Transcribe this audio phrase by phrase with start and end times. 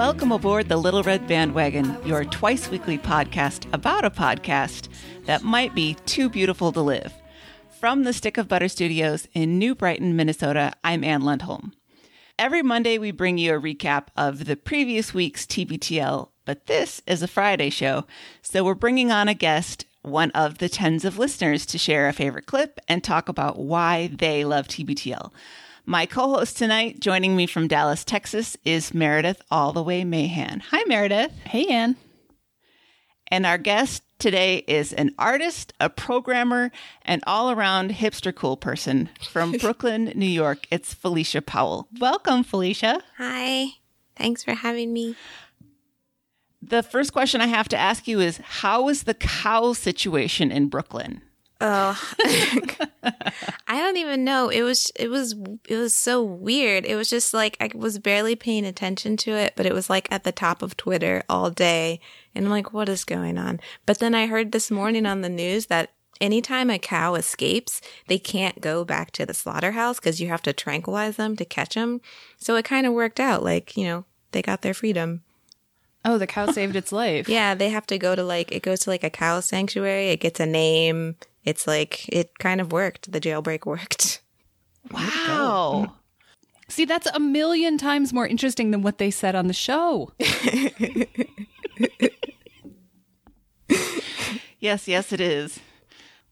[0.00, 4.88] Welcome aboard the Little Red Bandwagon, your twice weekly podcast about a podcast
[5.26, 7.12] that might be too beautiful to live.
[7.78, 11.72] From the Stick of Butter Studios in New Brighton, Minnesota, I'm Ann Lundholm.
[12.38, 17.22] Every Monday, we bring you a recap of the previous week's TBTL, but this is
[17.22, 18.06] a Friday show,
[18.40, 22.14] so we're bringing on a guest, one of the tens of listeners, to share a
[22.14, 25.30] favorite clip and talk about why they love TBTL.
[25.86, 30.60] My co host tonight, joining me from Dallas, Texas, is Meredith All the Way Mahan.
[30.70, 31.32] Hi, Meredith.
[31.44, 31.96] Hey, Ann.
[33.28, 36.70] And our guest today is an artist, a programmer,
[37.02, 40.66] and all around hipster cool person from Brooklyn, New York.
[40.70, 41.88] It's Felicia Powell.
[41.98, 43.00] Welcome, Felicia.
[43.16, 43.68] Hi.
[44.16, 45.16] Thanks for having me.
[46.60, 50.68] The first question I have to ask you is How is the cow situation in
[50.68, 51.22] Brooklyn?
[51.60, 52.00] Oh,
[53.68, 54.48] I don't even know.
[54.48, 55.34] It was it was
[55.68, 56.86] it was so weird.
[56.86, 60.10] It was just like I was barely paying attention to it, but it was like
[60.10, 62.00] at the top of Twitter all day,
[62.34, 63.60] and I'm like, what is going on?
[63.84, 68.18] But then I heard this morning on the news that anytime a cow escapes, they
[68.18, 72.00] can't go back to the slaughterhouse because you have to tranquilize them to catch them.
[72.38, 73.42] So it kind of worked out.
[73.42, 75.24] Like you know, they got their freedom.
[76.04, 77.28] Oh, the cow saved its life.
[77.28, 80.08] Yeah, they have to go to like it goes to like a cow sanctuary.
[80.08, 83.10] It gets a name it's like it kind of worked.
[83.10, 84.20] The jailbreak worked.
[84.90, 85.94] Wow.
[86.68, 90.12] See, that's a million times more interesting than what they said on the show.
[94.60, 95.58] yes, yes, it is.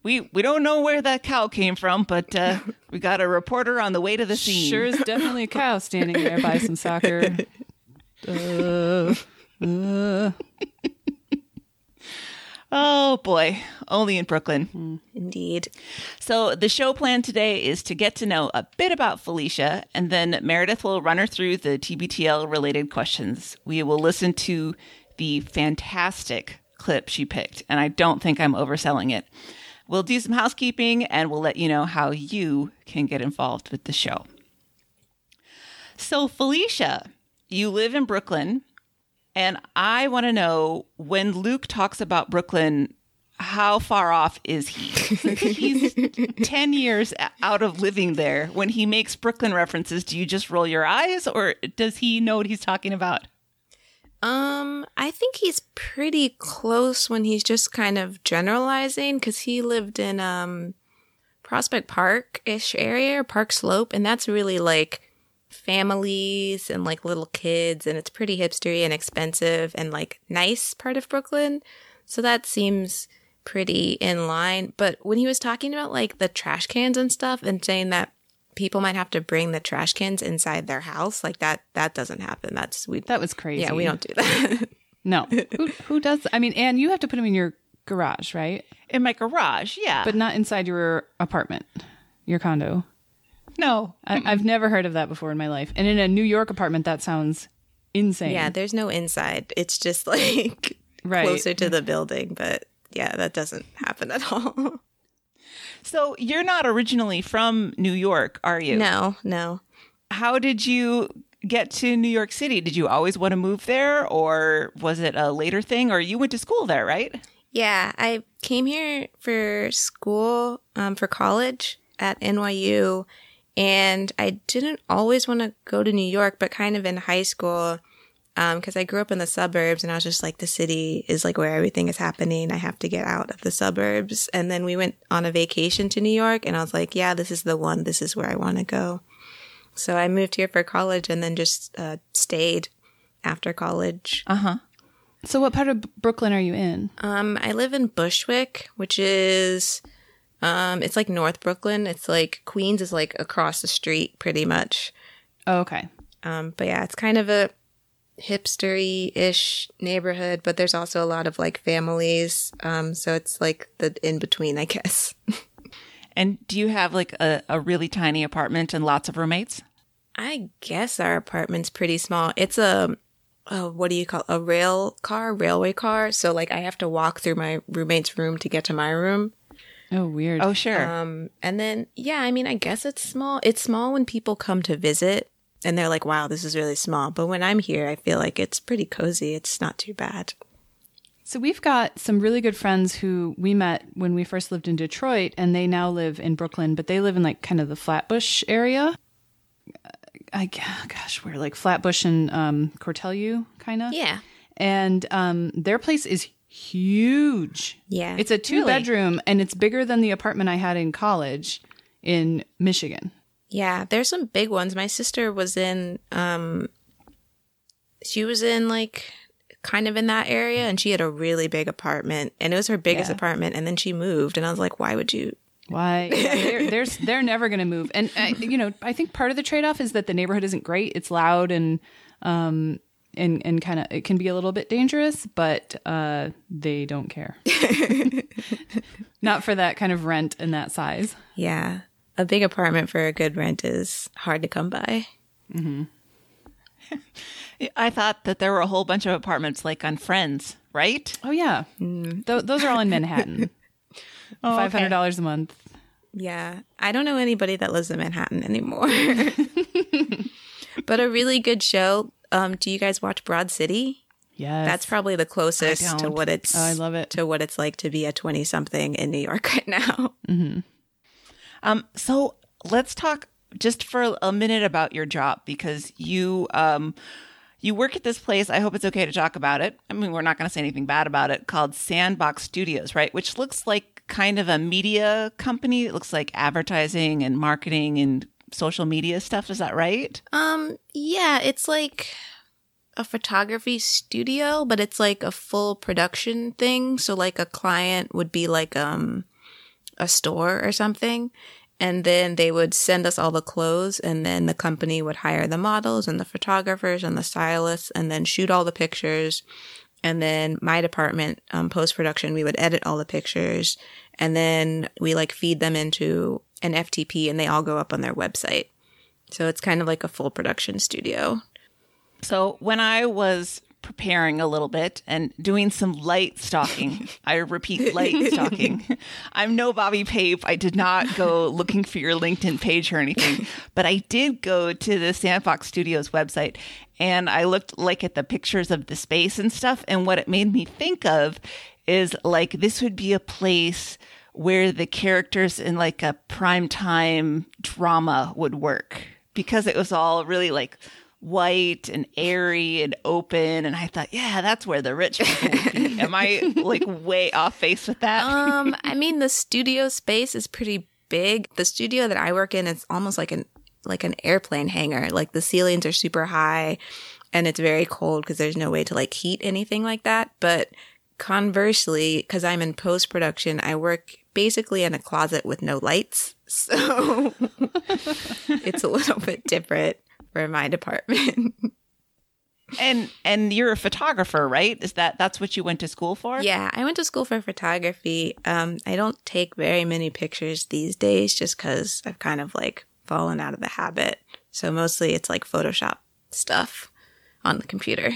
[0.04, 3.80] We we don't know where that cow came from, but uh, we got a reporter
[3.80, 4.70] on the way to the scene.
[4.70, 7.36] Sure is definitely a cow standing there by some soccer.
[8.26, 9.14] Uh,
[9.62, 10.32] uh.
[12.70, 15.00] Oh boy, only in Brooklyn.
[15.14, 15.68] Indeed.
[16.20, 20.10] So, the show plan today is to get to know a bit about Felicia, and
[20.10, 23.56] then Meredith will run her through the TBTL related questions.
[23.64, 24.74] We will listen to
[25.16, 29.24] the fantastic clip she picked, and I don't think I'm overselling it.
[29.88, 33.84] We'll do some housekeeping and we'll let you know how you can get involved with
[33.84, 34.26] the show.
[35.96, 37.10] So, Felicia,
[37.48, 38.60] you live in Brooklyn
[39.38, 42.92] and I want to know when Luke talks about Brooklyn,
[43.38, 45.14] how far off is he?
[45.36, 45.94] He's
[46.42, 48.48] 10 years out of living there.
[48.48, 52.38] When he makes Brooklyn references, do you just roll your eyes or does he know
[52.38, 53.28] what he's talking about?
[54.24, 60.00] Um, I think he's pretty close when he's just kind of generalizing because he lived
[60.00, 60.74] in um
[61.44, 65.07] Prospect Park ish area Park Slope, and that's really like
[65.48, 70.96] families and like little kids and it's pretty hipstery and expensive and like nice part
[70.96, 71.62] of Brooklyn.
[72.04, 73.08] So that seems
[73.44, 74.72] pretty in line.
[74.76, 78.12] But when he was talking about like the trash cans and stuff and saying that
[78.54, 82.20] people might have to bring the trash cans inside their house, like that that doesn't
[82.20, 82.54] happen.
[82.54, 83.62] That's we That was crazy.
[83.62, 84.68] Yeah, we don't do that.
[85.04, 85.26] no.
[85.56, 87.54] Who who does I mean, and you have to put them in your
[87.86, 88.64] garage, right?
[88.90, 90.04] In my garage, yeah.
[90.04, 91.64] But not inside your apartment,
[92.26, 92.84] your condo.
[93.58, 95.72] No, I, have never heard of that before in my life.
[95.74, 97.48] And in a New York apartment, that sounds
[97.92, 98.30] insane.
[98.30, 99.52] Yeah, there's no inside.
[99.56, 101.26] It's just like right.
[101.26, 104.80] closer to the building, but yeah, that doesn't happen at all.
[105.82, 108.76] so you're not originally from New York, are you?
[108.76, 109.60] No, no.
[110.12, 111.08] How did you
[111.46, 112.60] get to New York City?
[112.60, 115.90] Did you always want to move there, or was it a later thing?
[115.90, 117.20] Or you went to school there, right?
[117.50, 123.04] Yeah, I came here for school, um, for college at NYU
[123.58, 127.24] and I didn't always want to go to New York, but kind of in high
[127.24, 127.80] school,
[128.36, 131.04] because um, I grew up in the suburbs and I was just like, the city
[131.08, 132.52] is like where everything is happening.
[132.52, 134.28] I have to get out of the suburbs.
[134.28, 137.14] And then we went on a vacation to New York and I was like, yeah,
[137.14, 137.82] this is the one.
[137.82, 139.00] This is where I want to go.
[139.74, 142.68] So I moved here for college and then just uh, stayed
[143.24, 144.22] after college.
[144.28, 144.56] Uh huh.
[145.24, 146.90] So what part of Brooklyn are you in?
[146.98, 149.82] Um, I live in Bushwick, which is
[150.42, 151.86] um, it's like North Brooklyn.
[151.86, 154.92] It's like Queens is like across the street pretty much.
[155.46, 155.88] Oh, okay.
[156.22, 157.50] Um, but yeah, it's kind of a
[158.20, 162.52] hipstery ish neighborhood, but there's also a lot of like families.
[162.62, 165.14] Um, so it's like the in between, I guess.
[166.16, 169.62] and do you have like a, a really tiny apartment and lots of roommates?
[170.16, 172.32] I guess our apartment's pretty small.
[172.34, 172.96] It's a,
[173.46, 176.10] a what do you call a rail car, railway car.
[176.10, 179.32] So like I have to walk through my roommate's room to get to my room.
[179.90, 180.42] Oh, weird.
[180.42, 180.86] Oh, sure.
[180.86, 183.40] Um, and then, yeah, I mean, I guess it's small.
[183.42, 185.30] It's small when people come to visit
[185.64, 187.10] and they're like, wow, this is really small.
[187.10, 189.34] But when I'm here, I feel like it's pretty cozy.
[189.34, 190.34] It's not too bad.
[191.24, 194.76] So we've got some really good friends who we met when we first lived in
[194.76, 197.76] Detroit, and they now live in Brooklyn, but they live in like kind of the
[197.76, 198.94] Flatbush area.
[200.32, 203.92] I gosh, we're like Flatbush and um, Cortelyou, kind of.
[203.92, 204.20] Yeah.
[204.56, 207.78] And um, their place is huge.
[207.88, 208.16] Yeah.
[208.18, 211.62] It's a two bedroom, and it's bigger than the apartment I had in college
[212.02, 213.10] in Michigan.
[213.50, 214.74] Yeah, there's some big ones.
[214.76, 216.68] My sister was in um
[218.04, 219.12] she was in like
[219.62, 222.68] kind of in that area and she had a really big apartment and it was
[222.68, 223.16] her biggest Yeah.
[223.16, 225.34] apartment and then she moved and I was like, why would you
[225.68, 226.10] Why?
[226.14, 227.90] Yeah, they're, they're they're never going to move.
[227.94, 230.44] And I, you know, I think part of the trade off is that the neighborhood
[230.44, 230.92] isn't great.
[230.94, 231.80] It's loud and
[232.22, 232.78] um
[233.18, 237.08] and and kind of it can be a little bit dangerous, but uh they don't
[237.08, 237.36] care.
[239.22, 241.14] Not for that kind of rent and that size.
[241.34, 241.80] Yeah.
[242.16, 245.06] A big apartment for a good rent is hard to come by.
[247.76, 251.16] I thought that there were a whole bunch of apartments like on Friends, right?
[251.24, 253.50] Oh yeah, Th- those are all in Manhattan.
[254.42, 255.54] Five hundred dollars a month.
[256.12, 256.60] Yeah.
[256.78, 258.88] I don't know anybody that lives in Manhattan anymore.
[260.86, 262.12] but a really good show.
[262.32, 264.04] Um, do you guys watch Broad City?
[264.34, 267.10] Yes, That's probably the closest to what it's Oh, I love it.
[267.10, 270.14] to what it's like to be a 20 something in New York right now.
[271.62, 272.36] Um, so
[272.70, 273.28] let's talk
[273.58, 276.94] just for a minute about your job because you um
[277.60, 278.48] you work at this place.
[278.48, 279.76] I hope it's okay to talk about it.
[279.90, 281.48] I mean, we're not going to say anything bad about it.
[281.48, 283.12] Called Sandbox Studios, right?
[283.12, 285.86] Which looks like kind of a media company.
[285.86, 289.50] It looks like advertising and marketing and social media stuff.
[289.50, 290.20] Is that right?
[290.32, 292.14] Um, yeah, it's like
[292.96, 296.98] a photography studio, but it's like a full production thing.
[296.98, 299.24] So like a client would be like um
[299.98, 301.30] a store or something.
[301.80, 305.46] And then they would send us all the clothes and then the company would hire
[305.46, 309.44] the models and the photographers and the stylists and then shoot all the pictures.
[310.02, 313.78] And then my department, um, post production, we would edit all the pictures
[314.18, 318.00] and then we like feed them into an FTP and they all go up on
[318.00, 318.66] their website.
[319.30, 321.42] So it's kind of like a full production studio.
[322.22, 327.94] So when I was preparing a little bit and doing some light stalking, I repeat,
[327.94, 328.84] light stalking.
[329.32, 330.44] I'm no Bobby Pape.
[330.44, 334.72] I did not go looking for your LinkedIn page or anything, but I did go
[334.72, 336.56] to the Sandbox Studios website
[336.98, 339.84] and I looked like at the pictures of the space and stuff.
[339.86, 341.38] And what it made me think of
[341.86, 343.96] is like this would be a place
[344.38, 349.02] where the characters in like a primetime drama would work
[349.34, 350.78] because it was all really like
[351.18, 353.66] white and airy and open.
[353.66, 356.00] And I thought, yeah, that's where the rich people would be.
[356.00, 358.22] Am I like way off base with that?
[358.22, 361.52] Um, I mean, the studio space is pretty big.
[361.56, 363.44] The studio that I work in is almost like an
[363.84, 365.08] like an airplane hangar.
[365.10, 366.78] Like the ceilings are super high,
[367.32, 370.30] and it's very cold because there's no way to like heat anything like that.
[370.38, 370.68] But
[371.18, 376.34] conversely, because I'm in post production, I work basically in a closet with no lights,
[376.46, 377.34] so
[378.48, 379.96] it's a little bit different
[380.32, 381.54] for my department.
[382.78, 384.82] and and you're a photographer, right?
[384.82, 386.40] Is that that's what you went to school for?
[386.42, 388.36] Yeah, I went to school for photography.
[388.44, 392.86] Um, I don't take very many pictures these days just because I've kind of like
[393.04, 394.20] fallen out of the habit.
[394.50, 395.98] So mostly it's like Photoshop
[396.30, 396.90] stuff
[397.44, 398.10] on the computer.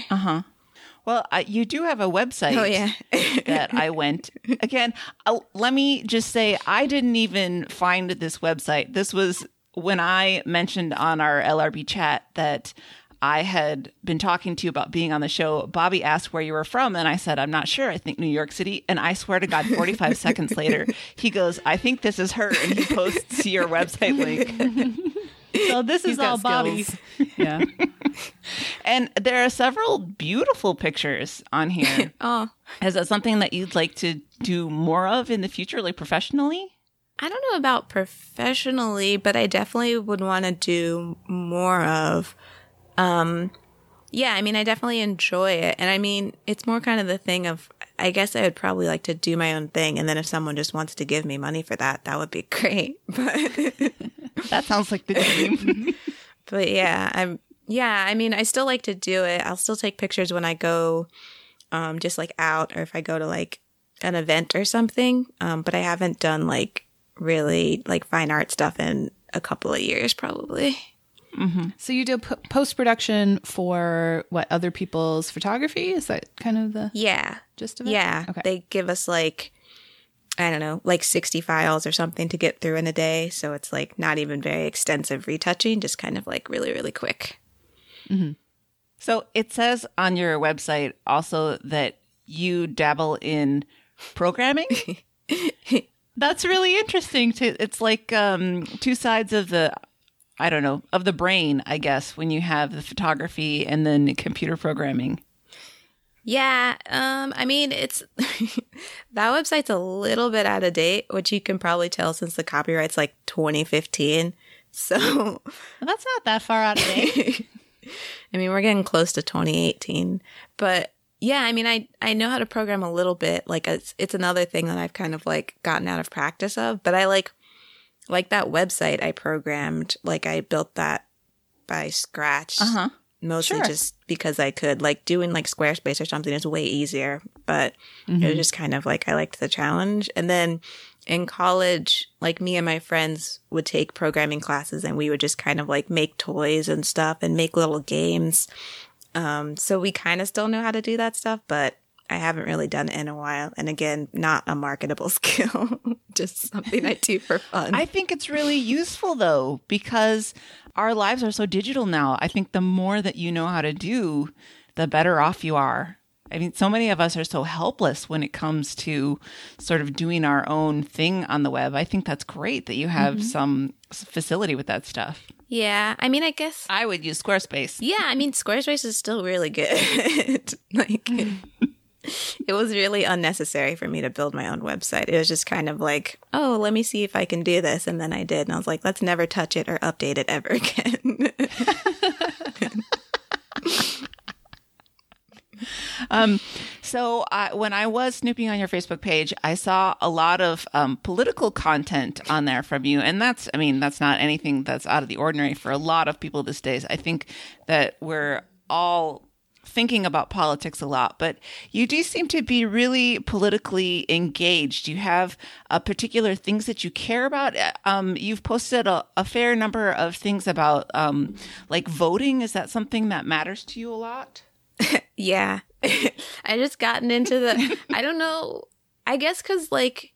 [1.05, 2.57] Well, uh, you do have a website.
[2.57, 2.91] Oh, yeah.
[3.45, 4.29] that I went
[4.61, 4.93] again.
[5.25, 8.93] Uh, let me just say, I didn't even find this website.
[8.93, 12.73] This was when I mentioned on our LRB chat that
[13.23, 15.65] I had been talking to you about being on the show.
[15.67, 17.89] Bobby asked where you were from, and I said, I'm not sure.
[17.89, 18.83] I think New York City.
[18.89, 22.49] And I swear to God, 45 seconds later, he goes, I think this is her.
[22.49, 24.99] And he posts your website link.
[25.67, 26.85] So this is all Bobby.
[27.37, 27.63] Yeah.
[28.85, 32.13] And there are several beautiful pictures on here.
[32.21, 32.49] oh,
[32.81, 36.67] Is that something that you'd like to do more of in the future, like professionally?
[37.19, 42.35] I don't know about professionally, but I definitely would want to do more of.
[42.97, 43.51] Um,
[44.13, 47.17] yeah, I mean, I definitely enjoy it, and I mean, it's more kind of the
[47.17, 47.69] thing of.
[47.99, 50.55] I guess I would probably like to do my own thing, and then if someone
[50.55, 52.99] just wants to give me money for that, that would be great.
[53.07, 53.35] But
[54.49, 55.95] That sounds like the dream.
[56.45, 59.41] But yeah, I'm yeah, I mean, I still like to do it.
[59.41, 61.07] I'll still take pictures when I go
[61.71, 63.61] um just like out or if I go to like
[64.01, 65.27] an event or something.
[65.39, 66.85] Um but I haven't done like
[67.17, 70.77] really like fine art stuff in a couple of years probably.
[71.77, 75.91] So you do p- post production for what other people's photography?
[75.91, 77.37] Is that kind of the Yeah.
[77.57, 77.91] gist of it?
[77.91, 78.25] Yeah.
[78.29, 78.41] Okay.
[78.43, 79.51] They give us like
[80.37, 83.53] I don't know, like 60 files or something to get through in a day, so
[83.53, 87.39] it's like not even very extensive retouching, just kind of like really really quick.
[88.99, 93.63] so it says on your website also that you dabble in
[94.15, 94.67] programming.
[96.17, 97.31] That's really interesting.
[97.33, 99.73] To it's like um, two sides of the
[100.39, 104.15] I don't know, of the brain, I guess, when you have the photography and then
[104.15, 105.21] computer programming.
[106.25, 111.41] Yeah, um, I mean, it's that website's a little bit out of date, which you
[111.41, 114.33] can probably tell since the copyright's like 2015.
[114.71, 115.41] So, well,
[115.81, 117.47] that's not that far out of date.
[118.33, 120.21] I mean, we're getting close to 2018,
[120.57, 123.43] but yeah, I mean, I I know how to program a little bit.
[123.45, 126.81] Like, it's it's another thing that I've kind of like gotten out of practice of.
[126.83, 127.31] But I like
[128.09, 129.95] like that website I programmed.
[130.03, 131.05] Like, I built that
[131.67, 132.59] by scratch.
[132.61, 132.89] Uh huh.
[133.21, 133.65] Mostly Sure.
[133.65, 134.81] just because I could.
[134.81, 137.21] Like doing like Squarespace or something is way easier.
[137.45, 137.73] But
[138.07, 140.09] it was just kind of like I liked the challenge.
[140.15, 140.59] And then
[141.07, 145.37] in college, like me and my friends would take programming classes and we would just
[145.37, 148.47] kind of like make toys and stuff and make little games.
[149.15, 151.77] Um, so we kind of still know how to do that stuff, but
[152.09, 153.51] I haven't really done it in a while.
[153.57, 155.79] And again, not a marketable skill,
[156.13, 157.73] just something I do for fun.
[157.73, 160.33] I think it's really useful though, because
[160.75, 162.17] our lives are so digital now.
[162.19, 164.29] I think the more that you know how to do,
[164.75, 165.97] the better off you are.
[166.31, 169.19] I mean, so many of us are so helpless when it comes to
[169.59, 171.75] sort of doing our own thing on the web.
[171.75, 173.23] I think that's great that you have mm-hmm.
[173.23, 175.27] some facility with that stuff.
[175.47, 175.95] yeah.
[175.99, 177.77] I mean, I guess I would use Squarespace.
[177.79, 180.55] Yeah, I mean, Squarespace is still really good.
[180.73, 181.07] like,
[182.47, 185.05] it was really unnecessary for me to build my own website.
[185.07, 187.87] It was just kind of like, oh, let me see if I can do this.
[187.87, 188.47] And then I did.
[188.47, 191.31] And I was like, let's never touch it or update it ever again.
[196.11, 196.39] Um,
[196.81, 200.67] so uh, when I was snooping on your Facebook page, I saw a lot of
[200.73, 204.85] um, political content on there from you, and that's, I mean, that's not anything that's
[204.85, 206.85] out of the ordinary for a lot of people these days.
[206.89, 207.27] I think
[207.67, 209.27] that we're all
[209.65, 211.37] thinking about politics a lot, but
[211.71, 214.87] you do seem to be really politically engaged.
[214.87, 215.37] You have
[215.69, 217.55] uh, particular things that you care about.
[217.55, 221.35] Uh, Um, you've posted a, a fair number of things about um,
[221.69, 222.41] like voting.
[222.41, 224.43] Is that something that matters to you a lot?
[225.17, 225.59] yeah.
[225.83, 228.63] I just gotten into the, I don't know.
[229.05, 230.13] I guess because, like,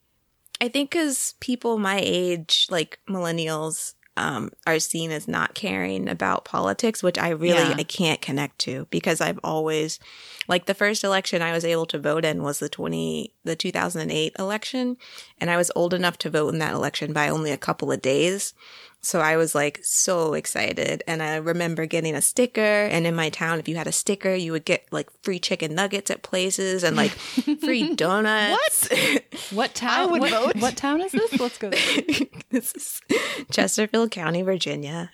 [0.60, 6.44] I think because people my age, like millennials, um, are seen as not caring about
[6.44, 7.76] politics, which I really Yeah.
[7.78, 10.00] I can't connect to because I've always
[10.48, 13.70] like the first election I was able to vote in was the twenty the two
[13.70, 14.96] thousand and eight election,
[15.40, 18.02] and I was old enough to vote in that election by only a couple of
[18.02, 18.54] days.
[19.00, 21.02] So I was like so excited.
[21.06, 22.60] And I remember getting a sticker.
[22.60, 25.74] And in my town, if you had a sticker, you would get like free chicken
[25.74, 28.88] nuggets at places and like free donuts.
[28.88, 29.52] What?
[29.52, 30.00] What town?
[30.00, 30.56] I would what, vote.
[30.56, 31.38] what town is this?
[31.38, 31.70] Let's go.
[31.70, 31.80] There.
[32.50, 33.00] this is
[33.52, 35.10] Chesterfield County, Virginia.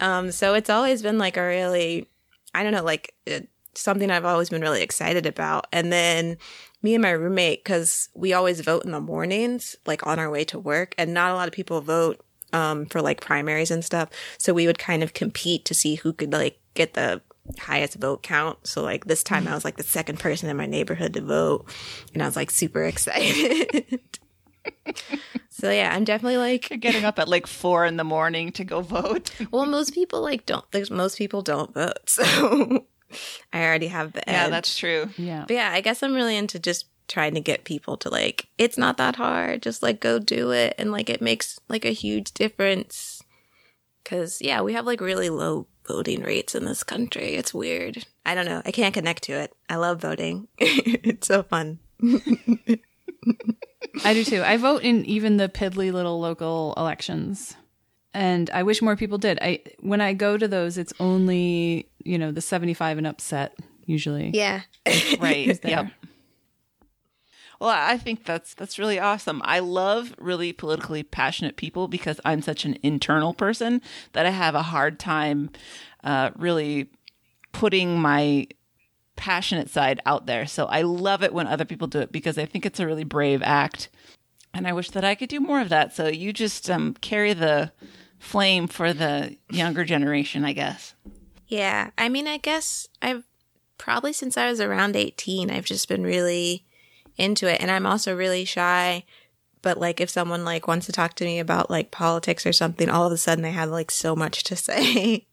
[0.00, 2.06] um, so it's always been like a really,
[2.54, 3.40] I don't know, like uh,
[3.74, 5.66] something I've always been really excited about.
[5.72, 6.36] And then
[6.82, 10.44] me and my roommate, because we always vote in the mornings, like on our way
[10.44, 14.08] to work, and not a lot of people vote um, for like primaries and stuff.
[14.38, 17.20] So we would kind of compete to see who could like get the
[17.58, 18.66] highest vote count.
[18.66, 21.68] So like this time I was like the second person in my neighborhood to vote,
[22.12, 24.00] and I was like super excited.
[25.48, 28.64] so yeah, I'm definitely like You're getting up at like four in the morning to
[28.64, 29.30] go vote.
[29.50, 30.70] well, most people like don't.
[30.72, 32.86] There's most people don't vote, so
[33.52, 34.34] I already have the edge.
[34.34, 35.08] yeah, that's true.
[35.16, 35.44] Yeah.
[35.46, 38.48] But yeah, I guess I'm really into just trying to get people to like.
[38.58, 39.62] It's not that hard.
[39.62, 43.22] Just like go do it, and like it makes like a huge difference.
[44.04, 47.34] Cause yeah, we have like really low voting rates in this country.
[47.34, 48.06] It's weird.
[48.24, 48.62] I don't know.
[48.64, 49.54] I can't connect to it.
[49.68, 50.48] I love voting.
[50.58, 51.78] it's so fun.
[54.04, 54.42] I do too.
[54.42, 57.56] I vote in even the piddly little local elections.
[58.14, 59.38] And I wish more people did.
[59.40, 64.30] I when I go to those it's only, you know, the 75 and upset usually.
[64.34, 64.62] Yeah.
[65.18, 65.60] Right.
[65.62, 65.70] there.
[65.70, 65.86] yep.
[67.60, 69.42] Well, I think that's that's really awesome.
[69.44, 74.54] I love really politically passionate people because I'm such an internal person that I have
[74.54, 75.50] a hard time
[76.04, 76.90] uh, really
[77.52, 78.46] putting my
[79.16, 80.46] passionate side out there.
[80.46, 83.02] So I love it when other people do it because I think it's a really
[83.02, 83.88] brave act,
[84.54, 85.94] and I wish that I could do more of that.
[85.94, 87.72] So you just um, carry the
[88.18, 90.94] flame for the younger generation, I guess.
[91.48, 91.90] Yeah.
[91.96, 93.24] I mean, I guess I've
[93.78, 96.64] probably since I was around 18, I've just been really
[97.18, 97.60] into it.
[97.60, 99.04] And I'm also really shy.
[99.60, 102.88] But like if someone like wants to talk to me about like politics or something,
[102.88, 105.26] all of a sudden they have like so much to say.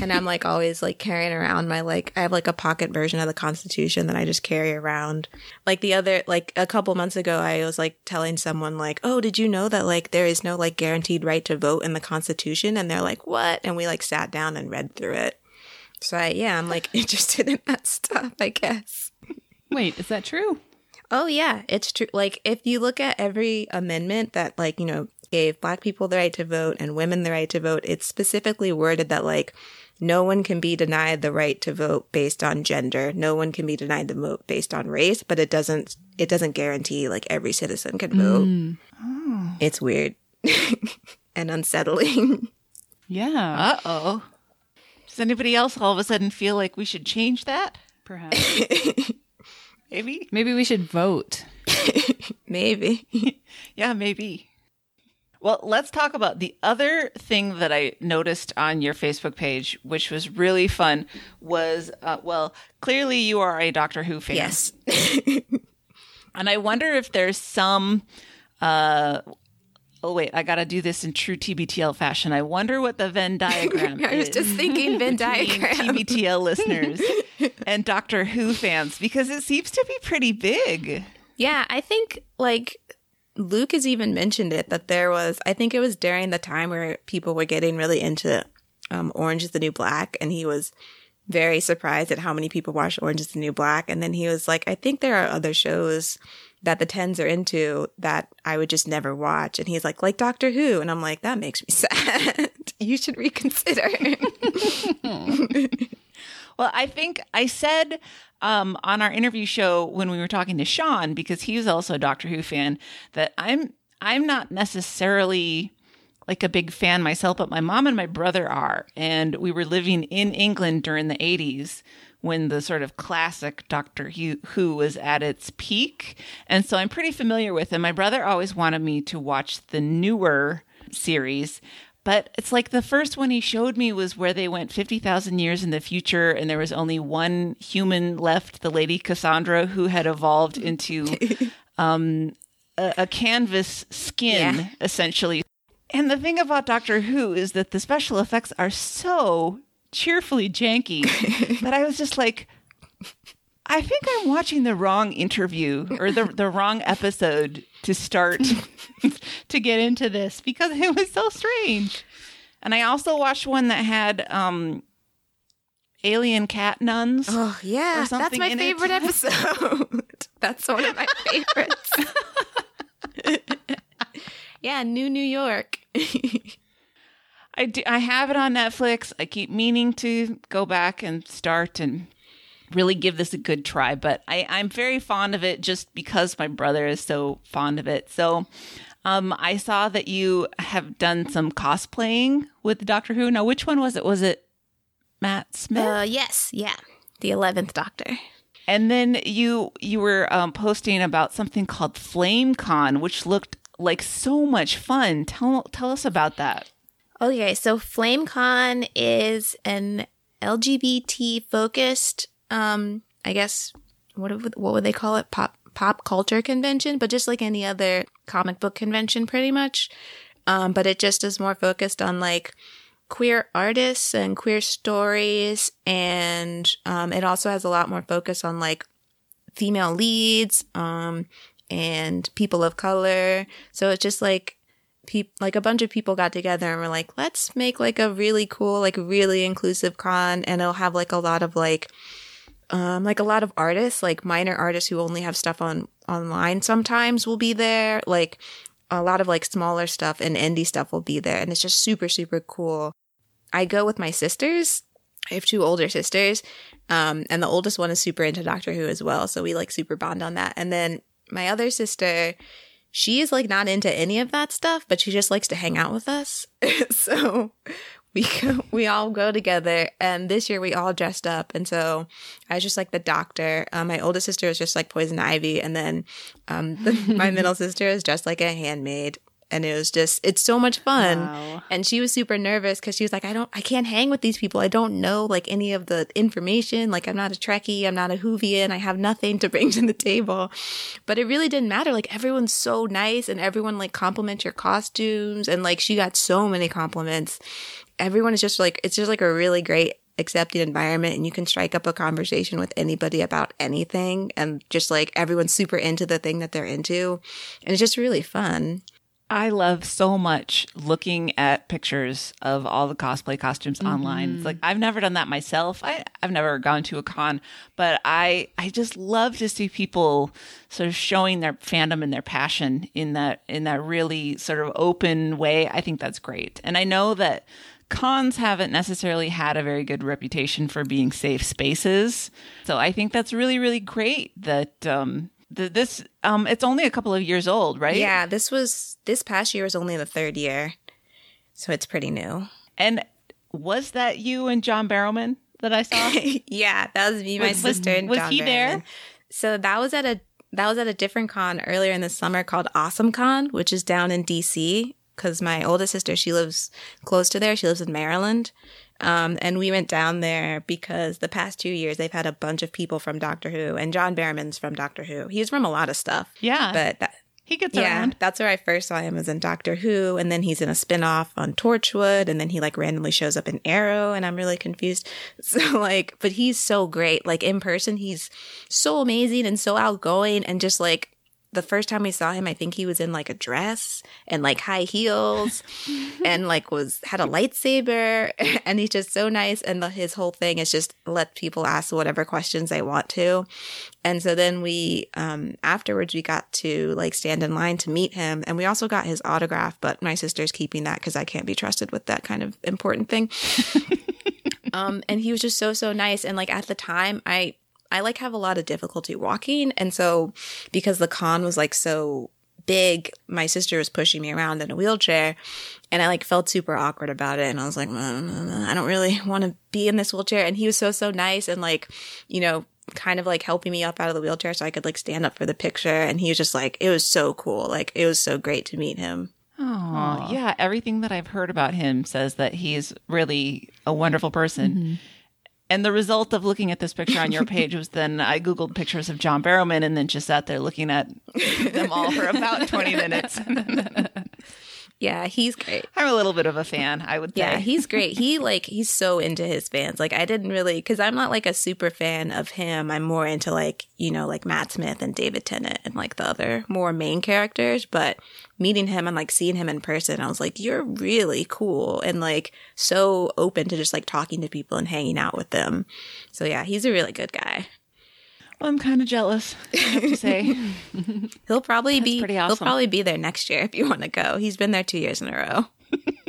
[0.00, 3.18] and I'm like always like carrying around my like I have like a pocket version
[3.18, 5.26] of the Constitution that I just carry around.
[5.66, 9.20] Like the other like a couple months ago I was like telling someone like, "Oh,
[9.20, 12.00] did you know that like there is no like guaranteed right to vote in the
[12.00, 15.40] Constitution?" And they're like, "What?" And we like sat down and read through it.
[16.00, 19.12] So I, yeah, I'm like interested in that stuff, I guess.
[19.70, 20.60] Wait, is that true?
[21.10, 22.06] Oh yeah, it's true.
[22.12, 26.16] Like if you look at every amendment that like, you know, gave black people the
[26.16, 29.54] right to vote and women the right to vote, it's specifically worded that like
[30.00, 33.12] no one can be denied the right to vote based on gender.
[33.12, 36.52] No one can be denied the vote based on race, but it doesn't it doesn't
[36.52, 38.46] guarantee like every citizen can vote.
[38.46, 38.76] Mm.
[39.02, 39.56] Oh.
[39.60, 40.14] It's weird
[41.36, 42.48] and unsettling.
[43.08, 43.56] Yeah.
[43.58, 44.22] Uh oh.
[45.08, 47.78] Does anybody else all of a sudden feel like we should change that?
[48.04, 49.10] Perhaps.
[49.90, 50.28] Maybe.
[50.32, 51.44] Maybe we should vote.
[52.48, 53.06] Maybe.
[53.76, 54.48] Yeah, maybe.
[55.40, 60.10] Well, let's talk about the other thing that I noticed on your Facebook page, which
[60.10, 61.06] was really fun.
[61.40, 64.36] Was uh, well, clearly you are a Doctor Who fan.
[64.36, 64.72] yes.
[66.34, 68.02] And I wonder if there's some.
[68.60, 69.20] Uh,
[70.02, 72.32] oh wait, I got to do this in true TBTL fashion.
[72.32, 75.96] I wonder what the Venn diagram I was is just thinking Venn between diagram.
[75.96, 77.00] TBTL listeners
[77.66, 81.04] and Doctor Who fans because it seems to be pretty big.
[81.36, 82.76] Yeah, I think like
[83.36, 86.70] Luke has even mentioned it that there was I think it was during the time
[86.70, 88.44] where people were getting really into
[88.90, 90.72] um, Orange is the New Black and he was
[91.28, 94.26] very surprised at how many people watched Orange is the New Black and then he
[94.26, 96.18] was like I think there are other shows
[96.62, 100.16] that the tens are into that I would just never watch and he's like like
[100.16, 102.50] Doctor Who and I'm like that makes me sad.
[102.78, 103.88] you should reconsider.
[106.58, 108.00] Well, I think I said
[108.42, 111.98] um, on our interview show when we were talking to Sean because he's also a
[111.98, 112.78] Doctor Who fan
[113.12, 113.72] that I'm
[114.02, 115.72] I'm not necessarily
[116.26, 119.64] like a big fan myself, but my mom and my brother are, and we were
[119.64, 121.82] living in England during the '80s
[122.20, 127.12] when the sort of classic Doctor Who was at its peak, and so I'm pretty
[127.12, 127.82] familiar with him.
[127.82, 130.62] My brother always wanted me to watch the newer
[130.92, 131.60] series.
[132.04, 135.62] But it's like the first one he showed me was where they went 50,000 years
[135.62, 140.06] in the future and there was only one human left, the lady Cassandra, who had
[140.06, 141.14] evolved into
[141.78, 142.32] um,
[142.78, 144.68] a, a canvas skin, Yeah.
[144.80, 145.42] essentially.
[145.90, 149.58] And the thing about Doctor Who is that the special effects are so
[149.98, 151.02] cheerfully janky
[151.60, 152.46] that I was just like,
[153.66, 158.40] I think I'm watching the wrong interview or the the wrong episode to start
[159.48, 162.04] to get into this because it was so strange.
[162.62, 164.84] And I also watched one that had um
[166.04, 167.26] alien cat nuns.
[167.28, 168.62] Oh yeah, that's my in it.
[168.62, 170.04] favorite episode.
[170.40, 171.92] that's one of my favorites.
[174.60, 175.80] yeah, New New York.
[177.58, 179.12] I do, I have it on Netflix.
[179.18, 182.06] I keep meaning to go back and start and
[182.72, 186.38] really give this a good try, but I, I'm very fond of it just because
[186.38, 188.10] my brother is so fond of it.
[188.10, 188.46] So
[189.04, 193.28] um, I saw that you have done some cosplaying with Doctor Who.
[193.28, 194.04] Now, which one was it?
[194.04, 194.46] Was it
[195.20, 195.84] Matt Smith?
[195.84, 196.76] uh, yes, yeah,
[197.20, 198.18] the eleventh Doctor.
[198.68, 204.46] and then you you were um, posting about something called FlameCon, which looked like so
[204.46, 205.24] much fun.
[205.24, 206.70] Tell tell us about that.
[207.20, 210.06] Okay, so FlameCon is an
[210.40, 213.72] LGBT focused, um, I guess
[214.14, 215.30] what what would they call it?
[215.30, 219.90] Pop pop culture convention, but just like any other comic book convention, pretty much.
[220.46, 222.54] Um, but it just is more focused on like
[223.08, 228.60] queer artists and queer stories, and um, it also has a lot more focus on
[228.60, 228.86] like
[229.56, 231.26] female leads, um,
[231.68, 233.44] and people of color.
[233.72, 234.57] So it's just like
[235.08, 238.12] peop- like a bunch of people got together and were like, let's make like a
[238.12, 241.90] really cool, like really inclusive con, and it'll have like a lot of like,
[242.70, 246.60] um, like a lot of artists, like minor artists who only have stuff on online.
[246.60, 248.38] Sometimes will be there, like
[248.90, 251.80] a lot of like smaller stuff and indie stuff will be there, and it's just
[251.80, 252.92] super super cool.
[253.52, 254.82] I go with my sisters.
[255.30, 256.42] I have two older sisters,
[256.90, 259.70] um, and the oldest one is super into Doctor Who as well, so we like
[259.70, 260.52] super bond on that.
[260.56, 262.34] And then my other sister,
[262.90, 265.76] she is like not into any of that stuff, but she just likes to hang
[265.76, 266.46] out with us.
[266.90, 267.52] so
[268.14, 268.26] we
[268.70, 272.06] we all go together, and this year we all dressed up, and so
[272.48, 273.66] I was just like the doctor.
[273.72, 276.04] Um, my oldest sister was just like Poison Ivy, and then
[276.48, 279.18] um, the, my middle sister is dressed like a handmaid.
[279.50, 281.20] And it was just, it's so much fun.
[281.20, 281.62] Wow.
[281.70, 284.20] And she was super nervous because she was like, I don't, I can't hang with
[284.20, 284.60] these people.
[284.60, 286.90] I don't know like any of the information.
[286.90, 287.86] Like, I'm not a Trekkie.
[287.86, 288.70] I'm not a Whovian.
[288.70, 290.52] I have nothing to bring to the table.
[291.06, 291.92] But it really didn't matter.
[291.92, 295.48] Like, everyone's so nice and everyone like compliments your costumes.
[295.48, 297.38] And like, she got so many compliments.
[297.98, 301.46] Everyone is just like, it's just like a really great accepting environment and you can
[301.46, 306.18] strike up a conversation with anybody about anything and just like everyone's super into the
[306.18, 307.20] thing that they're into
[307.62, 308.82] and it's just really fun
[309.30, 314.36] I love so much looking at pictures of all the cosplay costumes online.
[314.36, 315.84] It's like I've never done that myself.
[315.84, 317.40] I, I've never gone to a con,
[317.76, 320.30] but I I just love to see people
[320.70, 324.72] sort of showing their fandom and their passion in that in that really sort of
[324.76, 325.68] open way.
[325.68, 326.60] I think that's great.
[326.64, 327.46] And I know that
[327.88, 332.30] cons haven't necessarily had a very good reputation for being safe spaces.
[332.64, 336.90] So I think that's really, really great that um, th- this um, it's only a
[336.90, 337.96] couple of years old, right?
[337.96, 340.74] Yeah, this was this past year was only the third year,
[341.54, 342.46] so it's pretty new.
[342.76, 343.04] And
[343.52, 346.10] was that you and John Barrowman that I saw?
[346.46, 348.82] yeah, that was me, my Was- sister, and was John he there?
[349.30, 350.20] So that was at a
[350.52, 353.82] that was at a different con earlier in the summer called Awesome Con, which is
[353.82, 354.94] down in DC.
[355.14, 356.70] Because my oldest sister, she lives
[357.04, 357.56] close to there.
[357.56, 358.52] She lives in Maryland,
[359.00, 362.62] um, and we went down there because the past two years they've had a bunch
[362.62, 365.28] of people from Doctor Who, and John Barrowman's from Doctor Who.
[365.28, 367.14] He's from a lot of stuff, yeah, but that,
[367.48, 368.16] he gets yeah, around.
[368.18, 370.74] that's where I first saw him was in Doctor Who, and then he's in a
[370.74, 374.58] spin-off on Torchwood, and then he like randomly shows up in Arrow, and I'm really
[374.58, 375.08] confused.
[375.40, 377.24] So like, but he's so great.
[377.24, 378.28] Like in person, he's
[378.68, 381.16] so amazing and so outgoing, and just like
[381.52, 384.42] the first time we saw him, I think he was in like a dress and
[384.42, 385.62] like high heels,
[386.24, 388.32] and like was had a lightsaber,
[388.66, 389.62] and he's just so nice.
[389.62, 393.46] And the, his whole thing is just let people ask whatever questions they want to.
[394.04, 398.14] And so then we, um, afterwards, we got to like stand in line to meet
[398.14, 398.44] him.
[398.46, 401.54] And we also got his autograph, but my sister's keeping that because I can't be
[401.54, 403.30] trusted with that kind of important thing.
[404.72, 406.24] um, and he was just so, so nice.
[406.24, 407.54] And like at the time, I,
[407.90, 409.72] I like have a lot of difficulty walking.
[409.72, 410.32] And so
[410.72, 412.30] because the con was like so
[412.66, 415.36] big, my sister was pushing me around in a wheelchair
[415.90, 417.46] and I like felt super awkward about it.
[417.46, 420.44] And I was like, "Mm, I don't really want to be in this wheelchair.
[420.44, 421.88] And he was so, so nice and like,
[422.28, 424.84] you know, kind of like helping me up out of the wheelchair so I could
[424.84, 425.88] like stand up for the picture.
[425.88, 427.68] And he was just like, it was so cool.
[427.68, 429.32] Like it was so great to meet him.
[429.58, 430.54] Oh, yeah.
[430.58, 434.98] Everything that I've heard about him says that he's really a wonderful person.
[435.70, 438.74] And the result of looking at this picture on your page was then I Googled
[438.74, 441.08] pictures of John Barrowman and then just sat there looking at
[441.72, 443.40] them all for about 20 minutes.
[445.00, 445.86] Yeah, he's great.
[445.94, 447.42] I'm a little bit of a fan, I would say.
[447.42, 448.18] Yeah, he's great.
[448.18, 450.00] He like he's so into his fans.
[450.00, 452.90] Like I didn't really because I'm not like a super fan of him.
[452.90, 456.28] I'm more into like you know like Matt Smith and David Tennant and like the
[456.28, 457.84] other more main characters.
[457.86, 458.18] But
[458.58, 462.20] meeting him and like seeing him in person, I was like, you're really cool and
[462.20, 465.86] like so open to just like talking to people and hanging out with them.
[466.32, 467.68] So yeah, he's a really good guy.
[468.60, 470.56] Well, I'm kind of jealous, I have to say.
[471.46, 474.36] He'll probably be pretty he'll probably be there next year if you want to go.
[474.36, 475.66] He's been there two years in a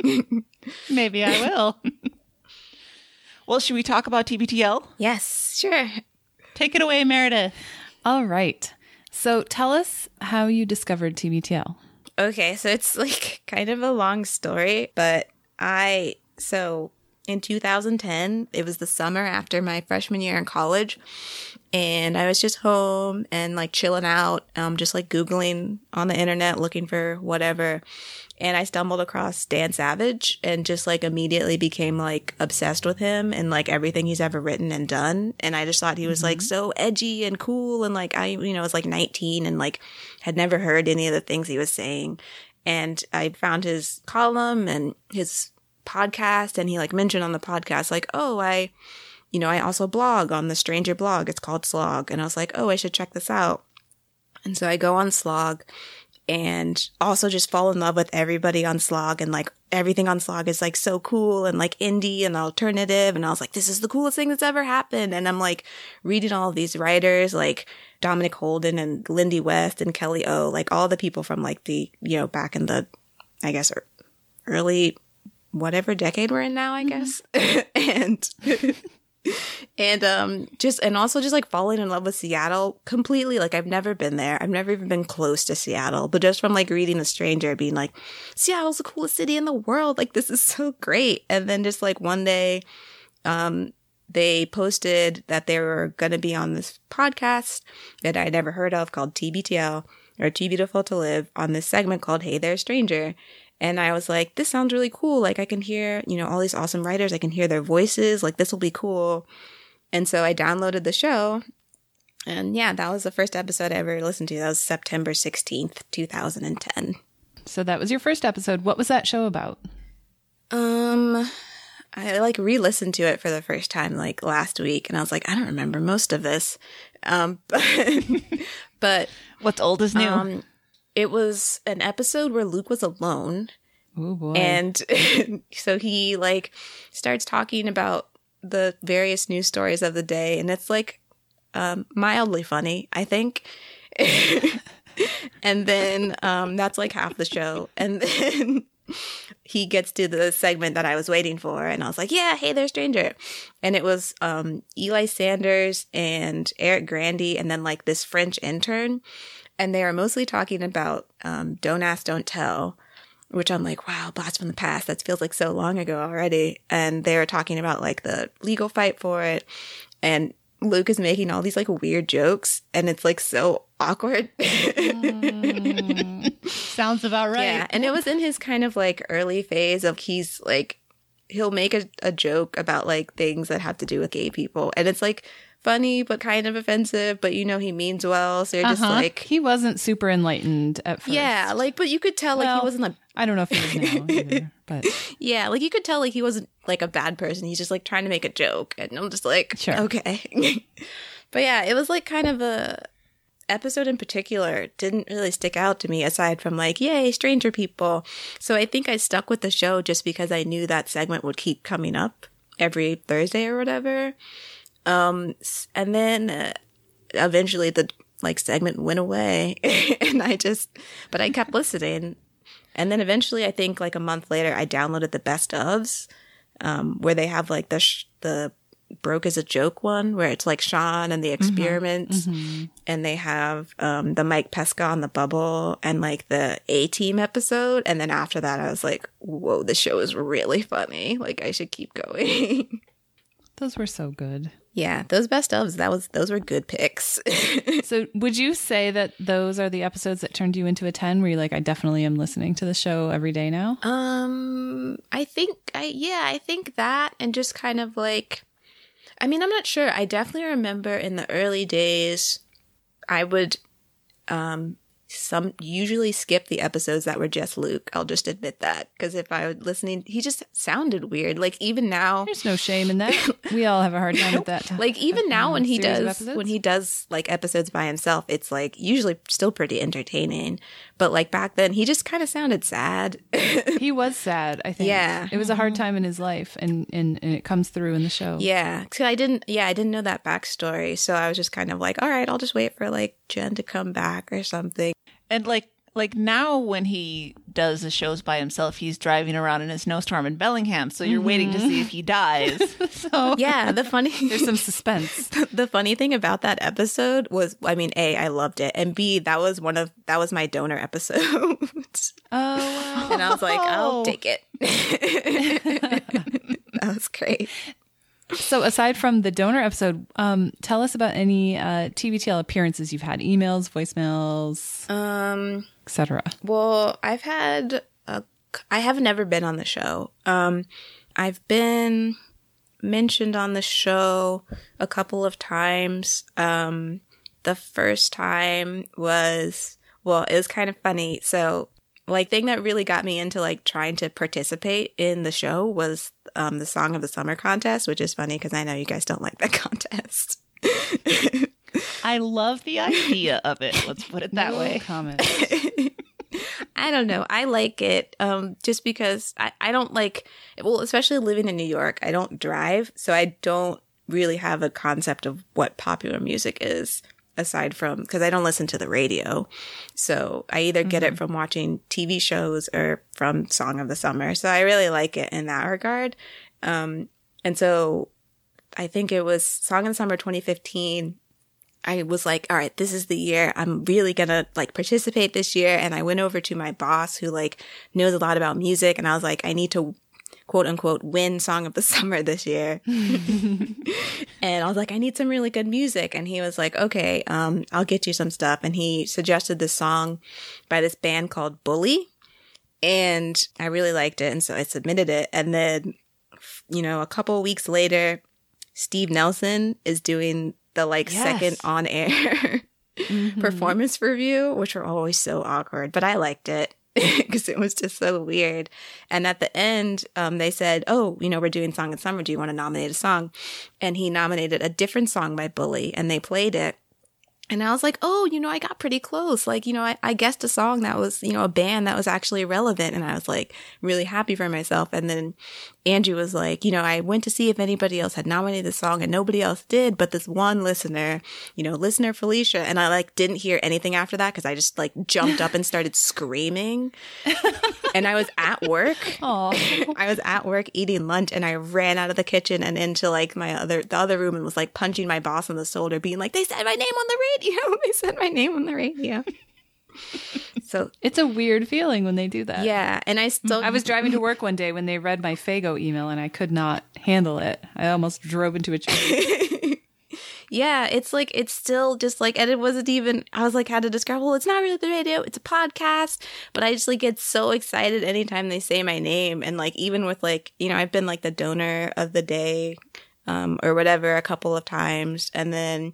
[0.04, 0.42] row.
[0.90, 1.78] Maybe I will.
[3.46, 4.86] well, should we talk about TBTL?
[4.96, 5.88] Yes, sure.
[6.54, 7.52] Take it away, Meredith.
[8.04, 8.72] All right.
[9.10, 11.74] So tell us how you discovered TBTL.
[12.18, 15.26] Okay, so it's like kind of a long story, but
[15.58, 16.92] I so
[17.26, 20.98] in 2010, it was the summer after my freshman year in college,
[21.72, 26.18] and I was just home and like chilling out, um, just like googling on the
[26.18, 27.82] internet looking for whatever,
[28.38, 33.32] and I stumbled across Dan Savage and just like immediately became like obsessed with him
[33.32, 36.42] and like everything he's ever written and done, and I just thought he was like
[36.42, 39.80] so edgy and cool, and like I you know was like 19 and like
[40.22, 42.18] had never heard any of the things he was saying.
[42.66, 45.50] And I found his column and his
[45.86, 48.70] podcast, and he like mentioned on the podcast, like, oh, I,
[49.30, 51.28] you know, I also blog on the Stranger blog.
[51.28, 52.10] It's called Slog.
[52.10, 53.64] And I was like, oh, I should check this out.
[54.44, 55.64] And so I go on Slog
[56.28, 60.48] and also just fall in love with everybody on Slog and like everything on Slog
[60.48, 63.16] is like so cool and like indie and alternative.
[63.16, 65.14] And I was like, this is the coolest thing that's ever happened.
[65.14, 65.64] And I'm like
[66.02, 67.66] reading all these writers like
[68.00, 71.90] Dominic Holden and Lindy West and Kelly O, like all the people from like the,
[72.00, 72.86] you know, back in the,
[73.42, 73.72] I guess,
[74.46, 74.96] early,
[75.50, 77.22] whatever decade we're in now, I guess.
[77.74, 78.28] and,
[79.78, 83.66] and um just and also just like falling in love with Seattle completely like I've
[83.66, 84.42] never been there.
[84.42, 87.74] I've never even been close to Seattle, but just from like reading The Stranger being
[87.74, 87.92] like
[88.34, 89.98] Seattle's the coolest city in the world.
[89.98, 91.24] Like this is so great.
[91.28, 92.62] And then just like one day
[93.24, 93.72] um
[94.12, 97.62] they posted that they were going to be on this podcast
[98.02, 99.84] that I never heard of called TBTL
[100.18, 103.14] or Too Beautiful to Live on this segment called Hey There Stranger.
[103.60, 105.20] And I was like, this sounds really cool.
[105.20, 107.12] Like I can hear, you know, all these awesome writers.
[107.12, 108.22] I can hear their voices.
[108.22, 109.26] Like this will be cool.
[109.92, 111.42] And so I downloaded the show.
[112.26, 114.38] And yeah, that was the first episode I ever listened to.
[114.38, 116.94] That was September 16th, 2010.
[117.46, 118.62] So that was your first episode.
[118.62, 119.58] What was that show about?
[120.50, 121.28] Um,
[121.94, 125.10] I like re-listened to it for the first time like last week, and I was
[125.10, 126.58] like, I don't remember most of this.
[127.04, 127.64] Um, but,
[128.80, 129.08] but
[129.40, 130.06] What's old is new.
[130.06, 130.42] um,
[130.94, 133.50] it was an episode where Luke was alone.
[133.98, 134.80] Oh and
[135.52, 136.52] so he like
[136.90, 138.08] starts talking about
[138.42, 140.38] the various news stories of the day.
[140.38, 141.00] And it's like
[141.54, 143.44] um mildly funny i think.
[145.42, 147.68] And then um that's like half the show.
[147.76, 148.64] And then
[149.44, 151.66] he gets to the segment that i was waiting for.
[151.66, 153.14] And i was like yeah hey there stranger.
[153.62, 159.00] And it was um eli sanders and eric grandy and then like this french intern
[159.60, 162.76] and they are mostly talking about um don't ask don't tell
[163.30, 164.88] which I'm like, wow, blast from the past.
[164.88, 166.58] That feels like so long ago already.
[166.68, 169.46] And they were talking about like the legal fight for it.
[170.02, 174.30] And Luke is making all these like weird jokes and it's like so awkward.
[176.48, 177.44] Sounds about right.
[177.44, 177.66] Yeah.
[177.70, 180.78] And it was in his kind of like early phase of he's like,
[181.28, 184.72] he'll make a, a joke about like things that have to do with gay people.
[184.76, 185.24] And it's like
[185.62, 188.44] funny, but kind of offensive, but you know, he means well.
[188.44, 188.92] So you're just Uh-huh.
[188.94, 191.12] like, he wasn't super enlightened at first.
[191.12, 193.78] yeah, like, but you could tell like he wasn't like, I don't know if he
[193.78, 194.86] is now either, but
[195.18, 197.46] Yeah, like you could tell like he wasn't like a bad person.
[197.46, 198.74] He's just like trying to make a joke.
[198.78, 199.78] And I'm just like, Sure.
[199.80, 200.66] okay.
[201.30, 202.82] but yeah, it was like kind of a
[203.48, 208.06] episode in particular didn't really stick out to me aside from like, yay, stranger people.
[208.38, 211.36] So I think I stuck with the show just because I knew that segment would
[211.36, 212.26] keep coming up
[212.60, 214.14] every Thursday or whatever.
[214.86, 215.34] Um
[215.74, 216.52] and then uh,
[217.14, 217.88] eventually the
[218.22, 219.56] like segment went away
[220.00, 220.68] and I just
[221.10, 222.16] but I kept listening
[222.74, 226.06] and then eventually, I think like a month later, I downloaded the best ofs,
[226.60, 228.52] um, where they have like the sh- the
[229.02, 232.26] broke as a joke one, where it's like Sean and the experiments,
[232.86, 237.18] and they have um, the Mike Pesca on the bubble and like the A Team
[237.18, 237.82] episode.
[237.86, 241.18] And then after that, I was like, whoa, the show is really funny.
[241.18, 242.80] Like I should keep going.
[243.60, 244.50] those were so good.
[244.72, 245.76] yeah, those best ofs.
[245.76, 247.18] That was those were good picks.
[247.84, 251.20] So, would you say that those are the episodes that turned you into a 10
[251.20, 253.78] where you're like, I definitely am listening to the show every day now?
[253.82, 258.44] Um, I think I yeah, I think that and just kind of like
[259.20, 259.90] I mean, I'm not sure.
[259.90, 262.38] I definitely remember in the early days
[263.08, 263.56] I would
[264.28, 264.76] um
[265.12, 267.90] some usually skip the episodes that were just Luke.
[267.92, 271.38] I'll just admit that because if I was listening, he just sounded weird.
[271.38, 273.16] Like even now, There's no shame in that.
[273.52, 274.66] We all have a hard time with that.
[274.66, 274.78] Time.
[274.78, 278.78] Like even now when he does when he does like episodes by himself, it's like
[278.78, 280.60] usually still pretty entertaining.
[281.00, 283.22] But like back then, he just kind of sounded sad.
[283.78, 284.88] he was sad, I think.
[284.88, 285.28] Yeah.
[285.32, 285.82] It was a hard mm-hmm.
[285.82, 288.36] time in his life, and, and, and it comes through in the show.
[288.38, 289.46] Yeah, because I didn't.
[289.48, 292.28] Yeah, I didn't know that backstory, so I was just kind of like, all right,
[292.28, 294.92] I'll just wait for like Jen to come back or something.
[295.30, 299.70] And like like now when he does the shows by himself, he's driving around in
[299.70, 302.58] a snowstorm in Bellingham, so you're waiting to see if he dies.
[302.90, 305.28] so Yeah, the funny There's some suspense.
[305.52, 309.18] the funny thing about that episode was, I mean, a I loved it, and b
[309.20, 311.58] that was one of that was my donor episode, Oh,
[312.32, 313.08] wow.
[313.12, 314.04] and I was like, I'll Oh.
[314.04, 314.42] take it.
[316.80, 317.48] that was great.
[318.34, 323.02] So, aside from the donor episode, um, tell us about any uh, TBTL appearances you've
[323.02, 325.66] had emails, voicemails, Um.
[325.86, 326.22] etc.
[326.42, 328.22] Well, I've had a,
[328.70, 330.10] I have never been on the show.
[330.26, 330.64] Um,
[331.16, 332.16] I've been
[332.82, 334.44] mentioned on the show
[334.78, 336.24] a couple of times.
[336.36, 337.00] Um,
[337.42, 341.20] the first time was well, it was kind of funny.
[341.22, 341.68] So,
[342.06, 346.12] like, thing that really got me into like trying to participate in the show was
[346.36, 349.04] um the Song of the Summer contest, which is funny because I know you guys
[349.04, 350.40] don't like that contest.
[352.02, 353.86] I love the idea of it.
[353.86, 354.80] Let's put it that way.
[354.80, 355.20] Comment.
[356.76, 357.26] I don't know.
[357.28, 360.26] I like it um, just because I, I don't like,
[360.62, 362.90] well, especially living in New York, I don't drive.
[362.94, 367.02] So I don't really have a concept of what popular music is
[367.36, 369.48] aside from, because I don't listen to the radio.
[369.94, 374.34] So I either get it from watching TV shows or from Song of the Summer.
[374.34, 376.16] So I really like it in that regard.
[376.62, 377.08] Um,
[377.44, 378.08] and so
[378.76, 381.16] I think it was Song of the Summer 2015.
[381.84, 383.52] I was like, all right, this is the year.
[383.56, 385.78] I'm really gonna like participate this year.
[385.78, 387.64] And I went over to my boss who like
[387.94, 388.98] knows a lot about music.
[388.98, 389.94] And I was like, I need to
[390.50, 392.80] quote unquote win song of the summer this year.
[392.86, 393.76] and
[394.42, 396.12] I was like, I need some really good music.
[396.12, 398.58] And he was like, okay, um, I'll get you some stuff.
[398.64, 400.18] And he suggested this song
[400.68, 402.08] by this band called Bully.
[402.82, 404.32] And I really liked it.
[404.32, 405.28] And so I submitted it.
[405.32, 405.94] And then,
[406.68, 408.20] you know, a couple of weeks later,
[408.74, 411.22] Steve Nelson is doing the like Yes.
[411.22, 412.62] second on air
[413.38, 417.98] performance review, which are always so awkward, but I liked it because it was just
[417.98, 418.68] so weird.
[419.10, 422.22] And at the end, um, they said, Oh, you know, we're doing Song of Summer.
[422.22, 423.30] Do you want to nominate a song?
[423.80, 426.76] And he nominated a different song by Bully and they played it.
[427.50, 429.44] And I was like, oh, you know, I got pretty close.
[429.44, 431.96] Like, you know, I, I guessed a song that was, you know, a band that
[431.96, 432.94] was actually relevant.
[432.94, 434.88] And I was like really happy for myself.
[434.92, 435.34] And then
[435.86, 438.72] Andrew was like, you know, I went to see if anybody else had nominated the
[438.72, 441.22] song and nobody else did, but this one listener,
[441.54, 442.60] you know, listener Felicia.
[442.60, 445.64] And I like didn't hear anything after that because I just like jumped up and
[445.64, 446.92] started screaming.
[447.94, 449.18] and I was at work.
[449.96, 453.08] I was at work eating lunch and I ran out of the kitchen and into
[453.08, 455.98] like my other the other room and was like punching my boss on the shoulder,
[455.98, 457.76] being like, They said my name on the radio.
[457.84, 459.24] they said my name on the radio.
[460.64, 462.64] So it's a weird feeling when they do that.
[462.64, 465.34] yeah, and I still I was driving to work one day when they read my
[465.34, 467.64] Fago email and I could not handle it.
[467.76, 469.56] I almost drove into a tree.
[470.52, 473.24] Yeah, it's like it's still just like, and it wasn't even.
[473.32, 474.20] I was like, how to describe?
[474.20, 476.20] Well, it's not really the radio; it's a podcast.
[476.52, 480.06] But I just like get so excited anytime they say my name, and like even
[480.06, 482.76] with like you know, I've been like the donor of the day,
[483.28, 485.92] um, or whatever a couple of times, and then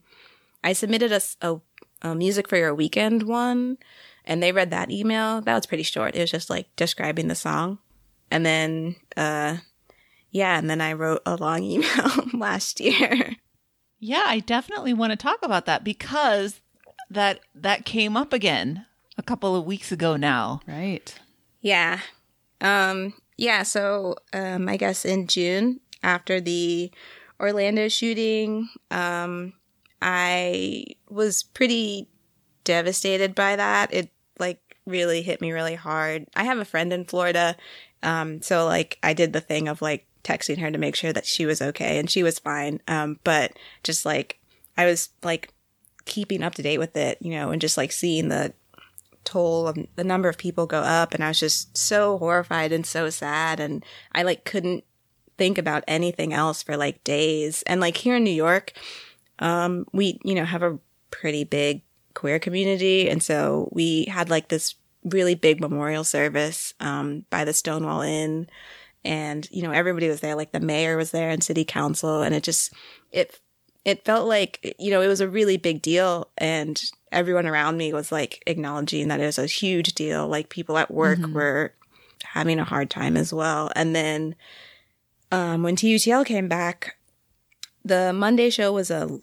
[0.64, 1.60] I submitted a, a-
[2.12, 3.78] a music for your weekend one,
[4.24, 5.40] and they read that email.
[5.40, 6.14] That was pretty short.
[6.14, 7.78] It was just like describing the song,
[8.30, 9.58] and then uh,
[10.30, 13.36] yeah, and then I wrote a long email last year.
[13.98, 16.60] Yeah, I definitely want to talk about that because
[17.10, 18.84] that that came up again
[19.16, 20.60] a couple of weeks ago now.
[20.66, 21.18] right.
[21.60, 22.00] Yeah.
[22.60, 26.90] Um yeah, so um I guess in June after the
[27.40, 29.54] Orlando shooting, um
[30.06, 32.08] I was pretty
[32.62, 33.92] devastated by that.
[33.92, 36.26] It like really hit me really hard.
[36.36, 37.56] I have a friend in Florida.
[38.04, 41.26] Um so like I did the thing of like texting her to make sure that
[41.26, 42.80] she was okay and she was fine.
[42.86, 44.38] Um but just like
[44.76, 45.52] I was like
[46.04, 48.54] keeping up to date with it, you know, and just like seeing the
[49.24, 52.86] toll of the number of people go up and I was just so horrified and
[52.86, 54.84] so sad and I like couldn't
[55.36, 57.64] think about anything else for like days.
[57.66, 58.72] And like here in New York,
[59.38, 60.78] um we, you know, have a
[61.10, 61.82] pretty big
[62.14, 63.08] queer community.
[63.08, 68.48] And so we had like this really big memorial service um by the Stonewall Inn.
[69.04, 70.34] And you know everybody was there.
[70.34, 72.22] Like the mayor was there and city council.
[72.22, 72.72] And it just
[73.12, 73.40] it
[73.84, 76.28] it felt like you know it was a really big deal.
[76.38, 80.26] And everyone around me was like acknowledging that it was a huge deal.
[80.26, 81.72] Like people at work were
[82.24, 83.70] having a hard time as well.
[83.76, 84.34] And then
[85.30, 86.95] um when TBTL came back
[87.86, 89.20] the Monday show was a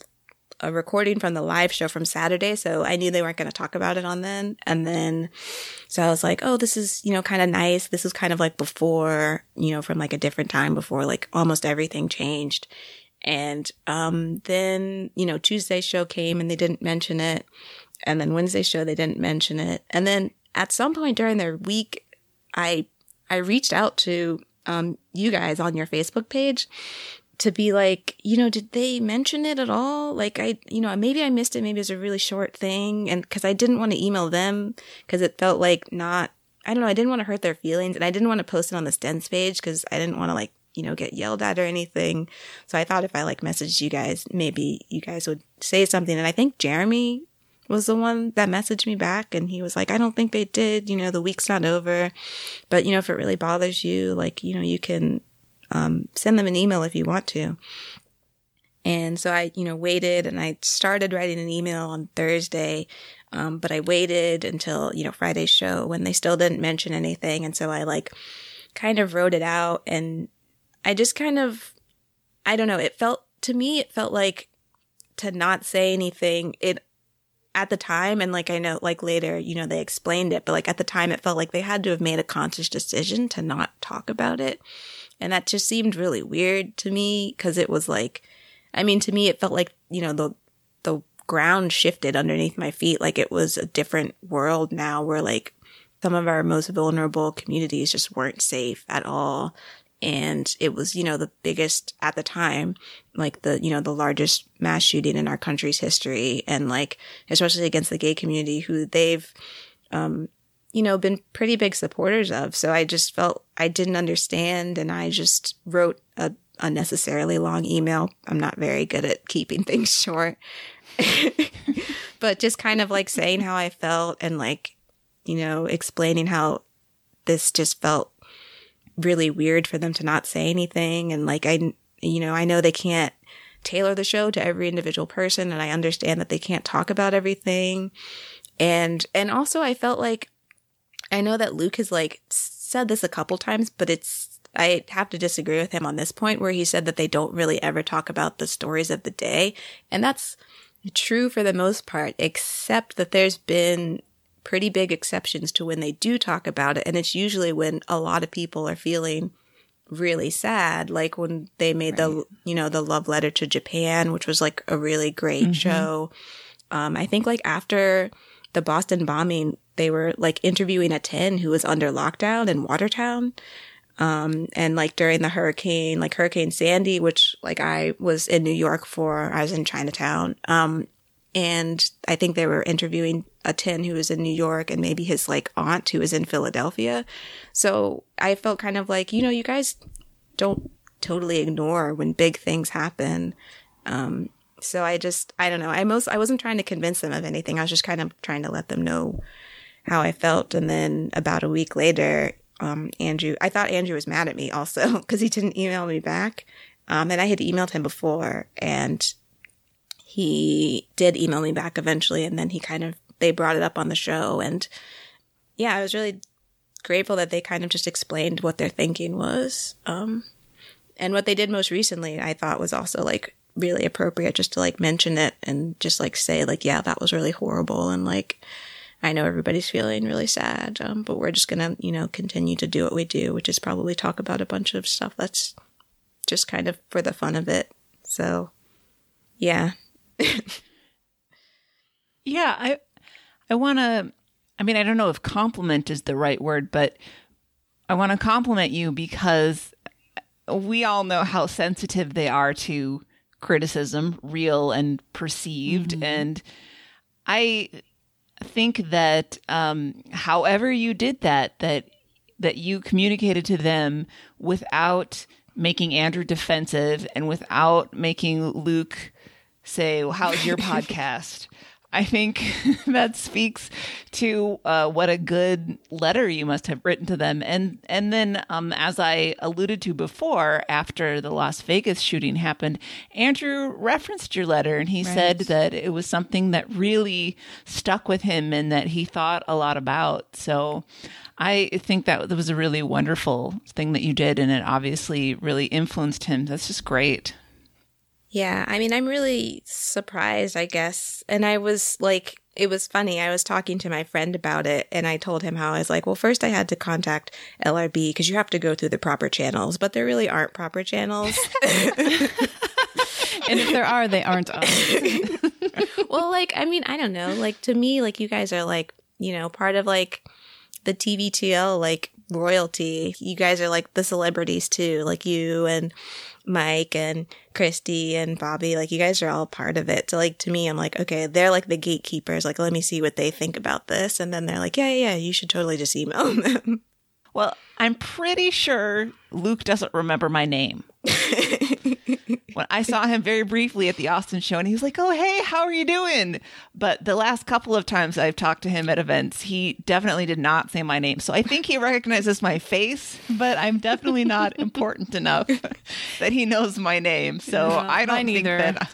[0.60, 3.52] a recording from the live show from Saturday so I knew they weren't going to
[3.52, 5.30] talk about it on then and then
[5.90, 8.32] so I was like oh this is you know kind of nice this was kind
[8.32, 12.68] of like before you know from like a different time before like almost everything changed
[13.24, 17.46] and um, then, you know, Tuesday show came and they didn't mention it.
[18.04, 19.84] And then Wednesday show, they didn't mention it.
[19.90, 22.06] And then at some point during their week,
[22.56, 22.86] I,
[23.30, 26.68] I reached out to, um, you guys on your Facebook page
[27.40, 30.14] to be like, you know, did they mention it at all?
[30.14, 31.64] Like I, you know, maybe I missed it.
[31.64, 33.10] Maybe it was a really short thing.
[33.10, 34.76] And cause I didn't want to email them
[35.08, 36.32] cause it felt like not,
[36.66, 36.88] I don't know.
[36.88, 38.84] I didn't want to hurt their feelings and I didn't want to post it on
[38.84, 41.64] the Stens page cause I didn't want to like, you know, get yelled at or
[41.64, 42.28] anything.
[42.68, 46.18] So I thought if I like messaged you guys, maybe you guys would say something.
[46.18, 47.24] And I think Jeremy
[47.68, 50.46] was the one that messaged me back and he was like, I don't think they
[50.46, 50.90] did.
[50.90, 52.12] You know, the week's not over.
[52.70, 55.22] But, you know, if it really bothers you, like, you know, you can
[55.74, 57.58] um, send them an email if you want to.
[58.86, 62.88] And so I, you know, waited and I started writing an email on Thursday.
[63.32, 67.44] Um, but I waited until, you know, Friday's show when they still didn't mention anything.
[67.46, 68.12] And so I like
[68.76, 70.28] kind of wrote it out and
[70.86, 71.74] I just kind of,
[72.46, 74.50] I don't know, it felt, to me, it felt like
[75.18, 76.84] to not say anything, it,
[77.56, 80.54] at the time, and like I know, like later, you know, they explained it, but
[80.54, 83.30] like at the time, it felt like they had to have made a conscious decision
[83.30, 84.60] to not talk about it.
[85.24, 88.24] And that just seemed really weird to me because it was like,
[88.74, 90.36] I mean, to me, it felt like, you know, the,
[90.84, 93.00] the ground shifted underneath my feet.
[93.00, 95.54] Like it was a different world now where like
[96.02, 99.56] some of our most vulnerable communities just weren't safe at all.
[100.02, 102.76] And it was, you know, the biggest at the time,
[103.16, 106.44] like the, you know, the largest mass shooting in our country's history.
[106.50, 106.98] And like,
[107.30, 109.34] especially against the gay community who they've,
[109.90, 110.28] um,
[110.74, 112.56] you know, been pretty big supporters of.
[112.56, 118.10] So I just felt I didn't understand and I just wrote a unnecessarily long email.
[118.28, 120.38] I'm not very good at keeping things short.
[122.20, 124.76] but just kind of like saying how I felt and like,
[125.26, 126.64] you know, explaining how
[127.26, 128.12] this just felt
[128.98, 131.14] really weird for them to not say anything.
[131.14, 133.14] And like, I, you know, I know they can't
[133.64, 137.14] tailor the show to every individual person and I understand that they can't talk about
[137.14, 137.92] everything.
[138.60, 140.30] And, and also I felt like,
[141.12, 145.10] I know that Luke has like said this a couple times, but it's, I have
[145.10, 147.84] to disagree with him on this point where he said that they don't really ever
[147.84, 149.54] talk about the stories of the day.
[149.92, 150.38] And that's,
[150.94, 154.02] true for the most part, except that there's been
[154.44, 156.84] pretty big exceptions to when they do talk about it.
[156.86, 159.32] And it's usually when a lot of people are feeling
[159.90, 162.10] really sad, like when they made right.
[162.10, 165.52] the, you know, the love letter to Japan, which was like a really great mm-hmm.
[165.54, 166.12] show.
[166.70, 168.12] Um, I think like after
[168.52, 173.34] the Boston bombing, they were like interviewing a 10 who was under lockdown in Watertown.
[174.00, 178.52] Um, and like during the hurricane, like Hurricane Sandy, which like I was in New
[178.52, 180.36] York for, I was in Chinatown.
[180.48, 180.88] Um,
[181.36, 185.04] and I think they were interviewing a 10 who was in New York and maybe
[185.04, 187.06] his like aunt who was in Philadelphia.
[187.52, 189.76] So I felt kind of like, you know, you guys
[190.38, 190.70] don't
[191.02, 193.34] totally ignore when big things happen.
[193.86, 194.30] Um,
[194.62, 195.70] so I just, I don't know.
[195.70, 197.60] I most, I wasn't trying to convince them of anything.
[197.60, 199.20] I was just kind of trying to let them know
[199.84, 200.54] how I felt.
[200.54, 204.52] And then about a week later, um, Andrew, I thought Andrew was mad at me
[204.52, 206.46] also because he didn't email me back.
[206.88, 209.14] Um, and I had emailed him before and
[210.06, 212.26] he did email me back eventually.
[212.26, 214.42] And then he kind of, they brought it up on the show.
[214.42, 214.68] And
[215.58, 216.20] yeah, I was really
[216.84, 219.76] grateful that they kind of just explained what their thinking was.
[219.86, 220.24] Um,
[220.98, 224.60] and what they did most recently, I thought was also like really appropriate just to
[224.60, 227.90] like mention it and just like say like, yeah, that was really horrible.
[227.90, 228.44] And like,
[229.04, 232.68] I know everybody's feeling really sad, um, but we're just gonna, you know, continue to
[232.68, 235.54] do what we do, which is probably talk about a bunch of stuff that's
[236.26, 237.70] just kind of for the fun of it.
[238.06, 238.52] So,
[239.38, 239.72] yeah.
[242.26, 242.80] yeah, I
[243.50, 244.14] I want to
[244.58, 246.98] I mean, I don't know if compliment is the right word, but
[247.90, 249.74] I want to compliment you because
[250.48, 253.04] we all know how sensitive they are to
[253.42, 256.04] criticism, real and perceived, mm-hmm.
[256.04, 256.42] and
[257.28, 257.70] I
[258.44, 261.86] think that um, however you did that, that
[262.40, 264.06] that you communicated to them
[264.38, 265.26] without
[265.56, 269.12] making Andrew defensive and without making Luke
[269.64, 271.48] say, well, "How's your podcast?"
[271.94, 272.44] I think
[272.88, 273.70] that speaks
[274.14, 277.42] to uh, what a good letter you must have written to them.
[277.44, 282.80] And and then, um, as I alluded to before, after the Las Vegas shooting happened,
[283.14, 285.14] Andrew referenced your letter, and he right.
[285.14, 289.56] said that it was something that really stuck with him and that he thought a
[289.56, 290.36] lot about.
[290.36, 290.84] So.
[291.36, 295.66] I think that was a really wonderful thing that you did, and it obviously really
[295.66, 296.46] influenced him.
[296.46, 297.34] That's just great.
[298.34, 301.24] Yeah, I mean, I'm really surprised, I guess.
[301.30, 303.22] And I was like, it was funny.
[303.22, 305.90] I was talking to my friend about it, and I told him how I was
[305.92, 307.30] like, well, first I had to contact
[307.64, 310.84] LRB because you have to go through the proper channels, but there really aren't proper
[310.84, 311.38] channels.
[311.64, 312.32] and
[313.60, 314.50] if there are, they aren't
[316.10, 317.36] well, like, I mean, I don't know.
[317.36, 320.24] Like, to me, like, you guys are like, you know, part of like
[320.86, 323.16] the TBTL, like, royalty.
[323.20, 325.94] You guys are like the celebrities too, like you and
[326.46, 330.10] Mike and Christy and Bobby, like you guys are all part of it.
[330.10, 332.46] So like to me, I'm like, okay, they're like the gatekeepers.
[332.46, 334.20] Like, let me see what they think about this.
[334.20, 336.82] And then they're like, yeah, yeah, you should totally just email them.
[337.34, 340.84] Well, I'm pretty sure Luke doesn't remember my name.
[342.54, 345.12] when I saw him very briefly at the Austin show, and he was like, "Oh,
[345.12, 346.40] hey, how are you doing?"
[346.74, 350.40] But the last couple of times I've talked to him at events, he definitely did
[350.40, 351.20] not say my name.
[351.20, 355.48] So I think he recognizes my face, but I'm definitely not important enough
[356.20, 357.40] that he knows my name.
[357.40, 358.58] So I don't think either.
[358.58, 358.90] that.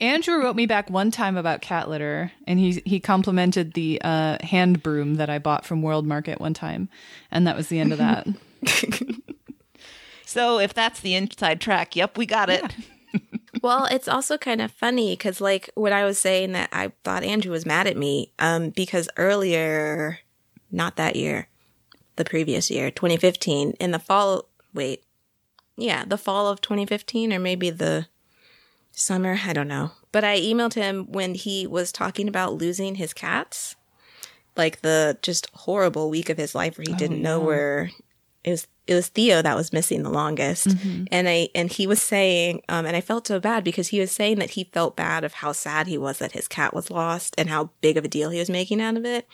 [0.00, 4.38] Andrew wrote me back one time about cat litter, and he he complimented the uh,
[4.42, 6.88] hand broom that I bought from World Market one time,
[7.30, 8.26] and that was the end of that.
[10.26, 12.74] So if that's the inside track, yep, we got it.
[13.12, 13.20] Yeah.
[13.62, 17.22] well, it's also kind of funny because, like, when I was saying that I thought
[17.22, 20.18] Andrew was mad at me, um, because earlier,
[20.72, 21.46] not that year,
[22.16, 24.48] the previous year, 2015, in the fall.
[24.74, 25.04] Wait,
[25.76, 28.08] yeah, the fall of 2015, or maybe the
[28.90, 29.38] summer.
[29.44, 29.92] I don't know.
[30.10, 33.76] But I emailed him when he was talking about losing his cats,
[34.56, 37.90] like the just horrible week of his life where he oh, didn't know where
[38.46, 38.66] it was.
[38.86, 41.06] It was Theo that was missing the longest, mm-hmm.
[41.10, 44.12] and I and he was saying, um, and I felt so bad because he was
[44.12, 47.34] saying that he felt bad of how sad he was that his cat was lost
[47.36, 49.26] and how big of a deal he was making out of it.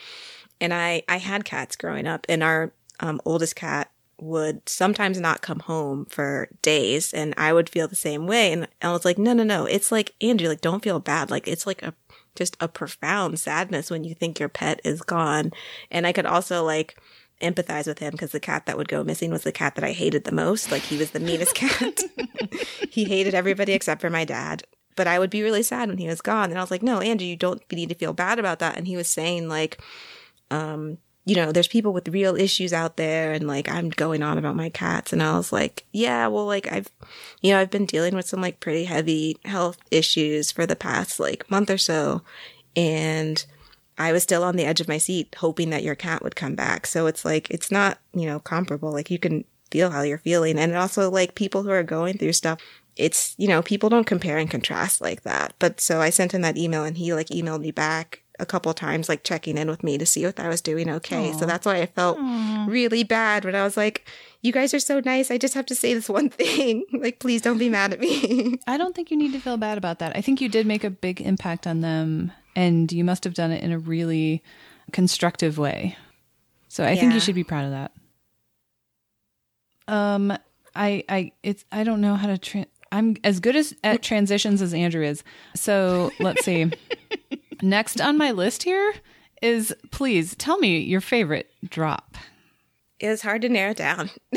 [0.59, 3.91] And I I had cats growing up, and our um, oldest cat
[4.23, 8.53] would sometimes not come home for days and I would feel the same way.
[8.53, 9.67] And I was like, no, no, no.
[9.67, 11.29] It's like, Andrew, like, don't feel bad.
[11.29, 11.93] Like, it's like a,
[12.37, 15.51] just a profound sadness when you think your pet is gone.
[15.91, 16.97] And I could also like
[17.43, 19.93] empathize with him because the cat that would go missing was the cat that I
[19.93, 20.71] hated the most.
[20.71, 22.01] Like, he was the meanest cat.
[22.91, 24.63] he hated everybody except for my dad.
[24.95, 26.51] But I would be really sad when he was gone.
[26.51, 28.77] And I was like, no, Andrew, you don't need to feel bad about that.
[28.77, 29.83] And he was saying, like,
[30.51, 34.39] um, you know, there's people with real issues out there and like I'm going on
[34.39, 36.91] about my cats and I was like, yeah, well like I've
[37.41, 41.21] you know, I've been dealing with some like pretty heavy health issues for the past
[41.21, 42.23] like month or so
[42.75, 43.45] and
[43.99, 46.55] I was still on the edge of my seat hoping that your cat would come
[46.55, 46.87] back.
[46.87, 48.93] So it's like it's not, you know, comparable.
[48.93, 52.35] Like you can feel how you're feeling and also like people who are going through
[52.35, 52.59] stuff
[52.95, 56.43] it's you know people don't compare and contrast like that but so i sent him
[56.43, 59.83] that email and he like emailed me back a couple times, like checking in with
[59.83, 61.31] me to see if I was doing okay.
[61.31, 61.39] Aww.
[61.39, 62.69] So that's why I felt Aww.
[62.69, 64.07] really bad when I was like,
[64.43, 65.31] you guys are so nice.
[65.31, 66.85] I just have to say this one thing.
[66.93, 68.59] like, please don't be mad at me.
[68.67, 70.17] I don't think you need to feel bad about that.
[70.17, 73.53] I think you did make a big impact on them and you must have done
[73.53, 74.43] it in a really
[74.93, 75.97] constructive way.
[76.69, 77.01] So I yeah.
[77.01, 77.93] think you should be proud of that.
[79.89, 80.31] Um,
[80.75, 84.63] I, I, it's, I don't know how to, tra- I'm as good as at transitions
[84.63, 85.25] as Andrew is.
[85.55, 86.71] So let's see.
[87.63, 88.93] Next on my list here
[89.41, 92.17] is please tell me your favorite drop.
[93.01, 94.11] It's hard to narrow down.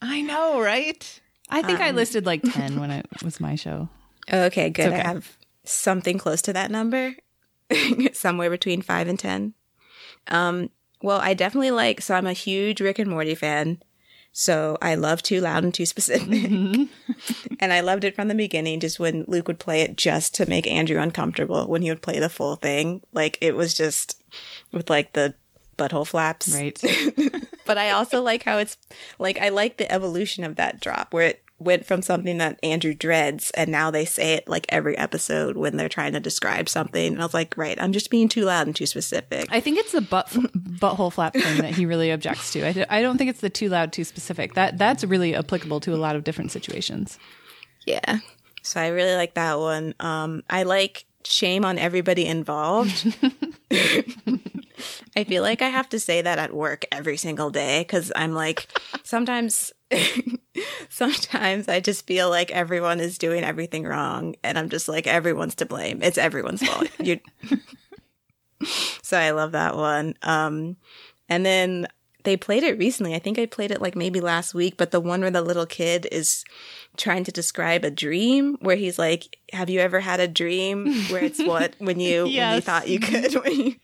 [0.00, 1.20] I know, right?
[1.50, 3.88] I think um, I listed like 10 when it was my show.
[4.32, 4.86] Okay, good.
[4.86, 5.00] Okay.
[5.00, 7.14] I have something close to that number,
[8.12, 9.54] somewhere between 5 and 10.
[10.28, 10.70] Um,
[11.02, 13.82] well, I definitely like, so I'm a huge Rick and Morty fan.
[14.36, 16.28] So I love Too Loud and Too Specific.
[16.28, 17.54] Mm-hmm.
[17.60, 20.48] and I loved it from the beginning, just when Luke would play it just to
[20.48, 23.00] make Andrew uncomfortable when he would play the full thing.
[23.12, 24.20] Like it was just
[24.72, 25.34] with like the
[25.78, 26.52] butthole flaps.
[26.52, 26.80] Right.
[27.64, 28.76] but I also like how it's
[29.20, 32.94] like, I like the evolution of that drop where it went from something that Andrew
[32.94, 37.14] dreads and now they say it like every episode when they're trying to describe something.
[37.14, 39.48] And I was like, right, I'm just being too loud and too specific.
[39.50, 42.66] I think it's the butt butthole flap thing that he really objects to.
[42.66, 44.54] I, I don't think it's the too loud, too specific.
[44.54, 47.18] That that's really applicable to a lot of different situations.
[47.86, 48.18] Yeah.
[48.62, 49.94] So I really like that one.
[50.00, 53.14] Um, I like shame on everybody involved.
[55.16, 58.34] I feel like I have to say that at work every single day because I'm
[58.34, 58.68] like,
[59.02, 59.72] sometimes,
[60.88, 65.54] sometimes I just feel like everyone is doing everything wrong, and I'm just like, everyone's
[65.56, 66.02] to blame.
[66.02, 66.88] It's everyone's fault.
[67.04, 67.20] You.
[69.02, 70.14] so I love that one.
[70.22, 70.76] Um,
[71.28, 71.86] and then
[72.24, 73.14] they played it recently.
[73.14, 75.66] I think I played it like maybe last week, but the one where the little
[75.66, 76.44] kid is
[76.96, 81.22] trying to describe a dream where he's like, "Have you ever had a dream where
[81.22, 82.48] it's what when you yes.
[82.48, 83.74] when you thought you could when you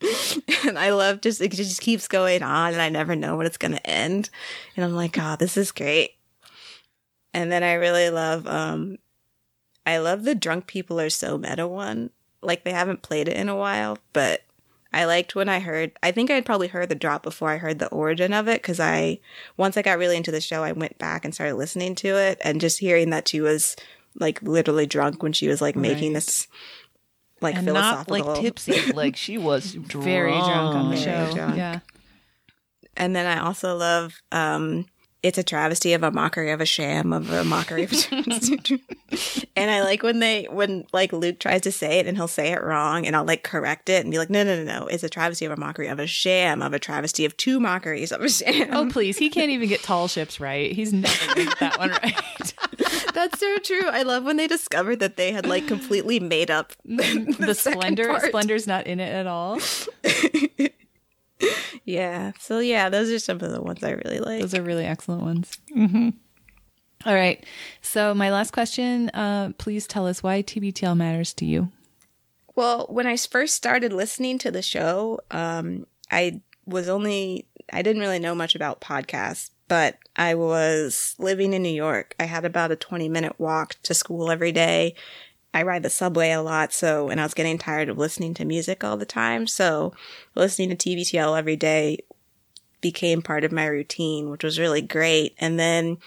[0.66, 3.56] and I love just it just keeps going on and I never know when it's
[3.56, 4.30] gonna end.
[4.76, 6.14] And I'm like, oh, this is great.
[7.34, 8.98] And then I really love um
[9.86, 12.10] I love the drunk people are so meta one.
[12.42, 14.42] Like they haven't played it in a while, but
[14.92, 17.58] I liked when I heard I think I had probably heard the drop before I
[17.58, 19.18] heard the origin of it because I
[19.56, 22.40] once I got really into the show I went back and started listening to it
[22.42, 23.76] and just hearing that she was
[24.14, 25.82] like literally drunk when she was like right.
[25.82, 26.48] making this
[27.40, 28.18] like and philosophical.
[28.18, 30.04] not like tipsy, like she was drunk.
[30.04, 31.32] very drunk on the show.
[31.54, 31.80] Yeah.
[32.96, 34.86] And then I also love um
[35.22, 37.96] it's a travesty of a mockery of a sham of a mockery of a
[39.56, 42.52] and I like when they when like Luke tries to say it and he'll say
[42.52, 44.86] it wrong and I'll like correct it and be like, no, no, no, no.
[44.86, 48.12] It's a travesty of a mockery of a sham of a travesty of two mockeries
[48.12, 48.68] of a sham.
[48.72, 50.70] Oh please, he can't even get tall ships right.
[50.70, 52.54] He's never get that one right.
[53.14, 53.88] That's so true.
[53.88, 58.08] I love when they discovered that they had like completely made up the, the splendor.
[58.08, 58.22] Part.
[58.22, 59.58] Splendor's not in it at all
[61.84, 62.32] yeah.
[62.38, 64.40] So yeah, those are some of the ones I really like.
[64.40, 65.58] Those are really excellent ones.
[65.74, 66.10] Mm-hmm.
[67.06, 67.44] All right.
[67.80, 71.70] So my last question, uh, please tell us why TBTL matters to you.
[72.56, 78.02] Well, when I first started listening to the show, um, I was only I didn't
[78.02, 82.14] really know much about podcasts, but I was living in New York.
[82.18, 84.94] I had about a 20 minute walk to school every day.
[85.54, 88.44] I ride the subway a lot, so, and I was getting tired of listening to
[88.44, 89.46] music all the time.
[89.46, 89.94] So
[90.34, 92.04] listening to TBTL every day
[92.80, 95.34] became part of my routine, which was really great.
[95.38, 95.98] And then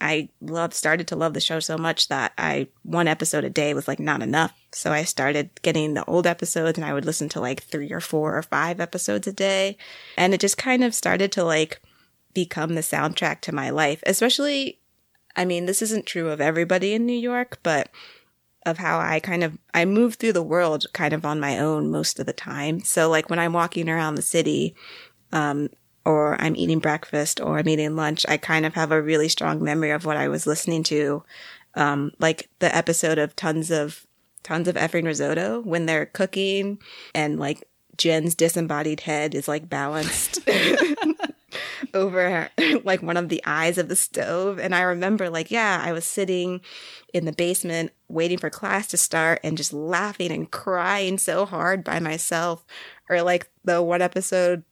[0.00, 3.74] I loved, started to love the show so much that I, one episode a day
[3.74, 4.52] was like not enough.
[4.72, 8.00] So I started getting the old episodes and I would listen to like three or
[8.00, 9.76] four or five episodes a day.
[10.16, 11.80] And it just kind of started to like
[12.32, 14.80] become the soundtrack to my life, especially
[15.36, 17.88] I mean, this isn't true of everybody in New York, but
[18.66, 21.90] of how I kind of I move through the world kind of on my own
[21.90, 22.80] most of the time.
[22.80, 24.74] So like when I'm walking around the city,
[25.32, 25.68] um,
[26.04, 29.62] or I'm eating breakfast or I'm eating lunch, I kind of have a really strong
[29.62, 31.24] memory of what I was listening to.
[31.74, 34.06] Um, like the episode of tons of
[34.42, 36.78] tons of effing risotto when they're cooking
[37.14, 37.64] and like
[37.96, 40.40] Jen's disembodied head is like balanced
[41.94, 42.50] over
[42.84, 44.58] like one of the eyes of the stove.
[44.58, 46.60] And I remember like, yeah, I was sitting
[47.12, 51.84] in the basement waiting for class to start and just laughing and crying so hard
[51.84, 52.64] by myself.
[53.08, 54.64] Or like the one episode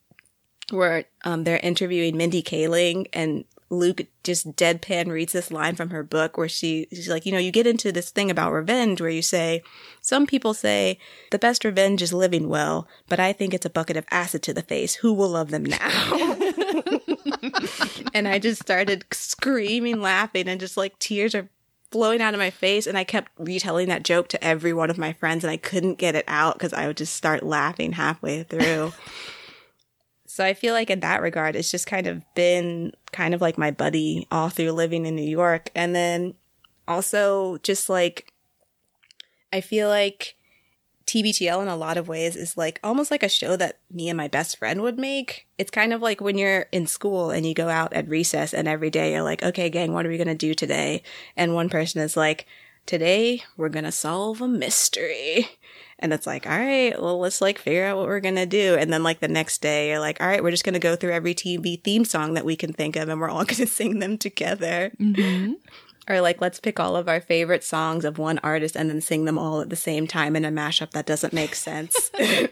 [0.70, 6.02] where um, they're interviewing Mindy Kaling and Luke just deadpan reads this line from her
[6.02, 9.10] book where she, she's like, you know, you get into this thing about revenge where
[9.10, 9.62] you say,
[10.02, 10.98] some people say
[11.30, 14.52] the best revenge is living well, but I think it's a bucket of acid to
[14.52, 14.96] the face.
[14.96, 15.78] Who will love them now?
[18.14, 21.48] and I just started screaming, laughing, and just like tears are
[21.90, 22.86] flowing out of my face.
[22.86, 25.98] And I kept retelling that joke to every one of my friends, and I couldn't
[25.98, 28.92] get it out because I would just start laughing halfway through.
[30.26, 33.58] So I feel like in that regard, it's just kind of been kind of like
[33.58, 35.70] my buddy all through living in New York.
[35.74, 36.34] And then
[36.88, 38.32] also just like,
[39.52, 40.36] I feel like
[41.06, 44.16] TBTL in a lot of ways is like almost like a show that me and
[44.16, 45.46] my best friend would make.
[45.58, 48.68] It's kind of like when you're in school and you go out at recess and
[48.68, 51.02] every day you're like, okay, gang, what are we going to do today?
[51.36, 52.46] And one person is like,
[52.86, 55.48] today we're going to solve a mystery.
[55.98, 58.76] And it's like, all right, well, let's like figure out what we're going to do.
[58.78, 60.96] And then like the next day, you're like, all right, we're just going to go
[60.96, 63.66] through every TV theme song that we can think of and we're all going to
[63.66, 64.92] sing them together.
[65.00, 65.52] Mm-hmm.
[66.08, 69.24] Or like, let's pick all of our favorite songs of one artist and then sing
[69.24, 72.10] them all at the same time in a mashup that doesn't make sense.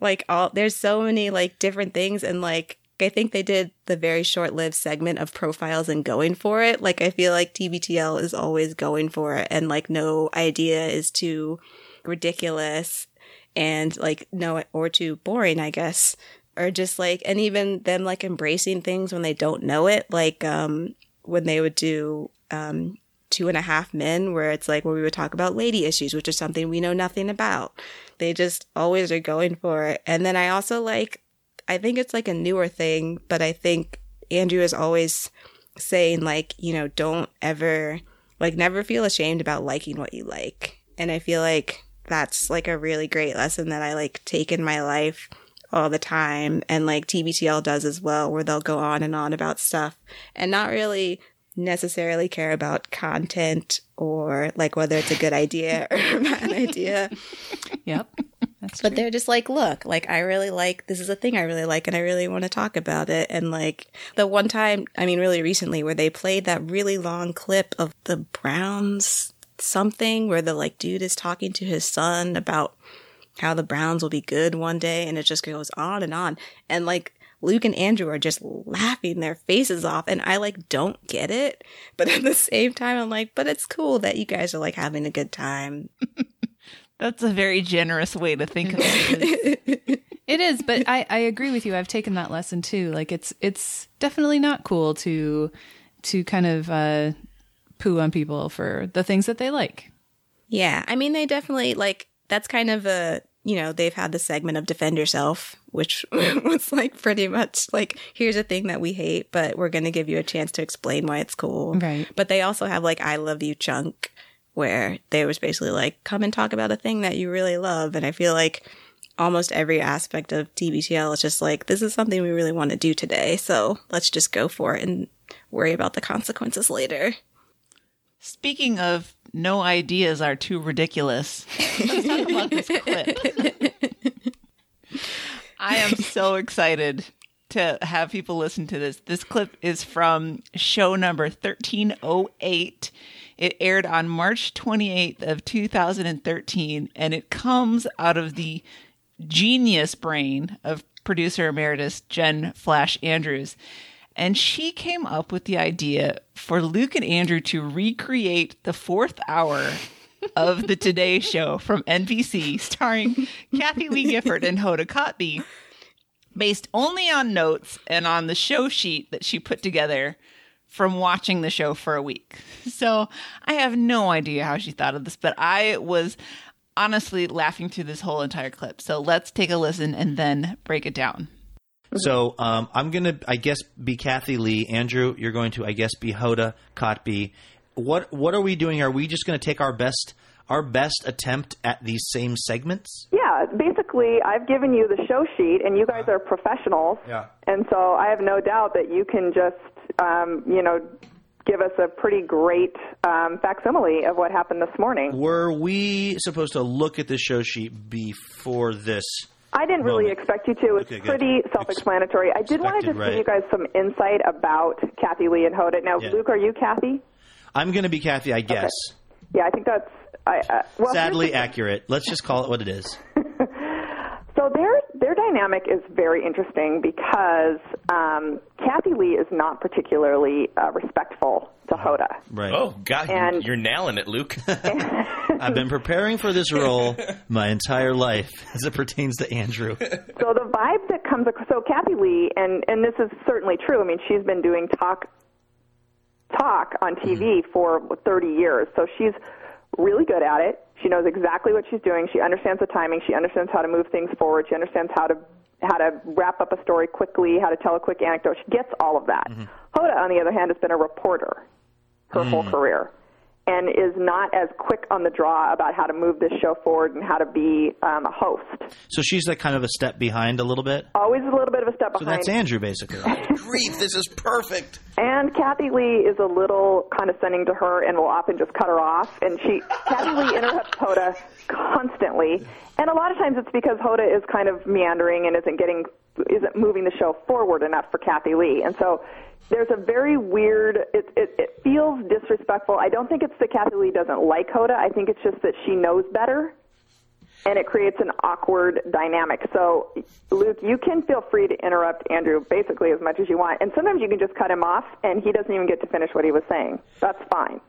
[0.00, 3.96] like all, there's so many like different things and like, I think they did the
[3.96, 6.80] very short lived segment of profiles and going for it.
[6.80, 11.10] Like, I feel like TBTL is always going for it, and like, no idea is
[11.10, 11.58] too
[12.04, 13.08] ridiculous
[13.54, 16.16] and like, no, or too boring, I guess.
[16.56, 20.06] Or just like, and even them like embracing things when they don't know it.
[20.10, 22.98] Like, um, when they would do, um,
[23.30, 26.12] two and a half men where it's like where we would talk about lady issues
[26.12, 27.72] which is something we know nothing about
[28.18, 31.22] they just always are going for it and then i also like
[31.68, 34.00] I think it's like a newer thing, but I think
[34.30, 35.30] Andrew is always
[35.78, 38.00] saying like, you know, don't ever
[38.40, 40.78] like never feel ashamed about liking what you like.
[40.98, 44.64] And I feel like that's like a really great lesson that I like take in
[44.64, 45.30] my life
[45.72, 49.32] all the time and like TBTL does as well where they'll go on and on
[49.32, 49.98] about stuff
[50.34, 51.20] and not really
[51.56, 57.10] necessarily care about content or like whether it's a good idea or a bad idea.
[57.84, 58.08] Yep.
[58.60, 61.42] That's but they're just like, look, like I really like this is a thing I
[61.42, 63.26] really like and I really want to talk about it.
[63.28, 67.32] And like the one time, I mean, really recently, where they played that really long
[67.32, 72.76] clip of the Browns something where the like dude is talking to his son about
[73.38, 76.38] how the Browns will be good one day, and it just goes on and on.
[76.68, 81.04] And like Luke and Andrew are just laughing their faces off, and I like don't
[81.06, 81.64] get it.
[81.96, 84.76] But at the same time, I'm like, but it's cool that you guys are like
[84.76, 85.90] having a good time.
[86.98, 90.04] That's a very generous way to think of it.
[90.26, 91.74] it is, but I, I agree with you.
[91.74, 92.92] I've taken that lesson too.
[92.92, 95.50] Like it's it's definitely not cool to
[96.02, 97.12] to kind of uh,
[97.78, 99.90] poo on people for the things that they like.
[100.48, 104.18] Yeah, I mean they definitely like that's kind of a you know they've had the
[104.18, 108.94] segment of defend yourself, which was like pretty much like here's a thing that we
[108.94, 111.74] hate, but we're going to give you a chance to explain why it's cool.
[111.74, 112.08] Right.
[112.16, 114.10] But they also have like I love you chunk
[114.54, 117.94] where they was basically like, come and talk about a thing that you really love.
[117.94, 118.66] And I feel like
[119.18, 122.76] almost every aspect of TBTL is just like, this is something we really want to
[122.76, 123.36] do today.
[123.36, 125.06] So let's just go for it and
[125.50, 127.14] worry about the consequences later.
[128.20, 133.18] Speaking of no ideas are too ridiculous, let's talk about this clip.
[135.58, 137.06] I am so excited
[137.50, 139.00] to have people listen to this.
[139.06, 142.90] This clip is from show number 1308
[143.42, 148.62] it aired on March 28th of 2013 and it comes out of the
[149.26, 153.56] genius brain of producer emeritus Jen Flash Andrews.
[154.16, 159.18] And she came up with the idea for Luke and Andrew to recreate the fourth
[159.26, 159.70] hour
[160.36, 165.44] of the Today Show from NBC, starring Kathie Lee Gifford and Hoda Kotb,
[166.36, 170.16] based only on notes and on the show sheet that she put together
[170.66, 172.36] from watching the show for a week.
[172.66, 173.08] So
[173.44, 176.16] I have no idea how she thought of this, but I was
[176.76, 178.80] honestly laughing through this whole entire clip.
[178.80, 181.28] So let's take a listen and then break it down.
[181.96, 184.66] So um, I'm going to, I guess, be Kathie Lee.
[184.70, 187.32] Andrew, you're going to, I guess, be Hoda Kotb.
[187.74, 188.82] What What are we doing?
[188.82, 190.14] Are we just going to take our best
[190.48, 193.06] our best attempt at these same segments?
[193.12, 196.98] Yeah, basically, I've given you the show sheet, and you guys are professionals.
[197.08, 197.26] Yeah.
[197.46, 199.56] And so I have no doubt that you can just
[200.00, 200.80] um, you know,
[201.46, 202.74] give us a pretty great
[203.04, 205.16] um, facsimile of what happened this morning.
[205.16, 209.04] Were we supposed to look at the show sheet before this?
[209.54, 210.18] I didn't really moment?
[210.18, 210.76] expect you to.
[210.76, 211.08] It's Okay, good.
[211.08, 212.30] pretty self-explanatory.
[212.34, 213.10] I did want to just right.
[213.10, 215.82] give you guys some insight about Kathie Lee and Hoda.
[215.84, 216.10] Now, Yeah.
[216.10, 217.00] Luke, are you Kathy?
[217.54, 218.70] I'm going to be Kathy, I guess.
[219.34, 219.90] Yeah, I think that's.
[220.26, 221.84] I, uh, well, Sadly accurate.
[221.88, 222.96] Let's just call it what it is.
[224.42, 227.58] So So their their dynamic is very interesting because
[227.92, 232.08] um, Kathie Lee is not particularly uh, respectful to Hoda.
[232.30, 232.52] Right.
[232.52, 234.36] Oh God, you- And- you're nailing it, Luke.
[234.48, 236.96] I've been preparing for this role
[237.28, 239.76] my entire life as it pertains to Andrew.
[239.78, 243.80] So the vibe that comes across, so Kathie Lee, and and this is certainly true.
[243.80, 245.06] I mean, she's been doing talk
[246.38, 249.12] talk on TV for 30 years, so she's
[249.78, 250.64] really good at it.
[250.82, 252.08] She knows exactly what she's doing.
[252.12, 253.00] She understands the timing.
[253.06, 254.46] She understands how to move things forward.
[254.48, 255.16] She understands how to
[255.62, 258.36] how to wrap up a story quickly, how to tell a quick anecdote.
[258.44, 259.28] She gets all of that.
[259.30, 259.44] Mm-hmm.
[259.76, 261.44] Hoda, on the other hand, has been a reporter
[262.08, 262.30] her mm.
[262.30, 262.90] whole career
[263.46, 266.94] and is not as quick on the draw about how to move this show forward
[266.94, 268.44] and how to be um, a host.
[268.88, 270.86] So she's like kind of a step behind a little bit.
[270.94, 271.98] Always a little bit of a step behind.
[271.98, 272.98] So that's Andrew, basically.
[273.34, 274.78] Grief, this is perfect.
[274.96, 278.78] And Kathie Lee is a little condescending to her and will often just cut her
[278.78, 279.10] off.
[279.22, 281.16] And she, Kathie Lee interrupts Hoda
[281.48, 282.46] constantly.
[282.78, 285.84] And a lot of times it's because Hoda is kind of meandering and isn't getting,
[286.30, 288.62] isn't moving the show forward enough for Kathie Lee.
[288.64, 289.02] And so
[289.50, 292.78] there's a very weird, it, it, it feels disrespectful.
[292.78, 294.74] I don't think it's that Kathie Lee doesn't like Hoda.
[294.74, 296.54] I think it's just that she knows better.
[297.44, 299.40] And it creates an awkward dynamic.
[299.52, 299.92] So,
[300.30, 303.60] Luke, you can feel free to interrupt Andrew basically as much as you want.
[303.60, 306.10] And sometimes you can just cut him off and he doesn't even get to finish
[306.12, 306.78] what he was saying.
[307.00, 307.60] That's fine.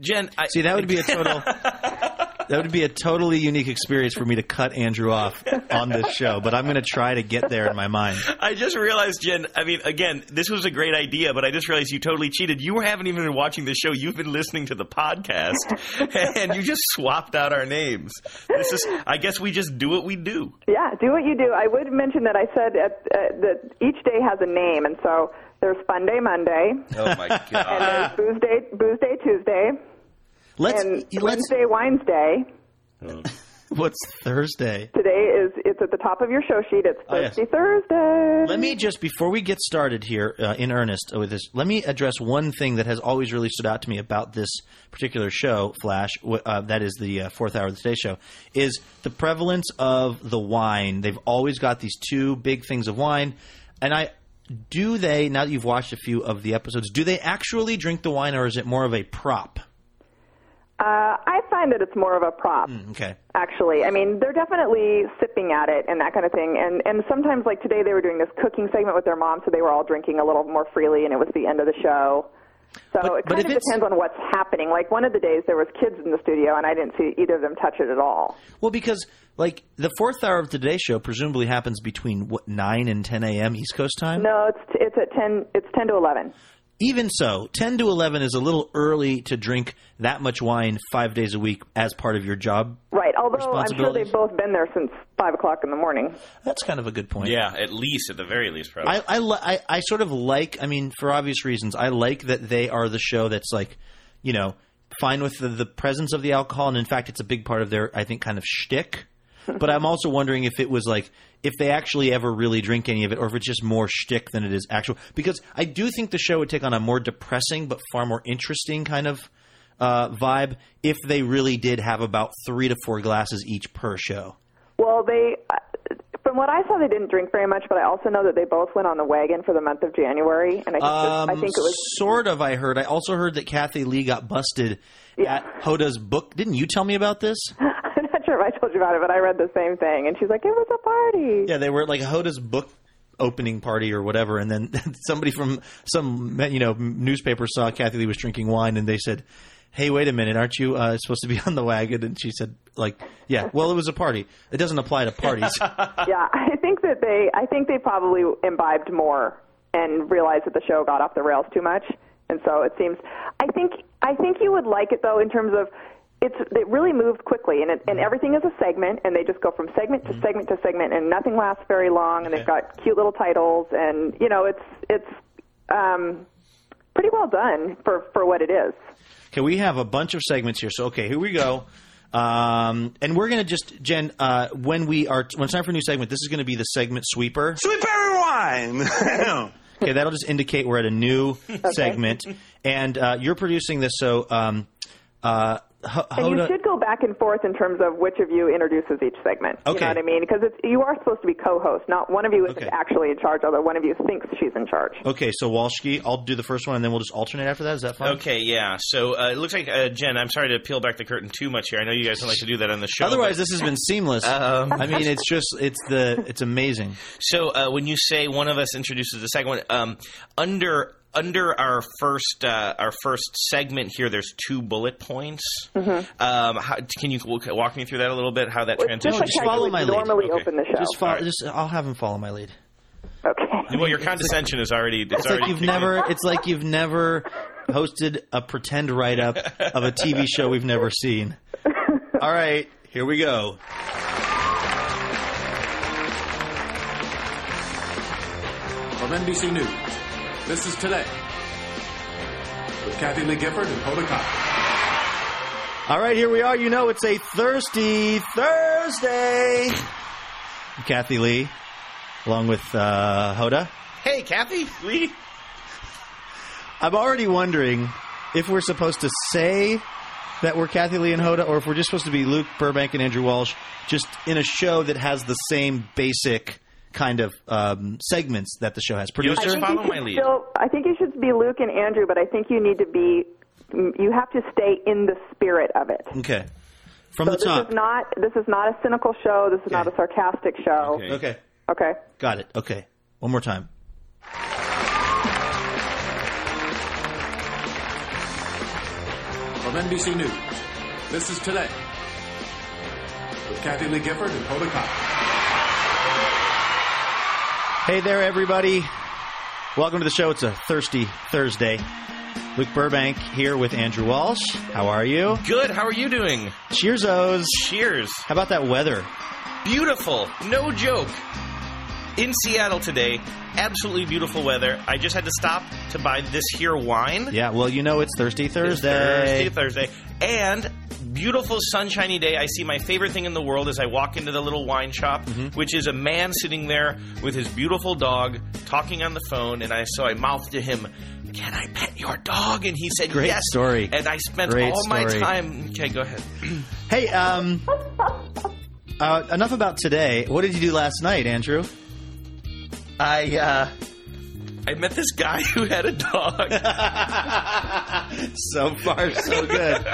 [0.00, 1.42] Jen, I, See, that would be a total.
[2.48, 6.12] That would be a totally unique experience for me to cut Andrew off on this
[6.14, 8.18] show, but I'm going to try to get there in my mind.
[8.40, 9.46] I just realized, Jen.
[9.56, 12.60] I mean, again, this was a great idea, but I just realized you totally cheated.
[12.60, 15.56] You haven't even been watching the show; you've been listening to the podcast,
[16.36, 18.12] and you just swapped out our names.
[18.48, 20.52] This is, I guess, we just do what we do.
[20.68, 21.52] Yeah, do what you do.
[21.54, 24.96] I would mention that I said at, uh, that each day has a name, and
[25.02, 25.30] so
[25.60, 27.52] there's Fun Day Monday, Oh my god!
[27.52, 29.70] and there's Booze Day, Booze Day Tuesday,
[30.58, 31.22] Let's and let's.
[31.50, 32.44] Wednesday Wines Day.
[33.70, 34.90] What's Thursday?
[34.94, 36.84] Today is it's at the top of your show sheet.
[36.84, 37.34] It's Oh, yes.
[37.34, 38.44] Thirsty Thursday.
[38.46, 41.82] Let me just before we get started here uh, in earnest with this, let me
[41.82, 44.50] address one thing that has always really stood out to me about this
[44.90, 46.10] particular show, Flash.
[46.22, 48.18] Uh, that is the uh, fourth hour of the Today Show.
[48.52, 51.00] Is the prevalence of the wine?
[51.00, 53.36] They've always got these two big things of wine,
[53.80, 54.10] and I
[54.68, 58.02] do they now that you've watched a few of the episodes, do they actually drink
[58.02, 59.60] the wine, or is it more of a prop?
[60.82, 62.68] Uh, I find that it's more of a prop.
[62.90, 63.14] Okay.
[63.36, 66.58] Actually, I mean, they're definitely sipping at it and that kind of thing.
[66.58, 69.52] And and sometimes, like today, they were doing this cooking segment with their mom, so
[69.52, 71.74] they were all drinking a little more freely, and it was the end of the
[71.80, 72.26] show.
[72.92, 74.70] So But- it kind of it's- depends on what's happening.
[74.70, 77.14] Like one of the days, there was kids in the studio, and I didn't see
[77.20, 78.36] either of them touch it at all.
[78.60, 79.06] Well, because
[79.36, 83.22] like the fourth hour of the Today Show presumably happens between what nine and ten
[83.22, 83.54] a.m.
[83.54, 84.22] East Coast time.
[84.22, 85.46] No, it's it's at ten.
[85.54, 86.32] It's ten to eleven.
[86.82, 91.14] Even so, 10 to 11 is a little early to drink that much wine five
[91.14, 92.76] days a week as part of your job.
[92.90, 93.14] Right.
[93.14, 96.12] Although I'm sure they've both been there since five o'clock in the morning.
[96.44, 97.30] That's kind of a good point.
[97.30, 98.96] Yeah, at least, at the very least, probably.
[98.96, 102.24] I, I, li- I, I sort of like, I mean, for obvious reasons, I like
[102.24, 103.78] that they are the show that's like,
[104.22, 104.56] you know,
[105.00, 106.66] fine with the, the presence of the alcohol.
[106.66, 109.06] And in fact, it's a big part of their, I think, kind of shtick.
[109.46, 111.10] But I'm also wondering if it was like,
[111.42, 114.30] if they actually ever really drink any of it, or if it's just more shtick
[114.30, 114.96] than it is actual.
[115.14, 118.22] Because I do think the show would take on a more depressing but far more
[118.24, 119.20] interesting kind of
[119.80, 124.36] uh, vibe if they really did have about three to four glasses each per show.
[124.78, 125.56] Well, they, uh,
[126.22, 128.44] from what I saw, they didn't drink very much, but I also know that they
[128.44, 131.34] both went on the wagon for the month of January, and I think, Um, I
[131.34, 132.40] think it was sort of.
[132.40, 132.78] I heard.
[132.78, 134.78] I also heard that Kathie Lee got busted
[135.18, 135.34] Yeah.
[135.36, 136.34] at Hoda's book.
[136.36, 137.38] Didn't you tell me about this?
[138.42, 140.48] I told you about it, but I read the same thing, and she's like, "It
[140.48, 142.68] was a party." Yeah, they were at like Hoda's book
[143.18, 144.72] opening party or whatever, and then
[145.06, 149.24] somebody from some you know newspaper saw Kathie Lee was drinking wine, and they said.
[149.74, 150.36] Hey, wait a minute!
[150.36, 152.04] Aren't you uh, supposed to be on the wagon?
[152.04, 153.48] And she said, "Like, yeah.
[153.54, 154.26] Well, it was a party.
[154.50, 158.92] It doesn't apply to parties." yeah, I think that they, I think they probably imbibed
[158.92, 159.40] more
[159.72, 161.84] and realized that the show got off the rails too much,
[162.28, 162.98] and so it seems.
[163.40, 163.72] I think,
[164.02, 165.68] I think you would like it though in terms of.
[166.24, 169.40] It's it really moved quickly, and it, and everything is a segment, and they just
[169.40, 172.80] go from segment to segment to segment, and nothing lasts very long, and they've got
[172.82, 175.10] cute little titles, and you know it's it's
[175.68, 176.24] um,
[176.94, 178.72] pretty well done for for what it is.
[179.32, 180.70] Okay, we have a bunch of segments here.
[180.70, 181.64] So, okay, here we go.
[182.12, 185.70] Um, and we're going to just, Jen, uh, when we are, when it's time for
[185.70, 187.56] a new segment, this is going to be the segment sweeper.
[187.58, 189.52] Sweet berry wine.
[189.82, 191.36] Okay, that'll just indicate we're at a new
[191.72, 192.24] segment.
[192.62, 194.68] And uh, you're producing this, so um,
[195.24, 198.30] uh, H- And you Hoda, should go back and forth in terms of which of
[198.30, 199.58] you introduces each segment.
[199.66, 200.20] You know what I mean?
[200.20, 201.84] Because it's, you are supposed to be co-host.
[201.88, 202.68] Not one of you isn't Okay.
[202.72, 204.92] actually in charge, although one of you thinks she's in charge.
[205.04, 207.74] okay, so Walshki, I'll do the first one, and then we'll just alternate after that.
[207.74, 208.14] Is that fine?
[208.16, 208.76] Okay, yeah.
[208.80, 210.16] So uh, it looks like uh, Jen.
[210.16, 211.80] I'm sorry to peel back the curtain too much here.
[211.80, 213.06] I know you guys don't like to do that on the show.
[213.06, 214.24] Otherwise, but- this has been seamless.
[214.26, 216.96] Um, I mean, it's just it's the it's amazing.
[217.20, 219.98] so uh, when you say one of us introduces the second one, um,
[220.38, 225.42] under under our first uh, our first segment here, there's two bullet points.
[225.74, 228.48] Um, how, can you walk me through that a little bit?
[228.48, 229.92] How that It's just like just follow my lead.
[229.92, 230.40] normally Okay.
[230.40, 230.78] open the show.
[230.78, 231.24] Just follow, Alright.
[231.24, 232.50] just I'll have him follow my lead.
[233.24, 233.76] okay.
[233.78, 235.02] well, your condescension is already.
[235.02, 235.98] It's, It's like you've kicked never.
[235.98, 236.04] in.
[236.10, 237.24] It's like you've never
[237.68, 241.36] hosted a pretend write up of a TV show we've never seen.
[242.20, 243.58] All right, here we go.
[248.98, 249.68] From NBC News,
[250.46, 251.04] this is Today
[252.84, 255.90] with Kathie Lee Gifford and Hoda Kotb.
[255.90, 256.56] All right, here we are.
[256.56, 259.70] You know, it's a thirsty Thursday.
[260.86, 261.48] Kathie Lee,
[262.26, 263.66] along with uh, Hoda.
[264.02, 265.12] Hey, Kathie Lee.
[266.80, 267.88] I'm already wondering
[268.34, 269.80] if we're supposed to say
[270.42, 272.94] that we're Kathie Lee and Hoda, or if we're just supposed to be Luke Burbank
[272.94, 273.54] and Andrew Walsh,
[273.86, 276.58] just in a show that has the same basic
[276.92, 279.08] kind of um, segments that the show has.
[279.10, 280.14] You Producer, just I think follow my should lead.
[280.16, 282.86] Still, I think you should be Luke and Andrew, but I think you need to
[282.86, 283.24] be.
[283.74, 286.02] You have to stay in the spirit of it.
[286.18, 286.44] okay,
[287.10, 287.68] from So the this top.
[287.70, 289.48] is not this is not a cynical show.
[289.50, 290.94] This is not a sarcastic show.
[291.00, 291.10] Okay.
[291.12, 291.36] okay,
[291.70, 291.92] Okay.
[292.18, 292.46] got it.
[292.54, 292.86] Okay,
[293.20, 293.68] one more time.
[299.62, 300.32] From NBC News,
[301.12, 301.68] this is Today
[303.48, 305.11] with Kathie Lee Gifford and Hoda Kotb.
[307.84, 308.84] Hey there, everybody.
[309.76, 310.30] Welcome to the show.
[310.30, 311.80] It's a thirsty Thursday.
[312.56, 314.52] Luke Burbank here with Andrew Walsh.
[314.72, 315.36] How are you?
[315.48, 315.68] Good.
[315.70, 316.52] How are you doing?
[316.70, 317.44] Cheers, O's.
[317.64, 318.08] Cheers.
[318.18, 319.04] How about that weather?
[319.64, 320.28] Beautiful.
[320.46, 321.08] No joke.
[322.18, 323.20] In Seattle today,
[323.56, 324.78] absolutely beautiful weather.
[324.86, 327.30] I just had to stop to buy this here wine.
[327.32, 329.48] Yeah, well, you know it's Thirsty It's Thursday.
[329.48, 329.90] Thursday, Thursday.
[330.20, 330.70] And
[331.14, 332.36] beautiful sunshiny day.
[332.36, 334.92] I see my favorite thing in the world as I walk into the little wine
[334.92, 335.58] shop, Mm-hmm.
[335.58, 339.62] which is a man sitting there with his beautiful dog talking on the phone.
[339.62, 340.86] And I so I mouthed to him,
[341.32, 343.88] "Can I pet your dog?" And he said, Great "Yes." story.
[343.90, 345.70] And I spent Great all my time.
[345.70, 346.22] Okay, go ahead.
[346.90, 347.62] Hey, um,
[349.00, 350.26] uh, enough about today.
[350.28, 351.64] What did you do last night, Andrew?
[353.00, 353.68] I uh,
[354.68, 356.52] I met this guy who had a dog.
[358.34, 359.86] so far, so good.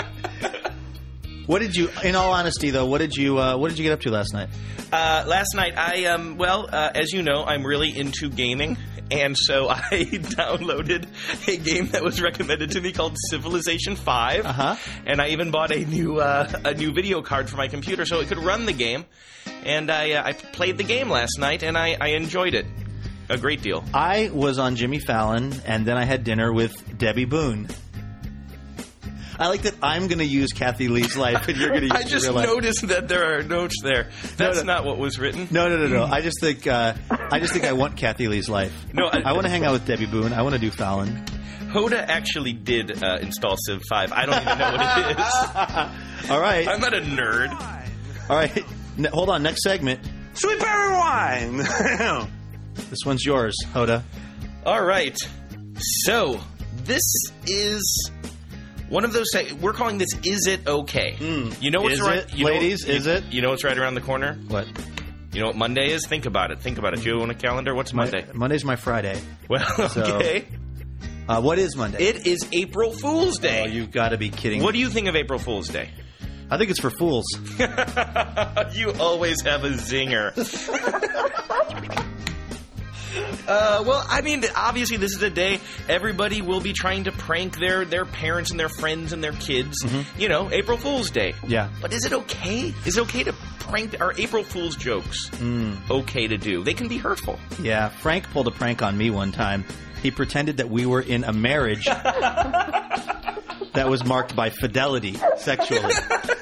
[1.46, 1.88] What did you?
[2.04, 3.38] In all honesty, though, what did you?
[3.38, 4.48] Uh, what did you get up to last night?
[4.92, 8.76] Uh, last night, I um, well, uh, as you know, I'm really into gaming,
[9.10, 11.06] and so I downloaded
[11.48, 14.76] a game that was recommended to me called Civilization Five, Uh-huh.
[15.06, 18.20] and I even bought a new uh, a new video card for my computer so
[18.20, 19.06] it could run the game.
[19.64, 22.66] And I uh, I played the game last night, and I, I enjoyed it
[23.28, 23.84] a great deal.
[23.94, 27.68] I was on Jimmy Fallon, and then I had dinner with Debby Boone.
[29.40, 31.94] I like that I'm going to use Kathie Lee's life, and you're going to use
[31.94, 32.46] I just your life.
[32.46, 34.10] noticed that there are notes there.
[34.36, 34.62] That's no.
[34.64, 35.46] not what was written.
[35.52, 36.04] No, no, no, no.
[36.04, 38.72] I just think uh, I just think I want Kathie Lee's life.
[38.92, 40.32] No, I- I want to hang out with Debby Boone.
[40.32, 41.24] I want to do Fallon.
[41.70, 44.10] Hoda actually did uh, install Civ 5.
[44.10, 46.30] I don't even know what it is.
[46.30, 47.50] All right, I'm not a nerd.
[48.28, 48.64] all right.
[48.96, 49.42] Ne- hold on.
[49.44, 50.00] Next segment.
[50.34, 52.28] Sweet berry wine.
[52.90, 54.02] This one's yours, Hoda.
[54.64, 55.16] All right.
[56.04, 56.40] So,
[56.84, 57.02] this
[57.46, 58.10] is
[58.88, 59.30] one of those.
[59.32, 61.16] se- We're calling this "Is it okay?"
[61.60, 62.86] You know what's Is right, it, you know- ladies?
[62.86, 63.24] you- Is it?
[63.30, 64.38] You know what's right around the corner?
[64.48, 64.66] What?
[65.32, 66.06] You know what Monday is?
[66.06, 66.60] Think about it.
[66.60, 67.02] Think about it.
[67.02, 67.74] Do you own a calendar?
[67.74, 68.24] What's Monday?
[68.32, 69.20] Monday's my Friday.
[69.48, 70.46] Well, So- okay.
[71.28, 72.02] Uh, what is Monday?
[72.02, 73.62] It is April Fool's Day.
[73.66, 74.62] oh, you've got to be kidding.
[74.62, 74.78] what me.
[74.78, 75.90] do you think of April Fool's Day?
[76.50, 77.26] I think it's for fools.
[78.74, 80.32] you always have a zinger.
[83.46, 87.58] Uh, well, I mean, obviously, this is a day everybody will be trying to prank
[87.58, 89.84] their, their parents and their friends and their kids.
[90.18, 91.34] You know, April Fool's Day.
[91.46, 91.70] Yeah.
[91.80, 92.74] But is it okay?
[92.84, 94.00] Is it okay to prank?
[94.00, 95.30] Are April Fool's jokes
[95.90, 96.64] okay to do?
[96.64, 97.38] They can be hurtful.
[97.60, 99.64] Yeah, Frank pulled a prank on me one time.
[100.02, 101.84] He pretended that we were in a marriage
[103.74, 105.92] that was marked by fidelity sexually.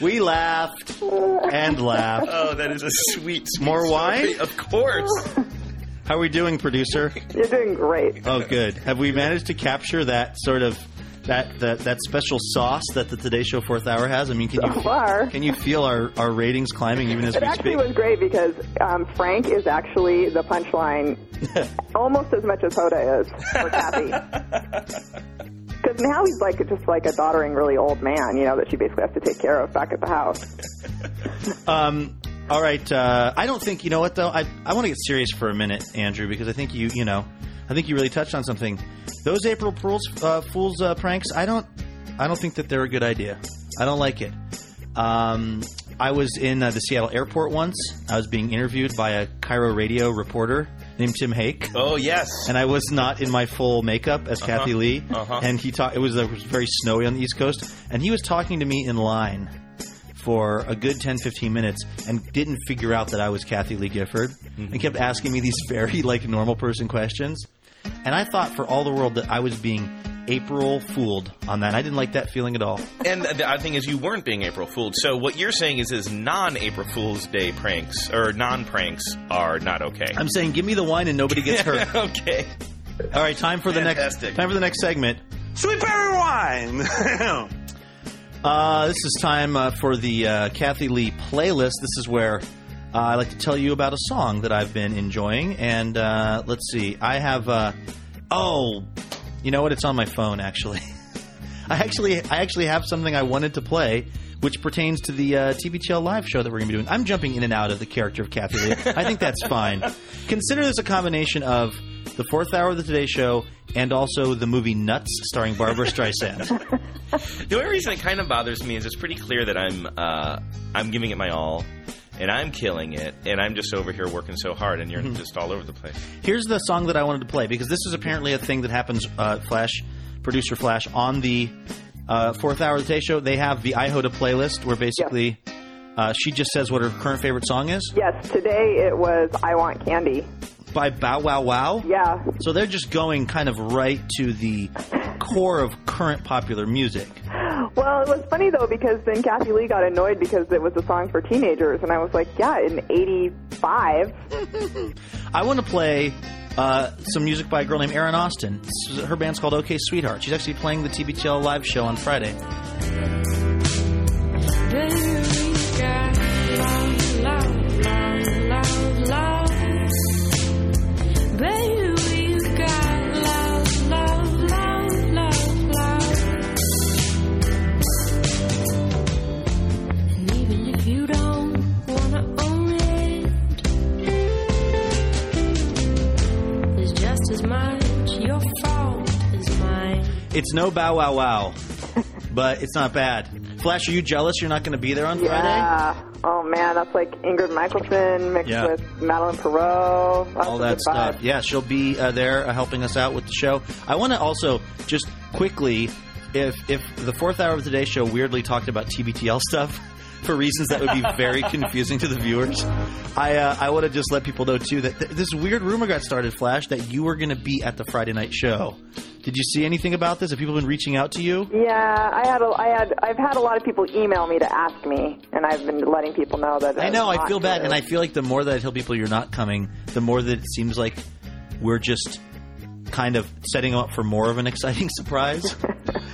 [0.00, 2.26] We laughed and laughed.
[2.30, 3.90] Oh, that is a sweet, sweet More story.
[3.92, 4.40] wine?
[4.40, 5.10] Of course.
[6.06, 7.12] How are we doing, producer?
[7.34, 8.26] You're doing great.
[8.26, 8.74] Oh, good.
[8.78, 10.78] Have we managed to capture that sort of
[11.24, 14.30] that that, that special sauce that the Today Show Fourth Hour has?
[14.30, 15.26] I mean, can you So far.
[15.26, 18.54] can you feel our, our ratings climbing even as It we actually was great because
[18.80, 21.18] um, Frank is actually the punchline
[21.96, 25.22] almost as much as Hoda is for Kathy.
[25.96, 28.76] Because now he's like just like a doddering, really old man, you know, that she
[28.76, 30.56] basically has to take care of back at the house.
[31.68, 32.18] Um,
[32.50, 32.90] all right.
[32.90, 34.28] Uh, I don't think you know what though.
[34.28, 37.04] I I want to get serious for a minute, Andrew, because I think you you
[37.04, 37.24] know,
[37.68, 38.80] I think you really touched on something.
[39.24, 41.28] Those April Fools uh, Fools uh, pranks.
[41.34, 41.66] I don't
[42.18, 43.38] I don't think that they're a good idea.
[43.80, 44.32] I don't like it.
[44.96, 45.62] Um,
[46.00, 47.76] I was in uh, the Seattle airport once.
[48.08, 50.68] I was being interviewed by a KIRO radio reporter
[50.98, 51.70] named Tim Haeck.
[51.74, 52.28] Oh yes.
[52.48, 55.02] and I was not in my full makeup as Kathie Lee.
[55.10, 55.40] Uh-huh.
[55.42, 55.96] And he talked.
[55.96, 58.60] It was, uh, it was very snowy on the East Coast, and he was talking
[58.60, 59.48] to me in line
[60.24, 63.88] for a good 10, 15 minutes, and didn't figure out that I was Kathie Lee
[63.88, 67.44] Gifford, and kept asking me these very like normal person questions.
[68.04, 69.88] And I thought for all the world that I was being
[70.28, 71.74] April fooled on that.
[71.74, 72.80] I didn't like that feeling at all.
[73.04, 74.94] And the odd thing is, you weren't being April Fooled.
[74.96, 80.12] So what you're saying is, is non-April Fool's Day pranks or non-pranks are not okay.
[80.16, 81.94] I'm saying, give me the wine and nobody gets hurt.
[81.94, 82.46] okay.
[83.14, 85.18] All right, time for the next time for the next segment.
[85.54, 86.86] Sweet berry wine.
[88.44, 91.72] Uh, this is time uh, for the uh, Kathie Lee playlist.
[91.80, 92.40] This is where
[92.94, 95.56] uh, I like to tell you about a song that I've been enjoying.
[95.56, 97.48] And uh, let's see, I have.
[97.48, 97.72] Uh,
[98.30, 98.84] oh,
[99.46, 99.70] you know what?
[99.70, 100.80] It's on my phone actually.
[101.70, 104.08] I actually, I actually have something I wanted to play,
[104.40, 106.88] which pertains to the uh, TBTL live show that we're going to be doing.
[106.88, 108.72] I'm jumping in and out of the character of Kathie Lee.
[108.72, 109.84] I think that's fine.
[110.28, 111.76] Consider this a combination of
[112.16, 113.44] the fourth hour of the Today Show
[113.76, 116.48] and also the movie Nuts, starring Barbara Streisand.
[117.48, 120.40] The only reason it kind of bothers me is it's pretty clear that I'm uh,
[120.74, 121.64] I'm giving it my all,
[122.18, 125.14] and I'm killing it, and I'm just over here working so hard, and you're Mm-hmm.
[125.16, 125.94] just all over the place.
[126.22, 128.70] Here's the song that I wanted to play because this is apparently a thing that
[128.70, 129.06] happens.
[129.18, 129.82] Uh, Flash,
[130.22, 131.48] producer Flash, on the
[132.08, 135.38] uh, fourth hour of the Today Show, they have the iHoda playlist where basically
[135.96, 139.54] uh, she just says what her current favorite song is Yes, today it was I
[139.54, 140.24] Want Candy.
[140.76, 141.82] By Bow Wow Wow.
[141.86, 142.22] Yeah.
[142.42, 144.68] So they're just going kind of right to the
[145.18, 147.08] core of current popular music.
[147.74, 150.82] Well, it was funny though because then Kathie Lee got annoyed because it was a
[150.82, 154.12] song for teenagers, and I was like, yeah, in '85.
[155.32, 156.12] I want to play
[156.58, 158.60] uh, some music by a girl named Erin Austin.
[159.06, 160.22] Her band's called OK Sweetheart.
[160.22, 162.34] She's actually playing the TBTL live show on Friday.
[164.74, 165.35] As
[190.56, 191.54] no Bow Wow Wow,
[192.32, 193.28] but it's not bad.
[193.60, 195.48] Flash, are you jealous you're not going to be there on Friday?
[195.48, 196.02] Yeah.
[196.24, 198.66] Oh man, that's like Ingrid Michaelson mixed Yeah.
[198.66, 200.36] with Madeleine Peyroux.
[200.36, 201.22] All that stuff.
[201.22, 203.62] Yeah, she'll be uh, there uh, helping us out with the show.
[203.86, 205.90] I want to also just quickly,
[206.34, 209.76] if if the fourth hour of today's show weirdly talked about TBTL stuff
[210.22, 212.64] for reasons that would be very confusing to the viewers,
[213.16, 215.86] I uh, I want to just let people know too that th- this weird rumor
[215.86, 218.74] got started, Flash, that you were going to be at the Friday night show.
[219.26, 220.30] Did you see anything about this?
[220.30, 221.50] Have people been reaching out to you?
[221.52, 224.56] Yeah, I had a, I had I've had a lot of people email me to
[224.56, 226.80] ask me, and I've been letting people know that.
[226.80, 227.08] I know.
[227.08, 227.64] I feel bad, true.
[227.64, 230.22] and I feel like the more that I tell people you're not coming, the more
[230.22, 230.94] that it seems like
[231.60, 232.20] we're just
[232.92, 235.56] kind of setting up for more of an exciting surprise.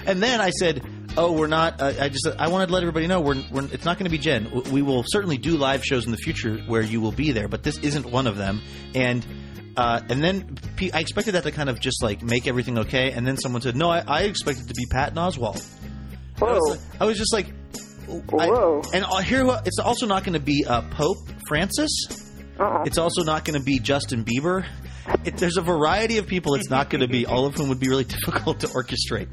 [0.07, 0.83] and then I said,
[1.15, 3.85] "Oh, we're not." Uh, I just I wanted to let everybody know we're, we're it's
[3.85, 4.51] not going to be Jen.
[4.73, 7.63] We will certainly do live shows in the future where you will be there, but
[7.63, 8.63] this isn't one of them.
[8.95, 9.23] And
[9.77, 10.59] uh, and then
[10.93, 13.13] I expected that to kind of just like make everything okay.
[13.13, 15.65] And then someone said, "No, I, I expected to be Patton Oswalt."
[16.41, 16.71] I was, Whoa.
[16.71, 18.83] like- I was just like, I- Whoa.
[18.93, 21.19] and uh, here, it's also not going to be uh, Pope
[21.49, 21.91] Francis.
[22.59, 22.85] Uh-uh.
[22.85, 24.65] It's also not going to be Justin Bieber.
[25.25, 27.81] It, there's a variety of people it's not going to be, all of whom would
[27.81, 29.29] be really difficult to orchestrate.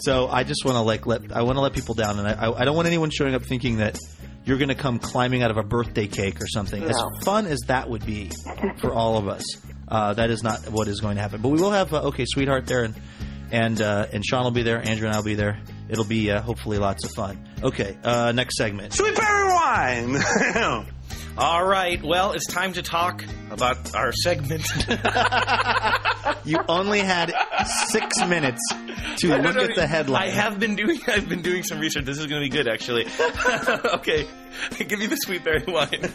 [0.00, 2.32] So I just want to like let I want to let people down, and I,
[2.48, 3.98] I, I don't want anyone showing up thinking that
[4.46, 6.82] you're going to come climbing out of a birthday cake or something.
[6.82, 8.30] As fun as that would be
[8.78, 9.44] for all of us,
[9.88, 11.42] uh, that is not what is going to happen.
[11.42, 12.94] But we will have uh, okay, sweetheart there, and
[13.50, 15.60] and uh, and Sean will be there, Andrew and I'll be there.
[15.88, 17.44] It'll be uh, hopefully lots of fun.
[17.62, 18.92] Okay, uh, next segment.
[18.94, 20.86] Sweet berry wine.
[21.38, 22.02] All right.
[22.02, 24.66] Well, it's time to talk about our segment.
[26.44, 27.32] You only had
[27.88, 28.60] six minutes
[29.18, 30.22] to No, no, look no, at the headline.
[30.22, 31.00] I have been doing.
[31.08, 32.04] I've been doing some research.
[32.04, 33.06] This is going to be good, actually.
[33.84, 34.26] okay,
[34.78, 36.12] give me the sweet berry wine.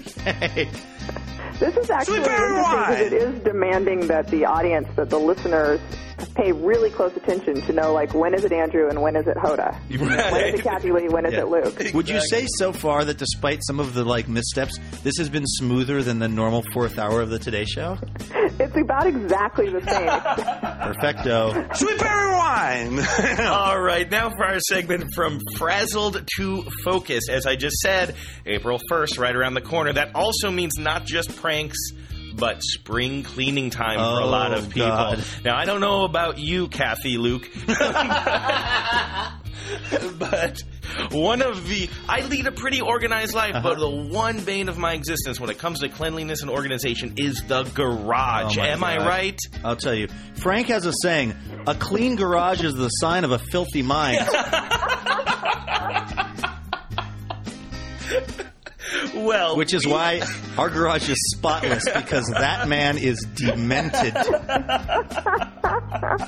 [1.54, 5.20] Hey, This is actually Sweet interesting because it is demanding that the audience, that the
[5.20, 5.80] listeners,
[6.36, 9.36] pay really close attention to know, like, when is it Andrew and when is it
[9.38, 9.76] Hoda?
[10.00, 11.10] When is it Kathie Lee?
[11.10, 11.42] When is Yeah.
[11.42, 11.94] it Luke?
[11.94, 15.46] Would you say so far that despite some of the like missteps, this has been
[15.48, 17.98] smoother than the normal fourth hour of the Today Show?
[18.60, 20.92] It's about exactly the same.
[20.94, 21.68] Perfecto.
[21.74, 23.00] Sweet berry wine.
[23.48, 27.30] All right, now for our segment from frazzled to focus.
[27.30, 29.94] As I just said, April 1st, right around the corner.
[29.94, 31.78] That also means not just pranks.
[32.34, 34.88] But spring cleaning time for a lot Oh, of people.
[34.88, 35.22] God.
[35.44, 37.50] Now, I don't know about you, Kathie Luke,
[40.18, 40.62] but
[41.12, 43.80] one of the I lead a pretty organized life, but Uh-huh.
[43.82, 47.64] the one bane of my existence when it comes to cleanliness and organization is the
[47.64, 48.58] garage.
[48.58, 49.38] Oh, Am I right?
[49.64, 50.08] I'll tell you.
[50.36, 51.36] Frank has a saying:
[51.68, 54.20] "A clean garage is the sign of a filthy mind."
[59.22, 60.22] Well, Which is why
[60.58, 64.16] our garage is spotless because that man is demented.